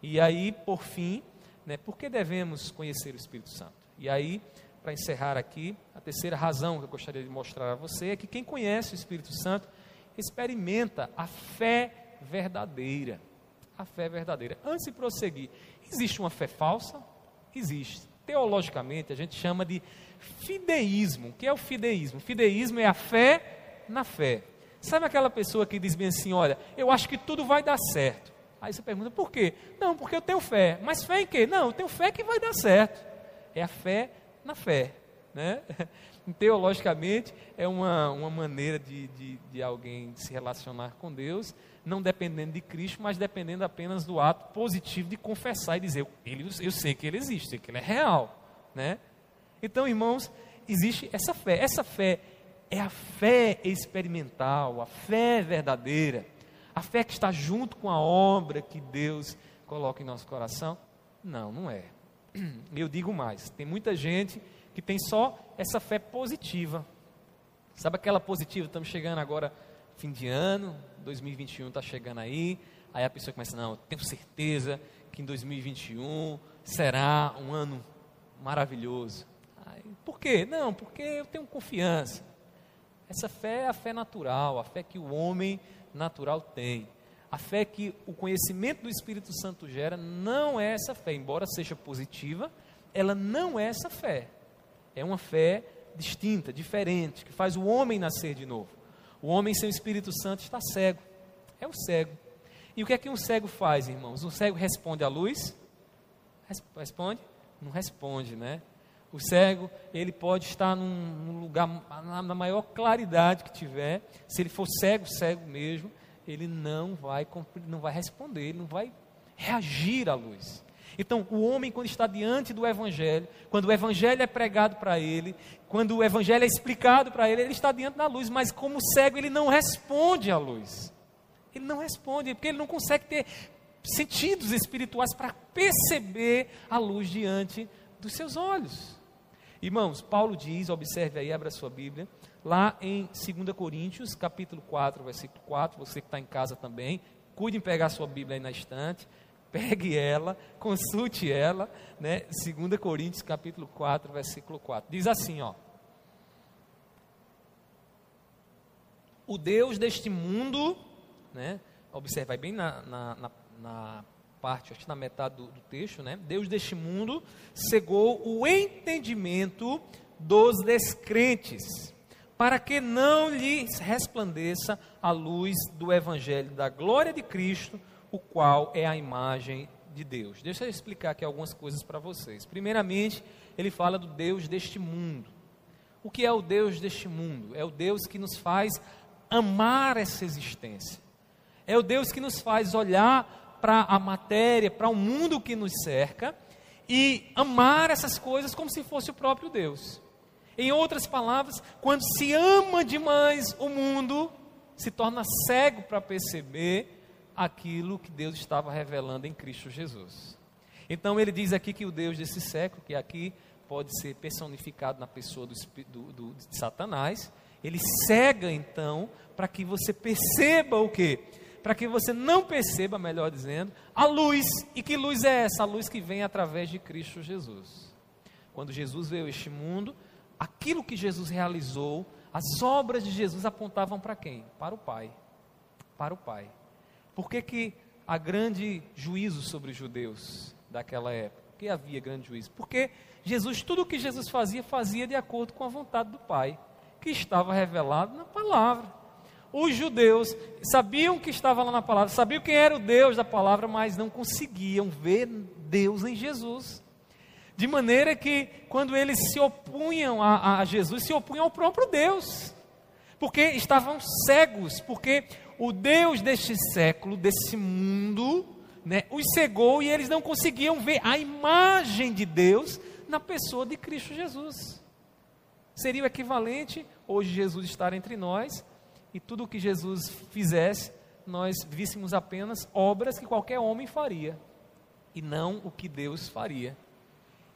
E 0.01 0.21
aí, 0.21 0.53
por 0.53 0.81
fim, 0.81 1.25
né, 1.67 1.77
por 1.77 1.97
que 1.97 2.09
devemos 2.09 2.71
conhecer 2.71 3.15
o 3.15 3.17
Espírito 3.17 3.51
Santo? 3.51 3.73
E 3.99 4.09
aí, 4.09 4.41
para 4.81 4.93
encerrar 4.93 5.37
aqui, 5.37 5.77
a 5.93 6.01
terceira 6.01 6.37
razão 6.37 6.79
que 6.79 6.85
eu 6.85 6.89
gostaria 6.89 7.21
de 7.21 7.29
mostrar 7.29 7.73
a 7.73 7.75
você 7.75 8.11
é 8.11 8.17
que 8.17 8.29
quem 8.29 8.45
conhece 8.45 8.93
o 8.93 8.95
Espírito 8.95 9.33
Santo 9.33 9.69
experimenta 10.17 11.11
a 11.17 11.27
fé 11.27 12.17
verdadeira. 12.23 13.21
A 13.77 13.85
fé 13.85 14.09
verdadeira. 14.09 14.57
Antes 14.65 14.85
de 14.85 14.93
prosseguir, 14.93 15.51
existe 15.93 16.21
uma 16.21 16.31
fé 16.31 16.47
falsa? 16.47 17.03
Existe. 17.53 18.09
Teologicamente, 18.25 19.13
a 19.13 19.17
gente 19.17 19.35
chama 19.35 19.65
de 19.65 19.83
fideísmo. 20.19 21.29
O 21.29 21.33
que 21.33 21.47
é 21.47 21.53
o 21.53 21.57
fideísmo? 21.57 22.21
Fideísmo 22.21 22.81
é 22.81 22.87
a 22.87 22.95
fé 22.95 23.85
na 23.89 24.05
fé. 24.05 24.43
Sabe 24.81 25.07
aquela 25.07 25.31
pessoa 25.31 25.67
que 25.67 25.79
diz 25.79 25.95
bem 25.95 26.09
assim: 26.09 26.33
olha, 26.33 26.59
eu 26.77 26.91
acho 26.91 27.09
que 27.09 27.19
tudo 27.19 27.45
vai 27.45 27.63
dar 27.63 27.79
certo. 27.93 28.33
Aí 28.61 28.73
você 28.73 28.83
pergunta, 28.83 29.11
por 29.11 29.31
quê? 29.31 29.55
Não, 29.81 29.97
porque 29.97 30.17
eu 30.17 30.21
tenho 30.21 30.41
fé. 30.41 30.79
Mas 30.83 31.05
fé 31.05 31.23
em 31.23 31.27
quê? 31.27 31.47
Não, 31.47 31.67
eu 31.67 31.73
tenho 31.73 31.89
fé 31.89 32.11
que 32.11 32.25
vai 32.25 32.41
dar 32.41 32.53
certo. 32.53 33.05
É 33.55 33.63
a 33.63 33.69
fé 33.69 34.11
na 34.45 34.55
fé. 34.55 34.95
Né? 35.33 35.63
Teologicamente, 36.39 37.33
é 37.57 37.67
uma, 37.67 38.11
uma 38.11 38.29
maneira 38.29 38.79
de, 38.79 39.07
de, 39.09 39.39
de 39.51 39.63
alguém 39.63 40.13
se 40.17 40.33
relacionar 40.33 40.95
com 40.99 41.13
Deus, 41.13 41.55
não 41.85 42.03
dependendo 42.03 42.53
de 42.53 42.61
Cristo, 42.61 43.01
mas 43.01 43.17
dependendo 43.17 43.65
apenas 43.65 44.05
do 44.05 44.21
ato 44.21 44.53
positivo 44.53 45.09
de 45.09 45.17
confessar 45.17 45.77
e 45.77 45.81
dizer: 45.81 46.07
ele, 46.27 46.49
eu 46.61 46.71
sei 46.71 46.95
que 46.95 47.07
ele 47.07 47.17
existe, 47.17 47.59
que 47.59 47.71
ele 47.71 47.79
é 47.79 47.83
real. 47.83 48.35
Né? 48.75 48.99
Então, 49.63 49.87
irmãos, 49.89 50.31
existe 50.69 51.09
essa 51.13 51.35
fé. 51.35 51.63
Essa 51.63 51.83
fé 51.83 52.21
é 52.71 52.81
a 52.81 52.91
fé 52.91 53.61
experimental, 53.65 54.81
a 54.81 54.87
fé 54.87 55.43
verdadeira, 55.43 56.27
a 56.75 56.83
fé 56.83 57.03
que 57.03 57.13
está 57.13 57.31
junto 57.31 57.77
com 57.77 57.91
a 57.91 57.99
obra 57.99 58.61
que 58.63 58.81
Deus 58.81 59.37
coloca 59.67 60.03
em 60.03 60.07
nosso 60.07 60.27
coração. 60.27 60.77
Não, 61.23 61.51
não 61.51 61.71
é. 61.71 61.85
Eu 62.75 62.89
digo 62.89 63.13
mais: 63.13 63.51
tem 63.51 63.67
muita 63.67 63.95
gente 63.95 64.41
que 64.75 64.83
tem 64.83 64.99
só 64.99 65.39
essa 65.57 65.81
fé 65.81 65.99
positiva. 65.99 66.87
Sabe 67.75 67.97
aquela 67.97 68.21
positiva? 68.21 68.67
Estamos 68.67 68.89
chegando 68.89 69.19
agora, 69.19 69.53
fim 69.97 70.11
de 70.11 70.29
ano, 70.29 70.77
2021 71.05 71.69
está 71.69 71.83
chegando 71.83 72.19
aí. 72.19 72.59
Aí 72.93 73.05
a 73.05 73.11
pessoa 73.11 73.33
começa: 73.33 73.57
não, 73.57 73.77
tenho 73.77 74.03
certeza 74.05 74.81
que 75.13 75.23
em 75.23 75.25
2021 75.25 76.39
será 76.63 77.35
um 77.41 77.53
ano 77.53 77.85
maravilhoso. 78.43 79.27
Por 80.05 80.19
quê? 80.19 80.45
Não, 80.45 80.73
porque 80.73 81.03
eu 81.03 81.25
tenho 81.25 81.47
confiança. 81.47 82.25
Essa 83.09 83.29
fé 83.29 83.63
é 83.63 83.69
a 83.69 83.73
fé 83.73 83.93
natural, 83.93 84.59
a 84.59 84.65
fé 84.65 84.83
que 84.83 84.99
o 84.99 85.13
homem 85.13 85.59
natural 85.95 86.41
tem. 86.41 86.89
A 87.31 87.39
fé 87.39 87.65
que 87.65 87.95
o 88.07 88.13
conhecimento 88.13 88.83
do 88.83 88.89
Espírito 88.89 89.33
Santo 89.41 89.69
gera 89.69 89.97
não 89.97 90.59
é 90.59 90.73
essa 90.73 90.95
fé, 90.95 91.13
embora 91.13 91.47
seja 91.47 91.77
positiva, 91.77 92.51
ela 92.95 93.15
não 93.15 93.59
é 93.59 93.65
essa 93.65 93.91
fé. 93.91 94.29
É 94.95 95.05
uma 95.05 95.19
fé 95.19 95.65
distinta, 95.95 96.53
diferente, 96.53 97.25
que 97.25 97.33
faz 97.33 97.57
o 97.57 97.65
homem 97.65 97.99
nascer 97.99 98.35
de 98.35 98.47
novo. 98.47 98.71
O 99.21 99.29
homem 99.29 99.53
sem 99.53 99.69
o 99.69 99.71
Espírito 99.71 100.11
Santo 100.23 100.41
está 100.41 100.61
cego. 100.61 101.03
É 101.61 101.67
o 101.67 101.73
cego. 101.73 102.17
E 102.77 102.83
o 102.83 102.87
que 102.87 102.93
é 102.93 102.99
que 102.99 103.09
um 103.09 103.17
cego 103.17 103.49
faz, 103.49 103.89
irmãos? 103.89 104.23
Um 104.23 104.31
cego 104.31 104.57
responde 104.57 105.03
à 105.03 105.09
luz? 105.09 105.55
Responde? 106.77 107.21
Não 107.61 107.71
responde, 107.71 108.37
né? 108.37 108.63
O 109.13 109.19
cego, 109.19 109.71
ele 109.95 110.13
pode 110.13 110.45
estar 110.45 110.77
num, 110.77 111.41
lugar, 111.41 111.67
na, 112.05 112.23
na, 112.23 112.35
maior 112.35 112.63
claridade 112.63 113.43
que 113.43 113.53
tiver, 113.53 114.03
se 114.27 114.43
ele 114.43 114.51
for 114.51 114.67
cego, 114.67 115.07
cego 115.07 115.47
mesmo, 115.47 115.91
ele 116.27 116.47
não 116.47 116.95
vai, 116.95 117.27
não 117.67 117.81
vai 117.81 117.93
responder, 117.93 118.49
ele 118.49 118.59
não 118.59 118.67
vai 118.67 118.93
reagir 119.35 120.11
à 120.11 120.15
luz. 120.15 120.63
Então, 120.99 121.27
o 121.31 121.41
homem, 121.41 121.71
quando 121.71 121.87
está 121.87 122.07
diante 122.07 122.53
do 122.53 122.67
Evangelho, 122.67 123.29
quando 123.49 123.67
o 123.67 123.73
Evangelho 123.73 124.21
é 124.21 124.27
pregado 124.27 124.77
para 124.77 124.99
ele, 124.99 125.35
quando 125.69 125.97
o 125.97 126.05
Evangelho 126.05 126.43
é 126.43 126.47
explicado 126.47 127.13
para 127.13 127.31
ele, 127.31 127.43
ele 127.43 127.53
está 127.53 127.73
diante 127.73 127.97
da 127.97 128.09
luz, 128.09 128.29
mas 128.29 128.51
como 128.51 128.79
cego, 128.93 129.17
ele 129.17 129.31
não 129.31 129.47
responde 129.47 130.31
à 130.31 130.37
luz. 130.37 130.93
Ele 131.55 131.65
não 131.65 131.79
responde, 131.79 132.35
porque 132.35 132.49
ele 132.49 132.59
não 132.59 132.67
consegue 132.67 133.05
ter 133.07 133.27
sentidos 133.85 134.51
espirituais 134.51 135.15
para 135.15 135.33
perceber 135.33 136.51
a 136.69 136.79
luz 136.79 137.09
diante 137.09 137.69
dos 138.01 138.13
seus 138.13 138.37
olhos. 138.37 138.98
Irmãos, 139.61 140.01
Paulo 140.01 140.37
diz, 140.37 140.69
observe 140.69 141.19
aí, 141.19 141.33
abra 141.33 141.51
sua 141.51 141.69
Bíblia, 141.69 142.07
lá 142.45 142.77
em 142.81 143.07
2 143.07 143.57
Coríntios, 143.57 144.15
capítulo 144.15 144.63
4, 144.63 145.03
versículo 145.03 145.41
4, 145.47 145.79
você 145.79 146.01
que 146.01 146.07
está 146.07 146.19
em 146.19 146.25
casa 146.25 146.55
também, 146.55 147.01
cuide 147.35 147.57
em 147.57 147.61
pegar 147.61 147.89
sua 147.89 148.07
Bíblia 148.07 148.37
aí 148.37 148.41
na 148.41 148.53
estante, 148.53 149.09
pegue 149.51 149.97
ela, 149.97 150.37
consulte 150.61 151.33
ela, 151.33 151.69
né? 151.99 152.21
2 152.45 152.79
Coríntios, 152.79 153.21
capítulo 153.21 153.67
4, 153.67 154.13
versículo 154.13 154.61
4. 154.61 154.89
Diz 154.91 155.09
assim, 155.09 155.41
ó. 155.41 155.55
O 159.27 159.37
Deus 159.37 159.77
deste 159.77 160.09
mundo, 160.09 160.77
né? 161.35 161.61
Observe, 161.93 162.29
vai 162.29 162.37
bem 162.37 162.53
na, 162.53 162.81
na, 162.83 163.15
na, 163.17 163.31
na 163.61 164.05
parte, 164.41 164.73
acho 164.73 164.83
que 164.83 164.89
na 164.89 164.97
metade 164.97 165.37
do, 165.37 165.47
do 165.47 165.61
texto, 165.63 166.03
né? 166.03 166.19
Deus 166.27 166.49
deste 166.49 166.75
mundo 166.75 167.23
cegou 167.55 168.23
o 168.27 168.47
entendimento 168.47 169.81
dos 170.19 170.57
descrentes, 170.65 171.95
para 172.37 172.59
que 172.59 172.81
não 172.81 173.31
lhes 173.31 173.79
resplandeça 173.79 174.79
a 175.03 175.11
luz 175.11 175.55
do 175.75 175.93
evangelho 175.93 176.51
da 176.51 176.69
glória 176.69 177.13
de 177.13 177.23
Cristo, 177.23 177.81
o 178.11 178.19
qual 178.19 178.73
é 178.75 178.87
a 178.87 178.97
imagem 178.97 179.69
de 179.95 180.05
Deus. 180.05 180.41
Deixa 180.43 180.65
eu 180.65 180.69
explicar 180.71 181.11
aqui 181.11 181.25
algumas 181.25 181.53
coisas 181.53 181.83
para 181.83 181.99
vocês. 181.99 182.47
Primeiramente, 182.47 183.23
ele 183.57 183.71
fala 183.71 183.99
do 183.99 184.07
Deus 184.07 184.47
deste 184.49 184.79
mundo. 184.79 185.29
O 186.03 186.11
que 186.11 186.25
é 186.25 186.33
o 186.33 186.41
Deus 186.41 186.81
deste 186.81 187.09
mundo? 187.09 187.55
É 187.57 187.65
o 187.65 187.71
Deus 187.71 188.07
que 188.07 188.19
nos 188.19 188.37
faz 188.37 188.73
amar 189.29 189.97
essa 189.97 190.25
existência. 190.25 191.01
É 191.67 191.77
o 191.77 191.83
Deus 191.83 192.11
que 192.11 192.21
nos 192.21 192.41
faz 192.41 192.75
olhar 192.75 193.48
para 193.61 193.83
a 193.83 193.99
matéria, 193.99 194.71
para 194.71 194.89
o 194.89 194.95
mundo 194.95 195.41
que 195.41 195.57
nos 195.57 195.73
cerca 195.83 196.35
e 196.89 197.31
amar 197.35 197.91
essas 197.91 198.19
coisas 198.19 198.55
como 198.55 198.71
se 198.71 198.83
fosse 198.83 199.11
o 199.11 199.15
próprio 199.15 199.51
Deus. 199.51 200.01
Em 200.57 200.73
outras 200.73 201.07
palavras, 201.07 201.63
quando 201.81 202.03
se 202.17 202.33
ama 202.33 202.85
demais 202.85 203.55
o 203.59 203.69
mundo, 203.69 204.33
se 204.77 204.91
torna 204.91 205.23
cego 205.47 205.83
para 205.83 206.01
perceber 206.01 206.99
aquilo 207.37 207.99
que 207.99 208.11
Deus 208.11 208.35
estava 208.37 208.73
revelando 208.73 209.27
em 209.27 209.33
Cristo 209.33 209.71
Jesus. 209.71 210.37
Então 210.91 211.21
ele 211.21 211.31
diz 211.31 211.53
aqui 211.53 211.73
que 211.73 211.87
o 211.87 211.93
Deus 211.93 212.19
desse 212.19 212.41
século, 212.41 212.83
que 212.85 212.95
aqui 212.95 213.33
pode 213.69 213.91
ser 214.01 214.15
personificado 214.17 214.99
na 214.99 215.07
pessoa 215.07 215.47
do, 215.47 215.55
do, 215.89 216.13
do 216.13 216.35
de 216.35 216.59
Satanás, 216.59 217.31
ele 217.63 217.79
cega 218.07 218.51
então 218.51 219.09
para 219.37 219.47
que 219.47 219.65
você 219.65 219.93
perceba 219.93 220.79
o 220.79 220.89
que? 220.89 221.21
Para 221.63 221.75
que 221.75 221.89
você 221.89 222.13
não 222.13 222.45
perceba, 222.45 222.99
melhor 222.99 223.31
dizendo, 223.31 223.73
a 223.95 224.07
luz. 224.07 224.47
E 224.75 224.83
que 224.83 224.97
luz 224.97 225.25
é 225.25 225.45
essa? 225.45 225.63
A 225.63 225.67
luz 225.67 225.89
que 225.89 226.01
vem 226.01 226.23
através 226.23 226.71
de 226.71 226.79
Cristo 226.79 227.23
Jesus. 227.23 227.95
Quando 228.53 228.73
Jesus 228.73 229.09
veio 229.09 229.27
a 229.27 229.29
este 229.29 229.49
mundo, 229.49 229.95
aquilo 230.39 230.83
que 230.83 230.97
Jesus 230.97 231.29
realizou, 231.29 232.07
as 232.33 232.63
obras 232.63 233.05
de 233.05 233.11
Jesus 233.11 233.45
apontavam 233.45 233.99
para 233.99 234.17
quem? 234.17 234.45
Para 234.59 234.75
o 234.75 234.79
Pai. 234.79 235.11
Para 235.97 236.15
o 236.15 236.17
Pai. 236.17 236.51
Por 237.15 237.29
que, 237.29 237.43
que 237.43 237.75
há 238.07 238.17
grande 238.17 238.83
juízo 238.95 239.43
sobre 239.43 239.73
os 239.73 239.77
judeus 239.77 240.55
daquela 240.71 241.13
época? 241.13 241.43
Por 241.51 241.59
que 241.59 241.69
havia 241.69 242.01
grande 242.01 242.29
juízo? 242.29 242.51
Porque 242.53 242.91
Jesus, 243.25 243.63
tudo 243.63 243.83
o 243.83 243.87
que 243.87 243.99
Jesus 243.99 244.29
fazia, 244.29 244.63
fazia 244.63 245.07
de 245.07 245.15
acordo 245.15 245.53
com 245.53 245.65
a 245.65 245.69
vontade 245.69 246.11
do 246.11 246.19
Pai, 246.19 246.59
que 247.01 247.11
estava 247.11 247.53
revelado 247.53 248.17
na 248.17 248.25
palavra. 248.25 248.98
Os 249.53 249.75
judeus 249.75 250.37
sabiam 250.63 251.19
que 251.19 251.31
estava 251.31 251.63
lá 251.63 251.73
na 251.73 251.83
palavra, 251.83 252.09
sabiam 252.11 252.43
quem 252.43 252.55
era 252.55 252.77
o 252.77 252.79
Deus 252.79 253.17
da 253.17 253.25
palavra, 253.25 253.67
mas 253.67 253.97
não 253.97 254.11
conseguiam 254.11 254.91
ver 254.91 255.27
Deus 255.27 256.05
em 256.05 256.15
Jesus. 256.15 256.83
De 257.57 257.67
maneira 257.67 258.15
que, 258.15 258.49
quando 258.69 258.97
eles 258.97 259.19
se 259.33 259.41
opunham 259.41 260.23
a, 260.23 260.59
a 260.59 260.65
Jesus, 260.65 261.05
se 261.05 261.13
opunham 261.13 261.45
ao 261.45 261.51
próprio 261.51 261.89
Deus, 261.89 262.55
porque 263.19 263.41
estavam 263.51 263.99
cegos, 264.27 264.81
porque 264.81 265.25
o 265.59 265.73
Deus 265.73 266.21
deste 266.21 266.55
século, 266.73 267.17
desse 267.17 267.57
mundo, 267.57 268.47
né, 268.85 269.05
os 269.11 269.25
cegou 269.35 269.83
e 269.83 269.89
eles 269.89 270.09
não 270.09 270.21
conseguiam 270.21 270.79
ver 270.79 271.01
a 271.03 271.19
imagem 271.19 272.13
de 272.13 272.25
Deus 272.25 272.81
na 273.09 273.19
pessoa 273.19 273.67
de 273.67 273.77
Cristo 273.77 274.15
Jesus. 274.15 274.55
Seria 275.75 276.03
o 276.03 276.07
equivalente 276.07 276.87
hoje 277.07 277.31
Jesus 277.31 277.67
estar 277.67 277.93
entre 277.93 278.17
nós 278.17 278.65
e 279.13 279.21
tudo 279.21 279.45
o 279.45 279.49
que 279.49 279.59
Jesus 279.59 280.09
fizesse, 280.31 280.93
nós 281.27 281.57
víssemos 281.69 282.13
apenas 282.13 282.69
obras 282.73 283.19
que 283.19 283.27
qualquer 283.27 283.59
homem 283.59 283.87
faria 283.87 284.39
e 285.15 285.23
não 285.23 285.61
o 285.65 285.71
que 285.71 285.89
Deus 285.89 286.29
faria. 286.29 286.77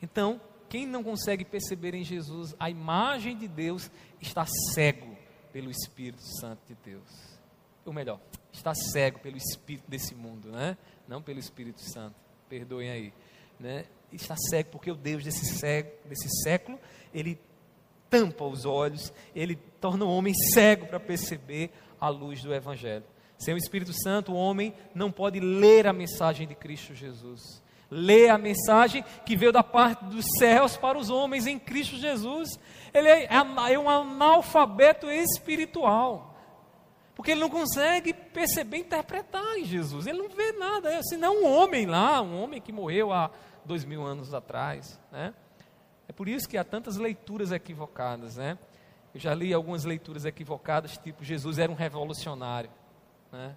Então, 0.01 0.41
quem 0.69 0.87
não 0.87 1.03
consegue 1.03 1.45
perceber 1.45 1.95
em 1.95 2.03
Jesus 2.03 2.55
a 2.59 2.69
imagem 2.71 3.37
de 3.37 3.47
Deus 3.47 3.91
está 4.21 4.45
cego 4.75 5.17
pelo 5.53 5.71
Espírito 5.71 6.23
Santo 6.41 6.61
de 6.67 6.75
Deus. 6.85 7.33
Ou 7.85 7.93
melhor, 7.93 8.21
está 8.53 8.75
cego 8.75 9.19
pelo 9.19 9.37
espírito 9.37 9.91
desse 9.91 10.15
mundo, 10.15 10.51
né? 10.51 10.77
Não 11.09 11.21
pelo 11.21 11.41
Espírito 11.41 11.81
Santo. 11.81 12.15
Perdoem 12.49 12.91
aí, 12.91 13.13
né? 13.59 13.85
Está 14.13 14.37
cego 14.37 14.71
porque 14.71 14.91
o 14.91 14.95
Deus 14.95 15.25
desse, 15.25 15.45
cego, 15.59 15.91
desse 16.09 16.29
século, 16.43 16.79
ele 17.13 17.39
tampa 18.13 18.45
os 18.45 18.67
olhos, 18.67 19.11
ele 19.35 19.57
torna 19.57 20.05
o 20.05 20.15
homem 20.15 20.35
cego 20.35 20.87
para 20.87 21.01
perceber 21.01 21.71
a 21.99 22.11
luz 22.11 22.43
do 22.43 22.53
Evangelho. 22.53 23.07
Sem 23.39 23.55
o 23.55 23.57
Espírito 23.57 23.93
Santo, 24.05 24.33
o 24.33 24.37
homem 24.37 24.75
não 24.95 25.11
pode 25.11 25.41
ler 25.41 25.87
a 25.87 25.95
mensagem 25.95 26.47
de 26.47 26.55
Cristo 26.55 26.95
Jesus. 26.95 27.41
Ler 27.91 28.29
a 28.29 28.37
mensagem 28.37 29.03
que 29.25 29.35
veio 29.35 29.51
da 29.51 29.63
parte 29.63 30.05
dos 30.05 30.27
céus 30.39 30.77
para 30.77 30.99
os 30.99 31.09
homens 31.09 31.47
em 31.47 31.59
Cristo 31.59 31.97
Jesus. 31.97 32.51
Ele 32.93 33.09
é, 33.09 33.29
é 33.31 33.79
um 33.79 33.89
analfabeto 33.89 35.11
espiritual. 35.11 36.37
Porque 37.15 37.31
ele 37.31 37.41
não 37.41 37.51
consegue 37.51 38.13
perceber, 38.13 38.79
interpretar 38.79 39.59
em 39.59 39.65
Jesus. 39.65 40.07
Ele 40.07 40.19
não 40.19 40.29
vê 40.29 40.53
nada, 40.53 40.93
é, 40.93 41.01
senão 41.03 41.43
um 41.43 41.47
homem 41.47 41.87
lá, 41.87 42.21
um 42.21 42.43
homem 42.43 42.61
que 42.61 42.73
morreu 42.73 43.13
há 43.13 43.31
dois 43.65 43.85
mil 43.85 44.05
anos 44.05 44.35
atrás. 44.35 45.01
Né? 45.11 45.35
É 46.13 46.15
por 46.15 46.29
isso 46.29 46.47
que 46.47 46.59
há 46.59 46.65
tantas 46.65 46.99
leituras 46.99 47.53
equivocadas, 47.53 48.37
né? 48.37 48.59
Eu 49.15 49.19
já 49.19 49.35
li 49.35 49.55
algumas 49.55 49.85
leituras 49.85 50.27
equivocadas, 50.27 50.99
tipo 50.99 51.25
Jesus 51.25 51.57
era 51.57 51.73
um 51.73 51.75
revolucionário, 51.75 52.69
né? 53.33 53.57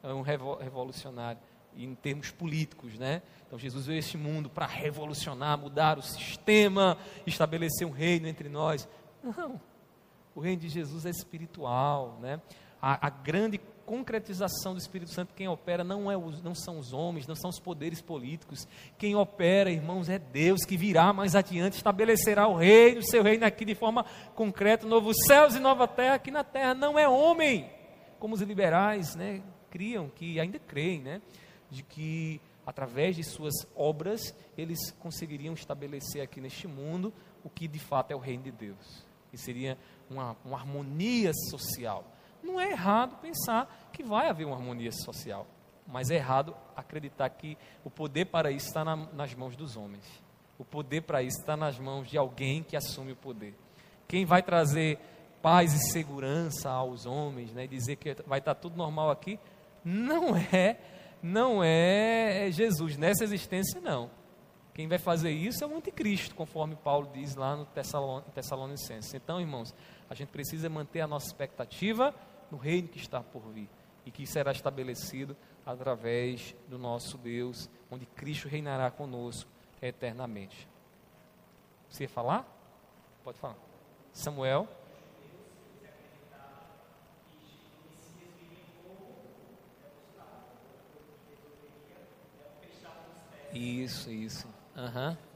É 0.00 0.14
um 0.14 0.22
revo 0.22 0.54
revolucionário 0.54 1.40
em 1.76 1.92
termos 1.96 2.30
políticos, 2.30 2.96
né? 2.96 3.22
Então 3.44 3.58
Jesus 3.58 3.86
veio 3.86 3.96
a 3.96 3.98
este 3.98 4.16
mundo 4.16 4.48
para 4.48 4.66
revolucionar, 4.66 5.58
mudar 5.58 5.98
o 5.98 6.02
sistema, 6.02 6.96
estabelecer 7.26 7.84
um 7.84 7.90
reino 7.90 8.28
entre 8.28 8.48
nós. 8.48 8.88
Não. 9.20 9.60
O 10.32 10.38
reino 10.38 10.60
de 10.62 10.68
Jesus 10.68 11.04
é 11.04 11.10
espiritual, 11.10 12.20
né? 12.20 12.40
A, 12.80 13.08
a 13.08 13.10
grande 13.10 13.60
concretização 13.90 14.72
do 14.72 14.78
Espírito 14.78 15.12
Santo, 15.12 15.34
quem 15.34 15.48
opera 15.48 15.82
não, 15.82 16.08
é 16.08 16.16
os, 16.16 16.40
não 16.40 16.54
são 16.54 16.78
os 16.78 16.92
homens, 16.92 17.26
não 17.26 17.34
são 17.34 17.50
os 17.50 17.58
poderes 17.58 18.00
políticos. 18.00 18.64
Quem 18.96 19.16
opera, 19.16 19.68
irmãos, 19.68 20.08
é 20.08 20.16
Deus 20.16 20.64
que 20.64 20.76
virá 20.76 21.12
mais 21.12 21.34
adiante, 21.34 21.72
estabelecerá 21.72 22.46
o 22.46 22.54
reino, 22.54 23.00
o 23.00 23.02
seu 23.02 23.20
reino 23.20 23.44
aqui 23.44 23.64
de 23.64 23.74
forma 23.74 24.06
concreta, 24.36 24.86
novos 24.86 25.16
céus 25.26 25.56
e 25.56 25.58
nova 25.58 25.88
terra 25.88 26.14
aqui 26.14 26.30
na 26.30 26.44
terra. 26.44 26.72
Não 26.72 26.96
é 26.96 27.08
homem, 27.08 27.68
como 28.20 28.32
os 28.36 28.40
liberais 28.42 29.16
né, 29.16 29.42
criam, 29.72 30.08
que 30.08 30.38
ainda 30.38 30.60
creem, 30.60 31.00
né, 31.00 31.20
de 31.68 31.82
que 31.82 32.40
através 32.64 33.16
de 33.16 33.24
suas 33.24 33.54
obras 33.74 34.32
eles 34.56 34.78
conseguiriam 35.00 35.52
estabelecer 35.52 36.22
aqui 36.22 36.40
neste 36.40 36.68
mundo 36.68 37.12
o 37.42 37.50
que 37.50 37.66
de 37.66 37.80
fato 37.80 38.12
é 38.12 38.14
o 38.14 38.20
reino 38.20 38.44
de 38.44 38.52
Deus. 38.52 39.04
E 39.32 39.36
seria 39.36 39.76
uma, 40.08 40.36
uma 40.44 40.58
harmonia 40.58 41.32
social 41.50 42.04
não 42.42 42.60
é 42.60 42.70
errado 42.70 43.16
pensar 43.20 43.90
que 43.92 44.02
vai 44.02 44.28
haver 44.28 44.46
uma 44.46 44.56
harmonia 44.56 44.90
social, 44.92 45.46
mas 45.86 46.10
é 46.10 46.16
errado 46.16 46.54
acreditar 46.76 47.28
que 47.30 47.56
o 47.84 47.90
poder 47.90 48.26
para 48.26 48.50
isso 48.50 48.68
está 48.68 48.84
na, 48.84 48.96
nas 48.96 49.34
mãos 49.34 49.56
dos 49.56 49.76
homens. 49.76 50.04
O 50.58 50.64
poder 50.64 51.02
para 51.02 51.22
isso 51.22 51.40
está 51.40 51.56
nas 51.56 51.78
mãos 51.78 52.08
de 52.08 52.18
alguém 52.18 52.62
que 52.62 52.76
assume 52.76 53.12
o 53.12 53.16
poder. 53.16 53.54
Quem 54.06 54.24
vai 54.24 54.42
trazer 54.42 54.98
paz 55.40 55.72
e 55.72 55.90
segurança 55.90 56.68
aos 56.68 57.06
homens, 57.06 57.52
né, 57.52 57.66
dizer 57.66 57.96
que 57.96 58.14
vai 58.26 58.40
estar 58.40 58.54
tudo 58.54 58.76
normal 58.76 59.10
aqui, 59.10 59.38
não 59.84 60.36
é, 60.36 60.78
não 61.22 61.62
é 61.64 62.50
Jesus 62.50 62.96
nessa 62.96 63.24
existência 63.24 63.80
não. 63.80 64.10
Quem 64.74 64.86
vai 64.86 64.98
fazer 64.98 65.30
isso 65.30 65.64
é 65.64 65.66
o 65.66 65.76
anticristo, 65.76 66.34
conforme 66.34 66.76
Paulo 66.76 67.10
diz 67.12 67.34
lá 67.34 67.56
no 67.56 67.66
Tessalonicenses. 68.34 69.12
Então, 69.12 69.40
irmãos, 69.40 69.74
a 70.08 70.14
gente 70.14 70.28
precisa 70.28 70.68
manter 70.68 71.00
a 71.00 71.06
nossa 71.06 71.26
expectativa 71.26 72.14
no 72.50 72.58
reino 72.58 72.88
que 72.88 72.98
está 72.98 73.20
por 73.22 73.42
vir 73.50 73.68
e 74.04 74.10
que 74.10 74.26
será 74.26 74.52
estabelecido 74.52 75.36
através 75.64 76.54
do 76.68 76.78
nosso 76.78 77.18
Deus, 77.18 77.68
onde 77.90 78.06
Cristo 78.06 78.48
reinará 78.48 78.90
conosco 78.90 79.50
eternamente. 79.80 80.68
Você 81.88 82.04
ia 82.04 82.08
falar? 82.08 82.46
Pode 83.22 83.38
falar. 83.38 83.56
Samuel. 84.12 84.68
Isso, 93.52 94.10
isso. 94.10 94.48
Aham. 94.76 95.10
Uhum. 95.10 95.29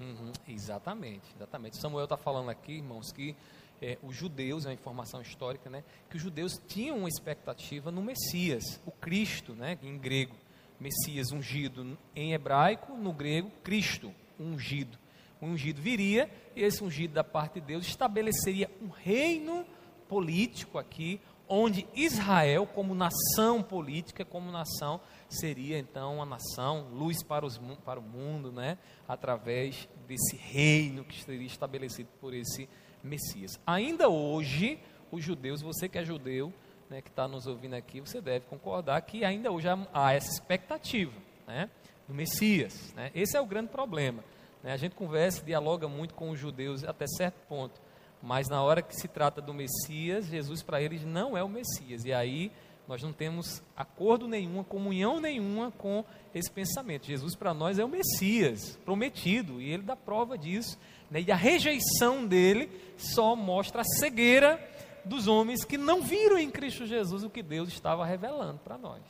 Uhum, 0.00 0.32
exatamente, 0.46 1.24
exatamente. 1.34 1.80
Samuel 1.80 2.04
está 2.04 2.16
falando 2.16 2.50
aqui, 2.50 2.72
irmãos, 2.72 3.10
que 3.12 3.34
é, 3.82 3.98
os 4.02 4.14
judeus, 4.14 4.64
é 4.64 4.68
uma 4.68 4.74
informação 4.74 5.20
histórica, 5.20 5.68
né, 5.68 5.82
que 6.08 6.16
os 6.16 6.22
judeus 6.22 6.60
tinham 6.66 6.98
uma 6.98 7.08
expectativa 7.08 7.90
no 7.90 8.02
Messias, 8.02 8.80
o 8.86 8.90
Cristo, 8.90 9.54
né, 9.54 9.78
em 9.82 9.98
grego, 9.98 10.34
Messias 10.78 11.32
ungido 11.32 11.98
em 12.14 12.32
hebraico, 12.32 12.96
no 12.96 13.12
grego, 13.12 13.50
Cristo 13.62 14.12
ungido. 14.38 14.96
O 15.40 15.46
ungido 15.46 15.80
viria 15.80 16.30
e 16.54 16.62
esse 16.62 16.82
ungido 16.82 17.14
da 17.14 17.24
parte 17.24 17.54
de 17.54 17.66
Deus 17.66 17.86
estabeleceria 17.86 18.70
um 18.80 18.88
reino 18.88 19.64
político 20.08 20.78
aqui, 20.78 21.20
onde 21.48 21.86
Israel, 21.94 22.66
como 22.66 22.94
nação 22.94 23.62
política, 23.62 24.24
como 24.24 24.50
nação, 24.50 25.00
seria 25.28 25.78
então 25.78 26.22
a 26.22 26.26
nação, 26.26 26.88
luz 26.92 27.22
para, 27.22 27.44
os, 27.44 27.58
para 27.84 28.00
o 28.00 28.02
mundo, 28.02 28.50
né? 28.50 28.78
através 29.06 29.88
desse 30.06 30.36
reino 30.36 31.04
que 31.04 31.22
seria 31.22 31.46
estabelecido 31.46 32.08
por 32.20 32.34
esse 32.34 32.68
Messias. 33.02 33.60
Ainda 33.66 34.08
hoje, 34.08 34.78
os 35.10 35.22
judeus, 35.22 35.60
você 35.62 35.88
que 35.88 35.98
é 35.98 36.04
judeu, 36.04 36.52
né, 36.90 37.00
que 37.02 37.08
está 37.08 37.28
nos 37.28 37.46
ouvindo 37.46 37.74
aqui, 37.74 38.00
você 38.00 38.20
deve 38.20 38.46
concordar 38.46 39.00
que 39.02 39.24
ainda 39.24 39.50
hoje 39.50 39.68
há 39.92 40.12
essa 40.12 40.32
expectativa 40.32 41.12
né, 41.46 41.70
do 42.06 42.14
Messias. 42.14 42.92
Né? 42.94 43.10
Esse 43.14 43.36
é 43.36 43.40
o 43.40 43.46
grande 43.46 43.68
problema. 43.68 44.24
Né? 44.62 44.72
A 44.72 44.76
gente 44.76 44.94
conversa, 44.94 45.44
dialoga 45.44 45.88
muito 45.88 46.14
com 46.14 46.30
os 46.30 46.38
judeus 46.38 46.84
até 46.84 47.06
certo 47.06 47.38
ponto. 47.48 47.80
Mas 48.20 48.48
na 48.48 48.62
hora 48.62 48.82
que 48.82 48.94
se 48.96 49.06
trata 49.06 49.40
do 49.40 49.54
Messias, 49.54 50.26
Jesus 50.26 50.62
para 50.62 50.82
eles 50.82 51.04
não 51.04 51.36
é 51.36 51.42
o 51.42 51.48
Messias. 51.48 52.04
E 52.04 52.12
aí 52.12 52.50
nós 52.88 53.02
não 53.02 53.12
temos 53.12 53.62
acordo 53.76 54.26
nenhum, 54.26 54.64
comunhão 54.64 55.20
nenhuma 55.20 55.70
com 55.70 56.02
esse 56.34 56.50
pensamento. 56.50 57.06
Jesus 57.06 57.34
para 57.34 57.52
nós 57.52 57.78
é 57.78 57.84
o 57.84 57.88
Messias 57.88 58.78
prometido 58.82 59.60
e 59.60 59.70
ele 59.70 59.82
dá 59.82 59.94
prova 59.94 60.38
disso. 60.38 60.78
Né? 61.10 61.20
E 61.20 61.30
a 61.30 61.36
rejeição 61.36 62.26
dele 62.26 62.70
só 62.96 63.36
mostra 63.36 63.82
a 63.82 63.84
cegueira 63.84 64.58
dos 65.04 65.26
homens 65.26 65.64
que 65.64 65.76
não 65.76 66.00
viram 66.00 66.38
em 66.38 66.50
Cristo 66.50 66.86
Jesus 66.86 67.22
o 67.22 67.30
que 67.30 67.42
Deus 67.42 67.68
estava 67.68 68.06
revelando 68.06 68.58
para 68.60 68.78
nós. 68.78 69.02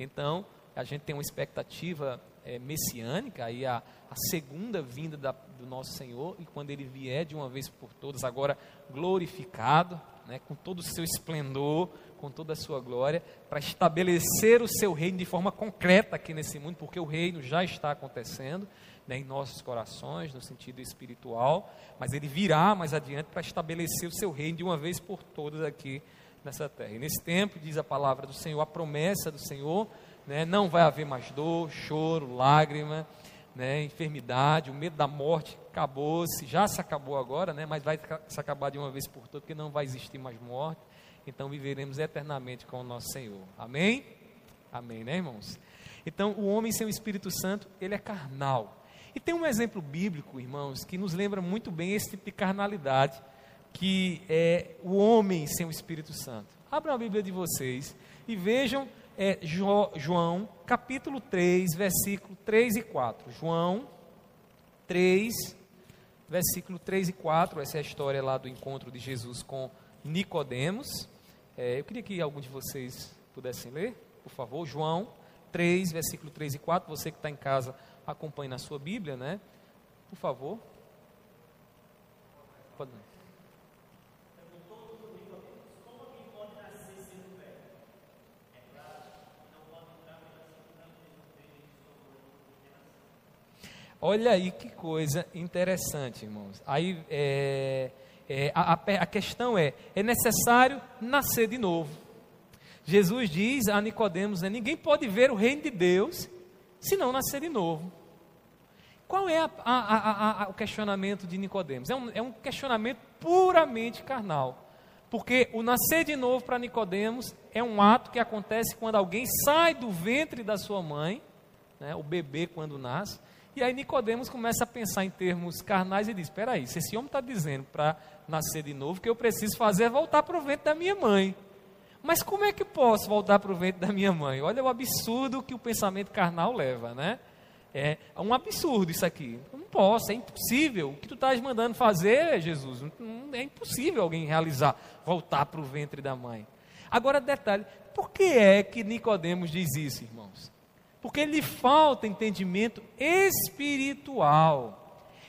Então, 0.00 0.44
a 0.74 0.82
gente 0.82 1.02
tem 1.02 1.14
uma 1.14 1.22
expectativa 1.22 2.20
é, 2.44 2.58
messiânica, 2.58 3.44
aí 3.44 3.64
a, 3.64 3.82
a 4.10 4.16
segunda 4.16 4.82
vinda 4.82 5.16
da, 5.16 5.32
do 5.32 5.66
nosso 5.66 5.92
Senhor, 5.92 6.34
e 6.40 6.44
quando 6.44 6.70
ele 6.70 6.84
vier 6.84 7.24
de 7.24 7.36
uma 7.36 7.48
vez 7.48 7.68
por 7.68 7.92
todas, 7.94 8.24
agora 8.24 8.58
glorificado, 8.90 10.00
né, 10.26 10.40
com 10.46 10.54
todo 10.54 10.80
o 10.80 10.82
seu 10.82 11.04
esplendor, 11.04 11.88
com 12.22 12.30
toda 12.30 12.52
a 12.52 12.56
sua 12.56 12.78
glória, 12.78 13.20
para 13.50 13.58
estabelecer 13.58 14.62
o 14.62 14.68
seu 14.68 14.92
reino 14.92 15.18
de 15.18 15.24
forma 15.24 15.50
concreta 15.50 16.14
aqui 16.14 16.32
nesse 16.32 16.56
mundo, 16.56 16.76
porque 16.76 17.00
o 17.00 17.04
reino 17.04 17.42
já 17.42 17.64
está 17.64 17.90
acontecendo 17.90 18.68
né, 19.08 19.18
em 19.18 19.24
nossos 19.24 19.60
corações, 19.60 20.32
no 20.32 20.40
sentido 20.40 20.80
espiritual, 20.80 21.68
mas 21.98 22.12
ele 22.12 22.28
virá 22.28 22.76
mais 22.76 22.94
adiante 22.94 23.26
para 23.26 23.40
estabelecer 23.40 24.08
o 24.08 24.14
seu 24.14 24.30
reino 24.30 24.58
de 24.58 24.62
uma 24.62 24.76
vez 24.76 25.00
por 25.00 25.20
todas 25.20 25.62
aqui 25.62 26.00
nessa 26.44 26.68
terra. 26.68 26.92
E 26.92 26.98
nesse 27.00 27.20
tempo, 27.24 27.58
diz 27.58 27.76
a 27.76 27.82
palavra 27.82 28.24
do 28.24 28.32
Senhor, 28.32 28.60
a 28.60 28.66
promessa 28.66 29.28
do 29.28 29.40
Senhor, 29.40 29.88
né, 30.24 30.44
não 30.44 30.68
vai 30.68 30.82
haver 30.82 31.04
mais 31.04 31.28
dor, 31.32 31.72
choro, 31.72 32.36
lágrima, 32.36 33.04
né, 33.52 33.82
enfermidade, 33.82 34.70
o 34.70 34.74
medo 34.74 34.94
da 34.94 35.08
morte 35.08 35.58
acabou-se, 35.72 36.46
já 36.46 36.68
se 36.68 36.80
acabou 36.80 37.18
agora, 37.18 37.52
né, 37.52 37.66
mas 37.66 37.82
vai 37.82 37.98
se 38.28 38.38
acabar 38.38 38.70
de 38.70 38.78
uma 38.78 38.92
vez 38.92 39.08
por 39.08 39.26
todas, 39.26 39.40
porque 39.40 39.56
não 39.56 39.72
vai 39.72 39.84
existir 39.84 40.18
mais 40.18 40.40
morte. 40.40 40.80
Então 41.26 41.48
viveremos 41.48 41.98
eternamente 41.98 42.66
com 42.66 42.80
o 42.80 42.84
nosso 42.84 43.08
Senhor. 43.12 43.42
Amém? 43.58 44.04
Amém, 44.72 45.04
né, 45.04 45.16
irmãos? 45.16 45.58
Então, 46.04 46.32
o 46.32 46.46
homem 46.46 46.72
sem 46.72 46.86
o 46.86 46.90
Espírito 46.90 47.30
Santo, 47.30 47.68
ele 47.80 47.94
é 47.94 47.98
carnal. 47.98 48.84
E 49.14 49.20
tem 49.20 49.34
um 49.34 49.46
exemplo 49.46 49.80
bíblico, 49.80 50.40
irmãos, 50.40 50.84
que 50.84 50.98
nos 50.98 51.12
lembra 51.12 51.40
muito 51.40 51.70
bem 51.70 51.94
esse 51.94 52.10
tipo 52.10 52.24
de 52.24 52.32
carnalidade, 52.32 53.20
que 53.72 54.22
é 54.28 54.76
o 54.82 54.96
homem 54.96 55.46
sem 55.46 55.66
o 55.66 55.70
Espírito 55.70 56.12
Santo. 56.12 56.48
Abram 56.70 56.94
a 56.94 56.98
Bíblia 56.98 57.22
de 57.22 57.30
vocês 57.30 57.94
e 58.26 58.34
vejam 58.34 58.88
é, 59.16 59.38
João, 59.42 60.48
capítulo 60.66 61.20
3, 61.20 61.74
versículo 61.76 62.36
3 62.44 62.76
e 62.76 62.82
4. 62.82 63.30
João 63.32 63.86
3, 64.86 65.32
versículo 66.28 66.78
3 66.78 67.10
e 67.10 67.12
4. 67.12 67.60
Essa 67.60 67.76
é 67.76 67.78
a 67.78 67.82
história 67.82 68.22
lá 68.22 68.38
do 68.38 68.48
encontro 68.48 68.90
de 68.90 68.98
Jesus 68.98 69.42
com 69.42 69.70
Nicodemos. 70.02 71.08
É, 71.56 71.78
eu 71.78 71.84
queria 71.84 72.02
que 72.02 72.20
algum 72.20 72.40
de 72.40 72.48
vocês 72.48 73.14
pudessem 73.34 73.70
ler, 73.70 73.94
por 74.22 74.30
favor. 74.30 74.66
João 74.66 75.08
3, 75.50 75.92
versículo 75.92 76.30
3 76.30 76.54
e 76.54 76.58
4. 76.58 76.88
Você 76.88 77.10
que 77.10 77.18
está 77.18 77.28
em 77.28 77.36
casa, 77.36 77.74
acompanhe 78.06 78.48
na 78.48 78.58
sua 78.58 78.78
Bíblia, 78.78 79.16
né? 79.16 79.40
Por 80.08 80.16
favor. 80.16 80.58
Pode. 82.76 82.90
Olha 94.04 94.32
aí 94.32 94.50
que 94.50 94.68
coisa 94.68 95.24
interessante, 95.32 96.24
irmãos. 96.24 96.60
Aí 96.66 97.04
é, 97.08 97.92
é, 98.32 98.52
a, 98.54 98.72
a, 98.72 99.06
questão 99.06 99.58
é: 99.58 99.74
é 99.94 100.02
necessário 100.02 100.80
nascer 101.00 101.46
de 101.46 101.58
novo. 101.58 101.90
Jesus 102.82 103.28
diz 103.28 103.68
a 103.68 103.78
Nicodemos: 103.78 104.40
né, 104.40 104.48
ninguém 104.48 104.74
pode 104.74 105.06
ver 105.06 105.30
o 105.30 105.34
reino 105.34 105.62
de 105.62 105.70
Deus 105.70 106.30
se 106.80 106.96
não 106.96 107.12
nascer 107.12 107.42
de 107.42 107.50
novo. 107.50 107.92
Qual 109.06 109.28
é 109.28 109.38
a, 109.38 110.46
o 110.48 110.54
questionamento 110.54 111.26
de 111.26 111.36
Nicodemos? 111.36 111.90
É 111.90 111.94
um, 111.94 112.10
é 112.14 112.22
um 112.22 112.32
questionamento 112.32 112.98
puramente 113.20 114.02
carnal. 114.02 114.70
Porque 115.10 115.50
o 115.52 115.62
nascer 115.62 116.02
de 116.02 116.16
novo 116.16 116.42
para 116.42 116.58
Nicodemos 116.58 117.34
é 117.52 117.62
um 117.62 117.82
ato 117.82 118.10
que 118.10 118.18
acontece 118.18 118.74
quando 118.74 118.94
alguém 118.94 119.26
sai 119.44 119.74
do 119.74 119.90
ventre 119.90 120.42
da 120.42 120.56
sua 120.56 120.80
mãe, 120.80 121.22
né, 121.78 121.94
o 121.94 122.02
bebê 122.02 122.46
quando 122.46 122.78
nasce, 122.78 123.20
e 123.54 123.62
aí 123.62 123.74
Nicodemos 123.74 124.30
começa 124.30 124.64
a 124.64 124.66
pensar 124.66 125.04
em 125.04 125.10
termos 125.10 125.60
carnais 125.60 126.08
e 126.08 126.14
diz: 126.14 126.28
espera 126.28 126.52
aí, 126.52 126.66
se 126.66 126.78
esse 126.78 126.96
homem 126.96 127.06
está 127.06 127.20
dizendo 127.20 127.64
para 127.64 127.96
nascer 128.28 128.62
de 128.62 128.74
novo, 128.74 129.00
que 129.00 129.08
eu 129.08 129.16
preciso 129.16 129.56
fazer 129.56 129.84
é 129.84 129.90
voltar 129.90 130.22
para 130.22 130.36
o 130.36 130.40
ventre 130.40 130.64
da 130.64 130.74
minha 130.74 130.94
mãe. 130.94 131.34
Mas 132.02 132.22
como 132.22 132.44
é 132.44 132.52
que 132.52 132.64
posso 132.64 133.08
voltar 133.08 133.38
para 133.38 133.52
o 133.52 133.54
ventre 133.54 133.80
da 133.80 133.92
minha 133.92 134.12
mãe? 134.12 134.40
Olha 134.40 134.62
o 134.62 134.68
absurdo 134.68 135.42
que 135.42 135.54
o 135.54 135.58
pensamento 135.58 136.10
carnal 136.10 136.52
leva, 136.52 136.94
né? 136.94 137.20
É 137.74 137.96
um 138.16 138.34
absurdo 138.34 138.90
isso 138.90 139.06
aqui. 139.06 139.38
Não 139.52 139.60
posso, 139.60 140.10
é 140.10 140.14
impossível. 140.14 140.90
O 140.90 140.96
que 140.96 141.08
tu 141.08 141.14
estás 141.14 141.40
mandando 141.40 141.74
fazer, 141.74 142.40
Jesus, 142.40 142.84
é 143.32 143.42
impossível 143.42 144.02
alguém 144.02 144.26
realizar, 144.26 144.76
voltar 145.06 145.46
para 145.46 145.60
o 145.60 145.64
ventre 145.64 146.02
da 146.02 146.14
mãe. 146.14 146.46
Agora, 146.90 147.20
detalhe, 147.20 147.64
por 147.94 148.10
que 148.10 148.24
é 148.24 148.62
que 148.62 148.84
Nicodemos 148.84 149.50
diz 149.50 149.74
isso, 149.76 150.04
irmãos? 150.04 150.52
porque 151.02 151.26
lhe 151.26 151.42
falta 151.42 152.06
entendimento 152.06 152.80
espiritual. 152.96 154.78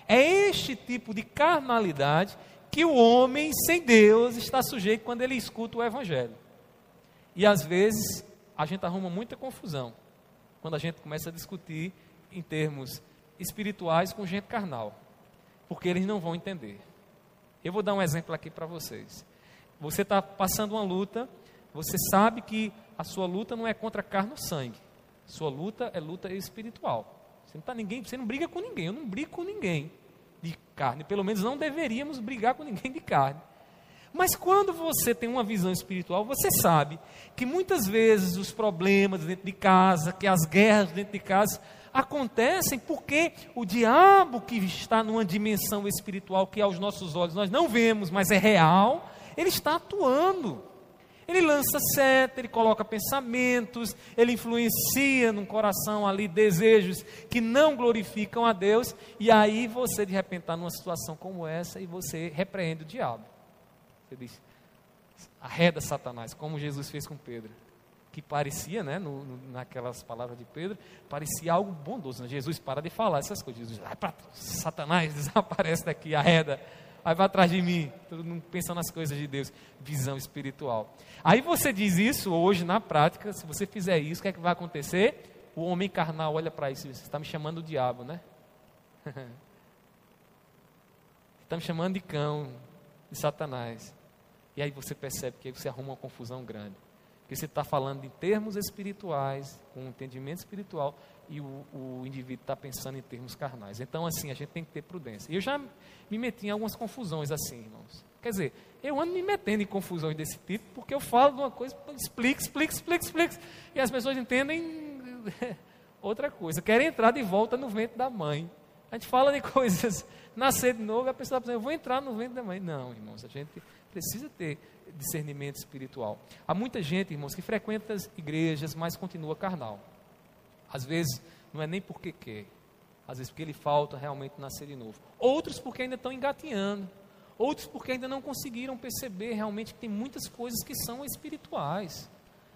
É 0.07 0.21
este 0.21 0.75
tipo 0.75 1.13
de 1.13 1.23
carnalidade 1.23 2.37
que 2.73 2.83
o 2.83 2.95
homem 2.95 3.51
sem 3.67 3.85
Deus 3.85 4.35
está 4.35 4.63
sujeito 4.63 5.03
quando 5.03 5.21
ele 5.21 5.35
escuta 5.35 5.77
o 5.77 5.83
Evangelho. 5.83 6.33
E 7.35 7.45
às 7.45 7.61
vezes 7.63 8.25
a 8.57 8.65
gente 8.65 8.83
arruma 8.83 9.11
muita 9.11 9.37
confusão 9.37 9.93
quando 10.59 10.73
a 10.73 10.79
gente 10.79 10.99
começa 10.99 11.29
a 11.29 11.31
discutir 11.31 11.93
em 12.31 12.41
termos 12.41 12.99
espirituais 13.39 14.11
com 14.11 14.25
gente 14.25 14.45
carnal, 14.45 14.99
porque 15.69 15.87
eles 15.87 16.07
não 16.07 16.19
vão 16.19 16.33
entender. 16.33 16.79
Eu 17.63 17.71
vou 17.71 17.83
dar 17.83 17.93
um 17.93 18.01
exemplo 18.01 18.33
aqui 18.33 18.49
para 18.49 18.65
vocês. 18.65 19.23
Você 19.79 20.01
está 20.01 20.19
passando 20.19 20.71
uma 20.71 20.81
luta, 20.81 21.29
você 21.75 21.95
sabe 22.09 22.41
que 22.41 22.73
a 22.97 23.03
sua 23.03 23.27
luta 23.27 23.55
não 23.55 23.67
é 23.67 23.73
contra 23.75 24.01
carne 24.01 24.31
ou 24.31 24.37
sangue, 24.37 24.79
sua 25.27 25.49
luta 25.49 25.91
é 25.93 25.99
luta 25.99 26.33
espiritual. 26.33 27.19
Você 27.45 27.55
não, 27.55 27.61
tá 27.61 27.75
ninguém, 27.75 28.03
você 28.03 28.17
não 28.17 28.25
briga 28.25 28.47
com 28.47 28.59
ninguém, 28.59 28.87
eu 28.87 28.93
não 28.93 29.07
brigo 29.07 29.29
com 29.29 29.43
ninguém 29.43 29.91
carne. 30.75 31.03
Pelo 31.03 31.23
menos 31.23 31.43
não 31.43 31.57
deveríamos 31.57 32.19
brigar 32.19 32.55
com 32.55 32.63
ninguém 32.63 32.91
de 32.91 32.99
carne. 32.99 33.41
Mas 34.13 34.35
quando 34.35 34.71
você 34.71 35.15
tem 35.15 35.27
uma 35.27 35.43
visão 35.43 35.71
espiritual, 35.71 36.23
você 36.23 36.49
sabe 36.61 36.99
que 37.35 37.45
muitas 37.45 37.87
vezes 37.87 38.37
os 38.37 38.51
problemas 38.51 39.25
dentro 39.25 39.45
de 39.45 39.51
casa, 39.51 40.13
que 40.13 40.27
as 40.27 40.45
guerras 40.45 40.91
dentro 40.91 41.13
de 41.13 41.19
casa 41.19 41.59
acontecem 41.91 42.77
porque 42.77 43.33
o 43.55 43.65
diabo 43.65 44.41
que 44.41 44.57
está 44.57 45.03
numa 45.03 45.25
dimensão 45.25 45.87
espiritual 45.87 46.45
que 46.45 46.61
aos 46.61 46.79
nossos 46.79 47.15
olhos 47.15 47.33
nós 47.33 47.49
não 47.49 47.67
vemos, 47.67 48.11
mas 48.11 48.29
é 48.29 48.37
real, 48.37 49.09
ele 49.35 49.49
está 49.49 49.75
atuando. 49.75 50.63
Ele 51.27 51.41
lança 51.41 51.79
seta, 51.93 52.39
ele 52.39 52.47
coloca 52.47 52.83
pensamentos, 52.83 53.95
ele 54.17 54.33
influencia 54.33 55.31
no 55.31 55.45
coração 55.45 56.07
ali 56.07 56.27
desejos 56.27 57.03
que 57.29 57.39
não 57.39 57.75
glorificam 57.75 58.45
a 58.45 58.53
Deus, 58.53 58.95
e 59.19 59.31
aí 59.31 59.67
você 59.67 60.05
de 60.05 60.13
repente 60.13 60.41
está 60.41 60.57
numa 60.57 60.69
situação 60.69 61.15
como 61.15 61.47
essa 61.47 61.79
e 61.79 61.85
você 61.85 62.31
repreende 62.33 62.83
o 62.83 62.85
diabo. 62.85 63.25
Você 64.07 64.15
diz, 64.15 64.41
arreda 65.41 65.81
Satanás, 65.81 66.33
como 66.33 66.59
Jesus 66.59 66.89
fez 66.89 67.07
com 67.07 67.17
Pedro. 67.17 67.51
Que 68.11 68.21
parecia, 68.21 68.83
né, 68.83 68.99
no, 68.99 69.23
no, 69.23 69.51
naquelas 69.51 70.03
palavras 70.03 70.37
de 70.37 70.45
Pedro, 70.45 70.77
parecia 71.09 71.51
algo 71.51 71.71
bondoso. 71.71 72.21
Né? 72.21 72.29
Jesus 72.29 72.59
para 72.59 72.79
de 72.79 72.91
falar 72.91 73.19
essas 73.19 73.41
coisas. 73.41 73.67
Jesus, 73.67 73.81
para 73.99 74.13
Satanás, 74.33 75.13
desaparece 75.15 75.83
daqui, 75.83 76.13
arreda 76.13 76.59
aí 77.03 77.15
vai 77.15 77.25
atrás 77.25 77.51
de 77.51 77.61
mim. 77.61 77.91
Todo 78.09 78.23
mundo 78.23 78.43
pensando 78.51 78.77
nas 78.77 78.89
coisas 78.91 79.17
de 79.17 79.27
Deus. 79.27 79.51
Visão 79.79 80.15
espiritual. 80.17 80.93
Aí 81.23 81.41
você 81.41 81.73
diz 81.73 81.97
isso 81.97 82.33
hoje 82.33 82.63
na 82.63 82.79
prática, 82.79 83.33
se 83.33 83.45
você 83.45 83.65
fizer 83.65 83.99
isso, 83.99 84.21
o 84.21 84.23
que 84.23 84.29
é 84.29 84.31
que 84.33 84.39
vai 84.39 84.53
acontecer? 84.53 85.51
O 85.55 85.63
homem 85.63 85.89
carnal 85.89 86.33
olha 86.33 86.49
para 86.49 86.71
isso 86.71 86.87
você 86.87 87.03
está 87.03 87.19
me 87.19 87.25
chamando 87.25 87.61
de 87.61 87.69
diabo, 87.69 88.03
né? 88.03 88.19
está 91.43 91.55
me 91.57 91.61
chamando 91.61 91.93
de 91.95 92.01
cão, 92.01 92.51
de 93.11 93.19
Satanás. 93.19 93.95
E 94.55 94.61
aí 94.61 94.71
você 94.71 94.95
percebe 94.95 95.37
que 95.39 95.47
aí 95.47 95.53
você 95.53 95.67
arruma 95.67 95.89
uma 95.89 95.97
confusão 95.97 96.43
grande. 96.43 96.75
Porque 97.21 97.35
você 97.35 97.45
está 97.45 97.63
falando 97.63 98.03
em 98.03 98.09
termos 98.09 98.55
espirituais, 98.55 99.59
com 99.73 99.81
um 99.85 99.87
entendimento 99.89 100.39
espiritual, 100.39 100.95
e 101.29 101.39
o, 101.39 101.65
o 101.73 102.03
indivíduo 102.05 102.43
está 102.43 102.55
pensando 102.55 102.97
em 102.97 103.01
termos 103.01 103.35
carnais. 103.35 103.79
Então, 103.79 104.05
assim, 104.05 104.31
a 104.31 104.33
gente 104.33 104.49
tem 104.49 104.63
que 104.63 104.71
ter 104.71 104.81
prudência. 104.81 105.33
Eu 105.33 105.41
já 105.41 105.57
me 105.57 106.17
meti 106.17 106.47
em 106.47 106.49
algumas 106.49 106.75
confusões 106.75 107.31
assim, 107.31 107.61
irmãos. 107.61 108.05
Quer 108.21 108.29
dizer, 108.29 108.53
eu 108.81 108.99
ando 108.99 109.11
me 109.13 109.21
metendo 109.21 109.63
em 109.63 109.65
confusões 109.65 110.15
desse 110.15 110.37
tipo, 110.39 110.63
porque 110.73 110.93
eu 110.93 110.99
falo 110.99 111.35
de 111.35 111.41
uma 111.41 111.51
coisa, 111.51 111.75
explico, 111.95 112.41
explico, 112.41 112.73
explico, 112.73 113.03
explico, 113.03 113.35
e 113.75 113.79
as 113.79 113.91
pessoas 113.91 114.17
entendem 114.17 115.01
outra 116.01 116.31
coisa. 116.31 116.61
Querem 116.61 116.87
entrar 116.87 117.11
de 117.11 117.21
volta 117.21 117.57
no 117.57 117.69
ventre 117.69 117.97
da 117.97 118.09
mãe. 118.09 118.49
A 118.91 118.95
gente 118.95 119.07
fala 119.07 119.31
de 119.31 119.41
coisas, 119.51 120.05
nascer 120.35 120.73
de 120.73 120.81
novo, 120.81 121.09
a 121.09 121.13
pessoa 121.13 121.37
está 121.37 121.41
pensando, 121.41 121.55
eu 121.55 121.61
vou 121.61 121.71
entrar 121.71 122.01
no 122.01 122.15
ventre 122.15 122.35
da 122.35 122.43
mãe. 122.43 122.59
Não, 122.59 122.91
irmãos, 122.91 123.25
a 123.25 123.27
gente 123.27 123.61
precisa 123.91 124.29
ter 124.29 124.57
discernimento 124.97 125.55
espiritual. 125.55 126.19
Há 126.47 126.53
muita 126.53 126.81
gente, 126.81 127.11
irmãos, 127.11 127.35
que 127.35 127.41
frequenta 127.41 127.93
as 127.93 128.09
igrejas, 128.17 128.75
mas 128.75 128.95
continua 128.95 129.35
carnal. 129.35 129.79
Às 130.73 130.83
vezes, 130.83 131.21
não 131.53 131.61
é 131.61 131.67
nem 131.67 131.79
porque 131.79 132.11
quer, 132.11 132.47
às 133.07 133.19
vezes 133.19 133.29
porque 133.29 133.43
ele 133.43 133.53
falta 133.53 133.95
realmente 133.95 134.33
nascer 134.39 134.65
de 134.65 134.75
novo. 134.75 134.99
Outros 135.19 135.59
porque 135.59 135.83
ainda 135.83 135.95
estão 135.95 136.11
engatinhando. 136.11 136.89
Outros 137.37 137.67
porque 137.67 137.91
ainda 137.91 138.07
não 138.07 138.21
conseguiram 138.21 138.75
perceber 138.75 139.33
realmente 139.33 139.73
que 139.73 139.79
tem 139.79 139.89
muitas 139.89 140.27
coisas 140.27 140.63
que 140.63 140.73
são 140.75 141.05
espirituais. 141.05 142.09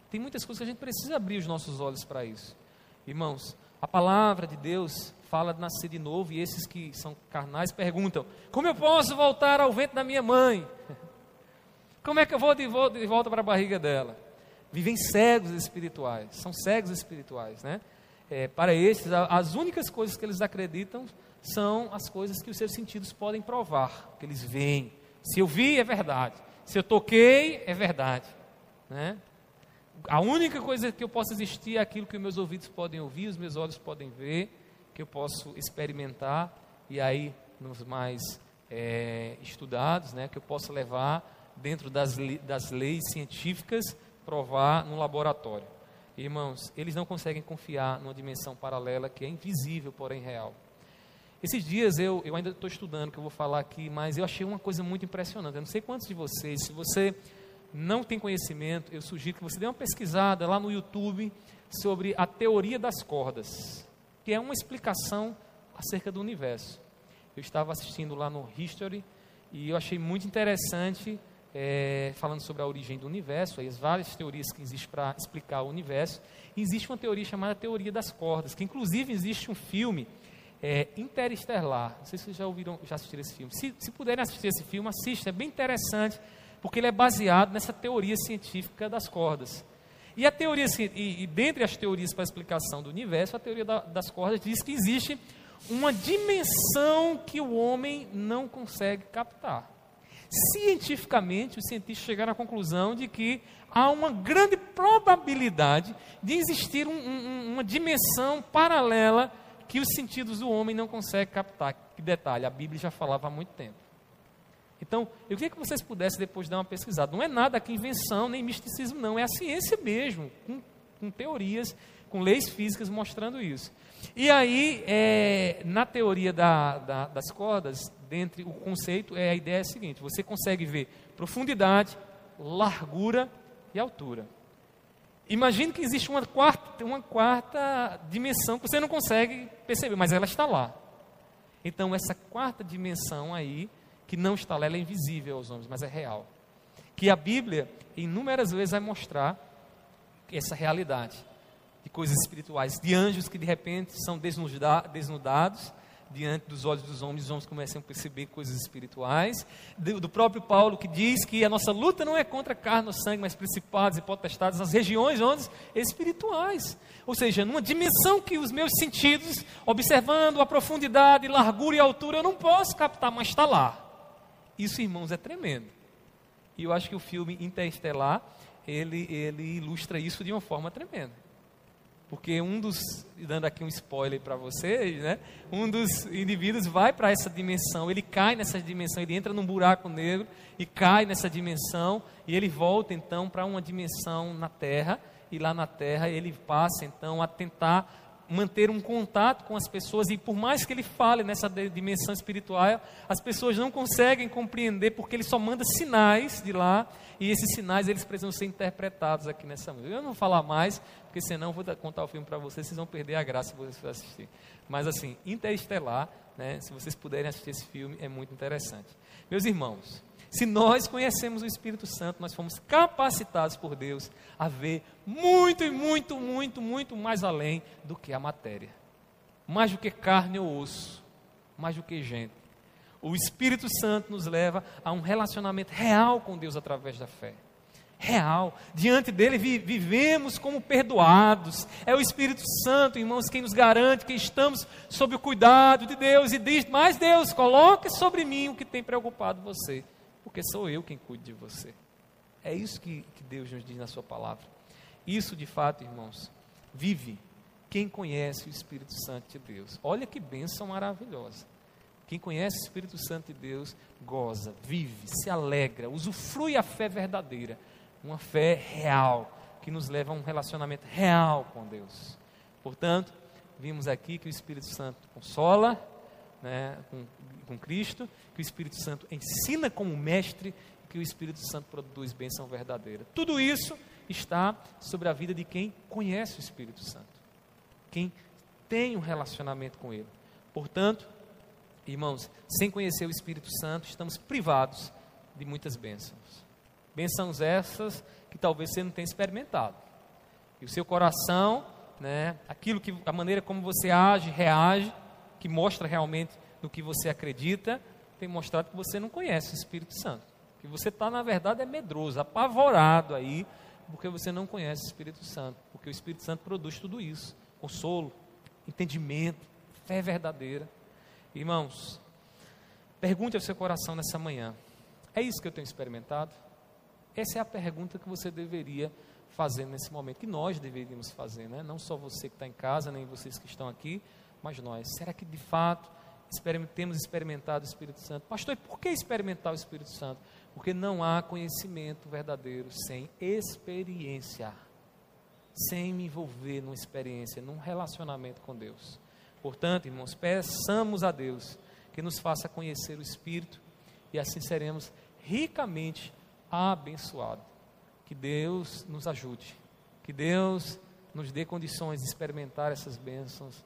Tem 0.10 0.20
muitas 0.20 0.44
coisas 0.46 0.60
que 0.60 0.64
a 0.64 0.68
gente 0.68 0.80
precisa 0.80 1.16
abrir 1.16 1.38
os 1.38 1.48
nossos 1.48 1.80
olhos 1.80 2.04
para 2.04 2.26
isso. 2.26 2.56
Irmãos, 3.06 3.56
a 3.82 3.88
palavra 3.88 4.48
de 4.48 4.58
Deus 4.58 5.14
fala 5.30 5.54
de 5.54 5.60
nascer 5.60 5.90
de 5.90 6.00
novo 6.00 6.32
e 6.34 6.40
esses 6.40 6.66
que 6.66 6.92
são 6.94 7.16
carnais 7.30 7.72
perguntam: 7.72 8.26
como 8.52 8.68
eu 8.68 8.76
posso 8.76 9.16
voltar 9.16 9.60
ao 9.60 9.72
ventre 9.72 9.96
da 9.96 10.04
minha 10.04 10.22
mãe? 10.22 10.68
Como 12.04 12.22
é 12.22 12.26
que 12.26 12.34
eu 12.34 12.40
vou 12.40 12.56
de 12.56 12.66
volta 12.66 13.30
para 13.30 13.42
a 13.42 13.44
barriga 13.44 13.78
dela? 13.78 14.18
Vivem 14.72 14.96
cegos 14.96 15.52
espirituais, 15.52 16.38
são 16.38 16.54
cegos 16.54 16.90
espirituais, 16.90 17.62
né? 17.64 17.82
É, 18.30 18.48
para 18.48 18.74
esses, 18.74 19.12
as 19.12 19.56
únicas 19.56 19.90
coisas 19.90 20.18
que 20.18 20.26
eles 20.26 20.42
acreditam 20.42 21.06
são 21.42 21.90
as 21.94 22.10
coisas 22.10 22.42
que 22.42 22.50
os 22.50 22.58
seus 22.58 22.74
sentidos 22.74 23.14
podem 23.14 23.42
provar, 23.42 24.16
que 24.20 24.26
eles 24.26 24.44
veem. 24.44 24.92
Se 25.24 25.40
eu 25.40 25.48
vi, 25.48 25.80
é 25.80 25.84
verdade. 25.84 26.36
Se 26.66 26.78
eu 26.78 26.84
toquei, 26.84 27.64
é 27.66 27.74
verdade. 27.74 28.28
Né? 28.90 29.18
A 30.08 30.20
única 30.20 30.62
coisa 30.62 30.92
que 30.92 31.04
eu 31.04 31.10
posso 31.10 31.34
existir 31.34 31.78
é 31.78 31.80
aquilo 31.80 32.06
que 32.06 32.18
meus 32.18 32.38
ouvidos 32.38 32.68
podem 32.68 33.00
ouvir, 33.00 33.28
os 33.28 33.38
meus 33.38 33.56
olhos 33.56 33.78
podem 33.78 34.10
ver, 34.10 34.52
que 34.94 35.02
eu 35.02 35.08
posso 35.08 35.54
experimentar 35.56 36.54
e 36.90 37.00
aí 37.00 37.34
nos 37.60 37.84
mais 37.84 38.22
é, 38.70 39.38
estudados, 39.42 40.14
né, 40.14 40.28
que 40.28 40.38
eu 40.38 40.42
posso 40.42 40.72
levar 40.72 41.54
dentro 41.56 41.90
das, 41.90 42.16
das 42.44 42.72
leis 42.72 43.04
científicas, 43.12 43.84
provar 44.26 44.86
no 44.86 44.98
laboratório. 44.98 45.77
Irmãos, 46.18 46.74
eles 46.76 46.96
não 46.96 47.06
conseguem 47.06 47.44
confiar 47.44 48.00
numa 48.00 48.14
dimensão 48.14 48.56
paralela 48.56 49.08
que 49.08 49.24
é 49.24 49.28
invisível, 49.28 49.92
porém 49.92 50.20
real. 50.20 50.56
Esses 51.44 51.64
dias 51.64 52.00
eu, 52.00 52.24
eu 52.26 52.36
ainda 52.36 52.50
estou 52.50 52.68
estudando, 52.68 53.12
que 53.12 53.20
eu 53.20 53.22
vou 53.22 53.30
falar 53.30 53.60
aqui, 53.60 53.88
mas 53.88 54.18
eu 54.18 54.26
achei 54.26 54.44
uma 54.44 54.58
coisa 54.58 54.82
muito 54.82 55.06
impressionante. 55.06 55.54
Eu 55.54 55.62
não 55.62 55.68
sei 55.68 55.80
quantos 55.80 56.08
de 56.08 56.16
vocês, 56.16 56.66
se 56.66 56.74
você 56.74 57.14
não 57.72 58.04
tem 58.04 58.18
conhecimento, 58.18 58.92
eu 58.92 59.02
sugiro 59.02 59.38
que 59.38 59.44
você 59.44 59.60
dê 59.60 59.68
uma 59.68 59.74
pesquisada 59.76 60.48
lá 60.48 60.60
no 60.60 60.72
YouTube 60.72 61.32
sobre 61.70 62.16
a 62.18 62.26
teoria 62.26 62.80
das 62.80 63.04
cordas, 63.04 63.88
que 64.24 64.34
é 64.34 64.40
uma 64.40 64.54
explicação 64.54 65.38
acerca 65.76 66.12
do 66.12 66.20
universo. 66.20 66.82
Eu 67.36 67.42
estava 67.42 67.72
assistindo 67.72 68.16
lá 68.16 68.28
no 68.28 68.50
History 68.58 69.06
e 69.52 69.70
eu 69.70 69.78
achei 69.78 70.00
muito 70.00 70.26
interessante, 70.26 71.20
é, 71.60 72.14
falando 72.18 72.40
sobre 72.42 72.62
a 72.62 72.68
origem 72.68 73.00
do 73.00 73.08
universo, 73.08 73.60
as 73.62 73.80
várias 73.80 74.16
teorias 74.16 74.46
que 74.54 74.62
existem 74.62 74.88
para 74.92 75.16
explicar 75.18 75.64
o 75.64 75.70
universo. 75.70 76.22
Existe 76.56 76.88
uma 76.88 76.98
teoria 77.00 77.26
chamada 77.26 77.56
teoria 77.56 77.92
das 77.92 78.12
cordas, 78.12 78.54
que 78.54 78.64
inclusive 78.64 79.12
existe 79.12 79.50
um 79.50 79.56
filme 79.56 80.08
é, 80.62 80.88
Interestelar. 80.96 81.96
Não 81.98 82.06
sei 82.06 82.20
se 82.20 82.26
vocês 82.26 82.38
já 82.38 82.46
ouviram, 82.46 82.80
já 82.84 82.94
assistiram 82.94 83.22
esse 83.22 83.34
filme. 83.34 83.52
Se, 83.56 83.74
se 83.80 83.90
puderem 83.90 84.22
assistir 84.22 84.50
esse 84.50 84.64
filme, 84.66 84.88
assista, 84.88 85.30
é 85.30 85.32
bem 85.32 85.48
interessante, 85.48 86.20
porque 86.62 86.80
ele 86.80 86.88
é 86.88 86.92
baseado 86.92 87.52
nessa 87.52 87.74
teoria 87.74 88.16
científica 88.18 88.88
das 88.88 89.08
cordas. 89.08 89.66
E 90.16 90.28
a 90.28 90.32
teoria, 90.32 90.68
e, 90.94 91.24
e 91.24 91.26
dentre 91.26 91.64
as 91.64 91.76
teorias 91.76 92.14
para 92.14 92.22
a 92.22 92.26
explicação 92.26 92.84
do 92.84 92.90
universo, 92.92 93.36
a 93.36 93.40
teoria 93.40 93.66
da, 93.66 93.80
das 93.80 94.12
cordas 94.12 94.40
diz 94.40 94.62
que 94.62 94.74
existe 94.74 95.18
uma 95.72 95.92
dimensão 95.92 97.18
que 97.26 97.42
o 97.42 97.56
homem 97.56 98.08
não 98.14 98.48
consegue 98.48 99.06
captar. 99.06 99.77
Cientificamente, 100.30 101.60
os 101.60 101.66
cientistas 101.68 102.06
chegaram 102.06 102.34
à 102.34 102.36
conclusão 102.36 102.94
de 102.94 103.08
que 103.08 103.42
há 103.72 103.90
uma 103.90 104.12
grande 104.12 104.58
probabilidade 104.58 105.96
de 106.22 106.34
existir 106.34 106.88
um, 106.88 106.92
um, 106.92 107.54
uma 107.54 107.64
dimensão 107.64 108.42
paralela 108.42 109.32
que 109.68 109.80
os 109.80 109.88
sentidos 109.96 110.40
do 110.40 110.50
homem 110.50 110.76
não 110.76 110.88
conseguem 110.88 111.34
captar. 111.34 111.74
Que 111.96 112.02
detalhe, 112.02 112.46
a 112.46 112.50
Bíblia 112.50 112.80
já 112.80 112.92
falava 112.92 113.28
há 113.28 113.30
muito 113.30 113.50
tempo. 113.50 113.76
Então, 114.82 115.08
eu 115.30 115.36
queria 115.36 115.50
que 115.50 115.58
vocês 115.58 115.82
pudessem 115.82 116.20
depois 116.20 116.48
dar 116.48 116.58
uma 116.58 116.66
pesquisada. 116.66 117.12
Não 117.12 117.24
é 117.24 117.28
nada 117.28 117.58
aqui 117.58 117.74
invenção, 117.74 118.30
nem 118.30 118.44
misticismo, 118.44 119.00
não. 119.00 119.18
É 119.18 119.24
a 119.24 119.28
ciência 119.28 119.78
mesmo, 119.82 120.32
com, 120.46 120.62
com 121.00 121.10
teorias, 121.10 121.76
com 122.10 122.22
leis 122.22 122.48
físicas 122.48 122.90
mostrando 122.90 123.42
isso. 123.42 123.72
E 124.16 124.32
aí, 124.32 124.84
é, 124.88 125.62
na 125.64 125.86
teoria 125.86 126.34
da, 126.34 126.80
da, 126.80 127.08
das 127.08 127.32
cordas, 127.32 127.80
dentre 128.10 128.44
o 128.44 128.52
conceito, 128.52 129.16
é, 129.16 129.30
a 129.30 129.36
ideia 129.36 129.58
é 129.58 129.62
a 129.62 129.66
seguinte: 129.66 130.02
você 130.02 130.24
consegue 130.24 130.66
ver 130.66 130.88
profundidade, 131.16 131.98
largura 132.40 133.30
e 133.74 133.80
altura. 133.80 134.28
Imagine 135.30 135.74
que 135.74 135.82
existe 135.82 136.10
uma 136.10 136.26
quarta, 136.26 136.86
uma 136.86 137.02
quarta 137.02 138.00
dimensão 138.10 138.58
que 138.58 138.68
você 138.68 138.80
não 138.80 138.88
consegue 138.88 139.50
perceber, 139.66 139.96
mas 139.96 140.12
ela 140.12 140.26
está 140.26 140.46
lá. 140.46 140.74
Então, 141.64 141.94
essa 141.94 142.16
quarta 142.16 142.64
dimensão 142.64 143.36
aí, 143.36 143.70
que 144.06 144.16
não 144.16 144.36
está 144.36 144.56
lá, 144.56 144.66
ela 144.66 144.78
é 144.78 144.80
invisível 144.80 145.36
aos 145.36 145.50
homens, 145.50 145.68
mas 145.68 145.82
é 145.82 145.88
real. 145.88 146.26
Que 146.96 147.10
a 147.10 147.16
Bíblia, 147.16 147.70
inúmeras 147.96 148.52
vezes, 148.52 148.72
vai 148.72 148.80
mostrar 148.80 149.38
essa 150.32 150.56
realidade 150.56 151.24
de 151.88 151.90
coisas 151.90 152.18
espirituais, 152.18 152.74
de 152.84 152.94
anjos 152.94 153.30
que 153.30 153.38
de 153.38 153.46
repente 153.46 153.94
são 154.04 154.20
desnudados 154.20 155.74
diante 156.12 156.46
dos 156.48 156.66
olhos 156.66 156.84
dos 156.84 157.02
homens, 157.02 157.24
os 157.24 157.30
homens 157.30 157.46
começam 157.46 157.80
a 157.80 157.82
perceber 157.82 158.26
coisas 158.26 158.56
espirituais. 158.58 159.46
Do, 159.78 160.02
do, 160.02 160.10
próprio 160.10 160.42
Paulo 160.42 160.78
que 160.78 160.88
diz 160.88 161.24
que 161.24 161.46
a 161.46 161.50
nossa 161.50 161.72
luta 161.72 162.04
não 162.04 162.18
é 162.18 162.26
contra 162.26 162.54
carne 162.54 162.88
ou 162.88 162.94
sangue, 162.94 163.22
mas 163.22 163.36
principados 163.36 163.98
e 163.98 164.02
potestades 164.02 164.60
nas 164.60 164.74
regiões 164.74 165.22
onde 165.22 165.50
espirituais. 165.74 166.78
Ou 167.06 167.16
seja, 167.16 167.46
numa 167.46 167.62
dimensão 167.62 168.20
que 168.20 168.38
os 168.38 168.52
meus 168.52 168.72
sentidos, 168.80 169.46
observando 169.66 170.42
a 170.42 170.46
profundidade, 170.46 171.28
largura 171.28 171.78
e 171.78 171.80
altura, 171.80 172.18
eu 172.18 172.24
não 172.24 172.36
posso 172.36 172.76
captar, 172.76 173.12
mas 173.12 173.30
está 173.30 173.46
lá. 173.46 173.82
Isso, 174.60 174.82
irmãos, 174.82 175.12
é 175.12 175.18
tremendo. 175.18 175.68
E 176.58 176.66
eu 176.66 176.74
acho 176.74 176.90
que 176.90 176.96
o 176.96 177.00
filme 177.00 177.38
Interestelar, 177.40 178.22
ele, 178.68 179.08
ele 179.10 179.58
ilustra 179.58 180.00
isso 180.00 180.24
de 180.24 180.34
uma 180.34 180.42
forma 180.42 180.70
tremenda. 180.70 181.27
Porque 182.10 182.42
um 182.42 182.60
dos, 182.60 183.06
dando 183.18 183.46
aqui 183.46 183.64
um 183.64 183.68
spoiler 183.68 184.22
para 184.22 184.38
vocês, 184.38 185.02
né? 185.04 185.20
Um 185.52 185.70
dos 185.70 186.06
indivíduos 186.06 186.66
vai 186.66 186.94
para 186.94 187.12
essa 187.12 187.30
dimensão, 187.30 187.92
ele 187.92 188.02
cai 188.02 188.36
nessa 188.36 188.62
dimensão, 188.62 189.04
ele 189.04 189.14
entra 189.14 189.34
num 189.34 189.46
buraco 189.46 189.90
negro 189.90 190.26
e 190.58 190.66
cai 190.66 191.06
nessa 191.06 191.30
dimensão 191.30 192.02
e 192.26 192.36
ele 192.36 192.48
volta 192.48 192.94
então 192.94 193.30
para 193.30 193.46
uma 193.46 193.62
dimensão 193.62 194.34
na 194.34 194.48
Terra 194.48 195.00
e 195.30 195.38
lá 195.38 195.54
na 195.54 195.68
Terra 195.68 196.08
ele 196.08 196.32
passa 196.32 196.86
então 196.86 197.22
a 197.22 197.28
tentar 197.28 198.07
manter 198.30 198.70
um 198.70 198.80
contato 198.80 199.46
com 199.46 199.56
as 199.56 199.68
pessoas 199.68 200.10
e 200.10 200.18
por 200.18 200.36
mais 200.36 200.66
que 200.66 200.74
ele 200.74 200.84
fale 200.84 201.24
nessa 201.24 201.50
dimensão 201.50 202.14
espiritual, 202.14 202.82
as 203.08 203.22
pessoas 203.22 203.58
não 203.58 203.72
conseguem 203.72 204.28
compreender 204.28 204.92
porque 204.92 205.16
ele 205.16 205.24
só 205.24 205.40
manda 205.40 205.64
sinais 205.64 206.42
de 206.42 206.52
lá 206.52 206.88
e 207.20 207.32
esses 207.32 207.56
sinais 207.56 207.88
eles 207.88 208.04
precisam 208.04 208.32
ser 208.32 208.46
interpretados 208.46 209.28
aqui 209.28 209.46
nessa 209.48 209.74
música. 209.74 209.94
Eu 209.94 209.98
não 209.98 210.10
vou 210.10 210.16
falar 210.16 210.44
mais, 210.44 210.80
porque 211.06 211.22
senão 211.22 211.52
vou 211.52 211.64
contar 211.76 212.04
o 212.04 212.08
filme 212.08 212.26
para 212.26 212.38
vocês, 212.38 212.68
vocês 212.68 212.78
vão 212.78 212.86
perder 212.86 213.16
a 213.16 213.24
graça 213.24 213.50
se 213.50 213.56
vocês 213.56 213.84
assistir. 213.86 214.30
Mas 214.68 214.88
assim, 214.88 215.18
Interestelar, 215.26 216.10
né, 216.38 216.60
se 216.60 216.72
vocês 216.72 216.96
puderem 216.96 217.30
assistir 217.30 217.52
esse 217.52 217.66
filme, 217.66 217.98
é 218.00 218.08
muito 218.08 218.34
interessante. 218.34 218.90
Meus 219.30 219.46
irmãos, 219.46 220.04
se 220.30 220.46
nós 220.46 220.88
conhecemos 220.88 221.42
o 221.42 221.46
Espírito 221.46 221.86
Santo, 221.86 222.22
nós 222.22 222.34
fomos 222.34 222.60
capacitados 222.60 223.56
por 223.56 223.76
Deus 223.76 224.12
a 224.38 224.48
ver 224.48 224.84
muito 225.06 225.64
e 225.64 225.72
muito, 225.72 226.18
muito, 226.20 226.62
muito 226.62 226.96
mais 226.96 227.24
além 227.24 227.62
do 227.84 227.96
que 227.96 228.14
a 228.14 228.20
matéria. 228.20 228.70
Mais 229.48 229.72
do 229.72 229.78
que 229.78 229.90
carne 229.90 230.38
ou 230.38 230.60
osso, 230.60 231.04
mais 231.58 231.76
do 231.76 231.84
que 231.84 232.04
gente. 232.04 232.34
O 233.02 233.16
Espírito 233.16 233.68
Santo 233.80 234.12
nos 234.12 234.26
leva 234.26 234.64
a 234.84 234.92
um 234.92 235.00
relacionamento 235.00 235.72
real 235.72 236.20
com 236.20 236.38
Deus 236.38 236.58
através 236.58 237.00
da 237.00 237.08
fé. 237.08 237.34
Real. 238.00 238.56
Diante 238.76 239.12
dele 239.12 239.38
vi 239.38 239.58
vivemos 239.58 240.38
como 240.38 240.62
perdoados. 240.62 241.68
É 241.86 241.96
o 241.96 242.02
Espírito 242.02 242.44
Santo, 242.64 243.00
irmãos, 243.00 243.30
quem 243.30 243.42
nos 243.42 243.54
garante 243.54 244.06
que 244.06 244.14
estamos 244.14 244.68
sob 244.90 245.16
o 245.16 245.20
cuidado 245.20 245.88
de 245.88 245.96
Deus 245.96 246.32
e 246.32 246.38
diz: 246.38 246.66
Mas 246.66 246.98
Deus, 246.98 247.34
coloque 247.34 247.90
sobre 247.90 248.24
mim 248.24 248.50
o 248.50 248.56
que 248.56 248.66
tem 248.66 248.84
preocupado 248.84 249.42
você 249.42 249.84
porque 250.28 250.42
sou 250.44 250.70
eu 250.70 250.84
quem 250.84 250.98
cuido 250.98 251.24
de 251.24 251.32
você. 251.32 251.74
É 252.44 252.54
isso 252.54 252.82
que, 252.82 253.06
que 253.16 253.24
Deus 253.24 253.50
nos 253.50 253.64
diz 253.64 253.78
na 253.78 253.88
Sua 253.88 254.04
palavra. 254.04 254.46
Isso, 255.06 255.38
de 255.38 255.46
fato, 255.46 255.86
irmãos, 255.86 256.30
vive 256.74 257.18
quem 257.70 257.88
conhece 257.88 258.46
o 258.46 258.50
Espírito 258.50 258.92
Santo 259.06 259.32
de 259.32 259.40
Deus. 259.40 259.80
Olha 259.82 260.06
que 260.06 260.20
bênção 260.20 260.68
maravilhosa. 260.68 261.46
Quem 262.08 262.20
conhece 262.20 262.58
o 262.58 262.64
Espírito 262.64 262.98
Santo 263.08 263.32
de 263.32 263.40
Deus 263.40 263.74
goza, 264.02 264.54
vive, 264.64 265.08
se 265.08 265.30
alegra, 265.30 265.90
usufrui 265.90 266.58
a 266.58 266.62
fé 266.62 266.90
verdadeira, 266.90 267.58
uma 268.04 268.18
fé 268.18 268.54
real, 268.54 269.32
que 269.62 269.72
nos 269.72 269.88
leva 269.88 270.12
a 270.12 270.16
um 270.16 270.22
relacionamento 270.22 270.86
real 270.86 271.46
com 271.54 271.66
Deus. 271.66 272.18
Portanto, 272.62 273.14
vimos 273.58 273.88
aqui 273.88 274.18
que 274.18 274.28
o 274.28 274.30
Espírito 274.30 274.68
Santo 274.76 275.08
consola, 275.14 275.82
né, 276.42 276.78
com, 276.90 277.06
com 277.46 277.58
Cristo, 277.58 278.08
que 278.34 278.40
o 278.40 278.42
Espírito 278.42 278.82
Santo 278.82 279.08
ensina 279.12 279.70
como 279.70 279.96
mestre, 279.96 280.54
que 280.90 280.98
o 280.98 281.02
Espírito 281.02 281.40
Santo 281.50 281.66
produz 281.70 282.14
bênção 282.14 282.48
verdadeira. 282.48 283.06
Tudo 283.14 283.40
isso 283.40 283.78
está 284.10 284.56
sobre 284.80 285.10
a 285.10 285.14
vida 285.14 285.34
de 285.34 285.44
quem 285.44 285.74
conhece 285.90 286.38
o 286.38 286.40
Espírito 286.40 286.84
Santo, 286.84 287.08
quem 287.92 288.12
tem 288.70 288.96
um 288.96 289.02
relacionamento 289.02 289.78
com 289.78 289.94
Ele. 289.94 290.08
Portanto, 290.54 291.08
irmãos, 291.86 292.30
sem 292.48 292.70
conhecer 292.70 293.06
o 293.06 293.12
Espírito 293.12 293.48
Santo, 293.60 293.88
estamos 293.88 294.18
privados 294.18 294.92
de 295.36 295.46
muitas 295.46 295.76
bênçãos. 295.76 296.46
Bênçãos 296.96 297.42
essas 297.42 298.04
que 298.30 298.38
talvez 298.38 298.72
você 298.72 298.84
não 298.84 298.92
tenha 298.92 299.06
experimentado. 299.06 299.76
E 300.60 300.66
o 300.66 300.70
seu 300.70 300.84
coração, 300.84 301.66
né, 302.00 302.38
aquilo 302.48 302.82
que 302.82 302.96
a 303.06 303.12
maneira 303.12 303.42
como 303.42 303.62
você 303.62 303.92
age, 303.92 304.30
reage, 304.30 304.92
que 305.40 305.48
mostra 305.48 305.88
realmente 305.88 306.38
no 306.62 306.70
que 306.70 306.82
você 306.82 307.10
acredita, 307.10 307.82
tem 308.20 308.28
mostrado 308.28 308.70
que 308.70 308.76
você 308.76 309.00
não 309.00 309.10
conhece 309.10 309.54
o 309.54 309.56
Espírito 309.56 309.94
Santo. 310.00 310.26
Que 310.60 310.68
você 310.68 310.90
está, 310.90 311.10
na 311.10 311.22
verdade, 311.22 311.62
é 311.62 311.66
medroso, 311.66 312.20
apavorado 312.20 313.14
aí, 313.14 313.46
porque 313.92 314.10
você 314.10 314.32
não 314.32 314.48
conhece 314.48 314.84
o 314.86 314.88
Espírito 314.88 315.24
Santo. 315.24 315.58
Porque 315.72 315.90
o 315.90 315.92
Espírito 315.92 316.24
Santo 316.24 316.44
produz 316.44 316.80
tudo 316.80 317.00
isso: 317.00 317.36
consolo, 317.62 318.12
entendimento, 318.68 319.46
fé 319.86 320.02
verdadeira. 320.02 320.68
Irmãos, 321.34 322.02
pergunte 323.00 323.38
ao 323.38 323.42
seu 323.42 323.56
coração 323.56 323.96
nessa 323.96 324.18
manhã: 324.18 324.56
é 325.14 325.22
isso 325.22 325.42
que 325.42 325.48
eu 325.48 325.52
tenho 325.52 325.66
experimentado? 325.66 326.32
Essa 327.16 327.40
é 327.40 327.42
a 327.42 327.46
pergunta 327.46 327.98
que 327.98 328.08
você 328.08 328.30
deveria 328.30 328.92
fazer 329.30 329.66
nesse 329.66 329.92
momento, 329.94 330.18
que 330.18 330.28
nós 330.28 330.60
deveríamos 330.60 331.12
fazer, 331.12 331.48
né? 331.48 331.62
não 331.62 331.78
só 331.78 331.96
você 331.96 332.28
que 332.28 332.36
está 332.36 332.48
em 332.48 332.52
casa, 332.52 332.92
nem 332.92 333.06
vocês 333.06 333.38
que 333.38 333.46
estão 333.46 333.68
aqui, 333.68 334.02
mas 334.42 334.60
nós. 334.60 334.88
Será 334.98 335.14
que 335.14 335.26
de 335.26 335.38
fato 335.38 335.90
temos 336.76 336.98
experimentado 336.98 337.66
o 337.66 337.68
Espírito 337.68 338.02
Santo? 338.02 338.28
Pastor, 338.28 338.54
e 338.54 338.58
por 338.58 338.80
que 338.80 338.90
experimentar 338.90 339.54
o 339.54 339.56
Espírito 339.56 339.90
Santo? 339.98 340.20
Porque 340.54 340.74
não 340.74 341.04
há 341.04 341.22
conhecimento 341.22 342.10
verdadeiro 342.10 342.70
sem 342.72 343.10
experiência, 343.20 344.54
sem 345.70 345.94
me 345.94 346.06
envolver 346.06 346.62
numa 346.62 346.74
experiência, 346.74 347.42
num 347.42 347.58
relacionamento 347.58 348.42
com 348.42 348.56
Deus. 348.56 349.00
Portanto, 349.42 349.86
irmãos, 349.86 350.14
peçamos 350.14 351.04
a 351.04 351.12
Deus 351.12 351.58
que 351.94 352.02
nos 352.02 352.20
faça 352.20 352.50
conhecer 352.50 352.98
o 352.98 353.02
Espírito 353.02 353.62
e 354.12 354.20
assim 354.20 354.42
seremos 354.42 354.92
ricamente 355.22 356.14
abençoados. 356.52 357.46
Que 358.06 358.16
Deus 358.16 358.86
nos 358.86 359.06
ajude, 359.08 359.54
que 360.04 360.14
Deus 360.14 360.80
nos 361.14 361.32
dê 361.32 361.44
condições 361.44 362.00
de 362.00 362.08
experimentar 362.08 362.72
essas 362.72 362.98
bênçãos 362.98 363.66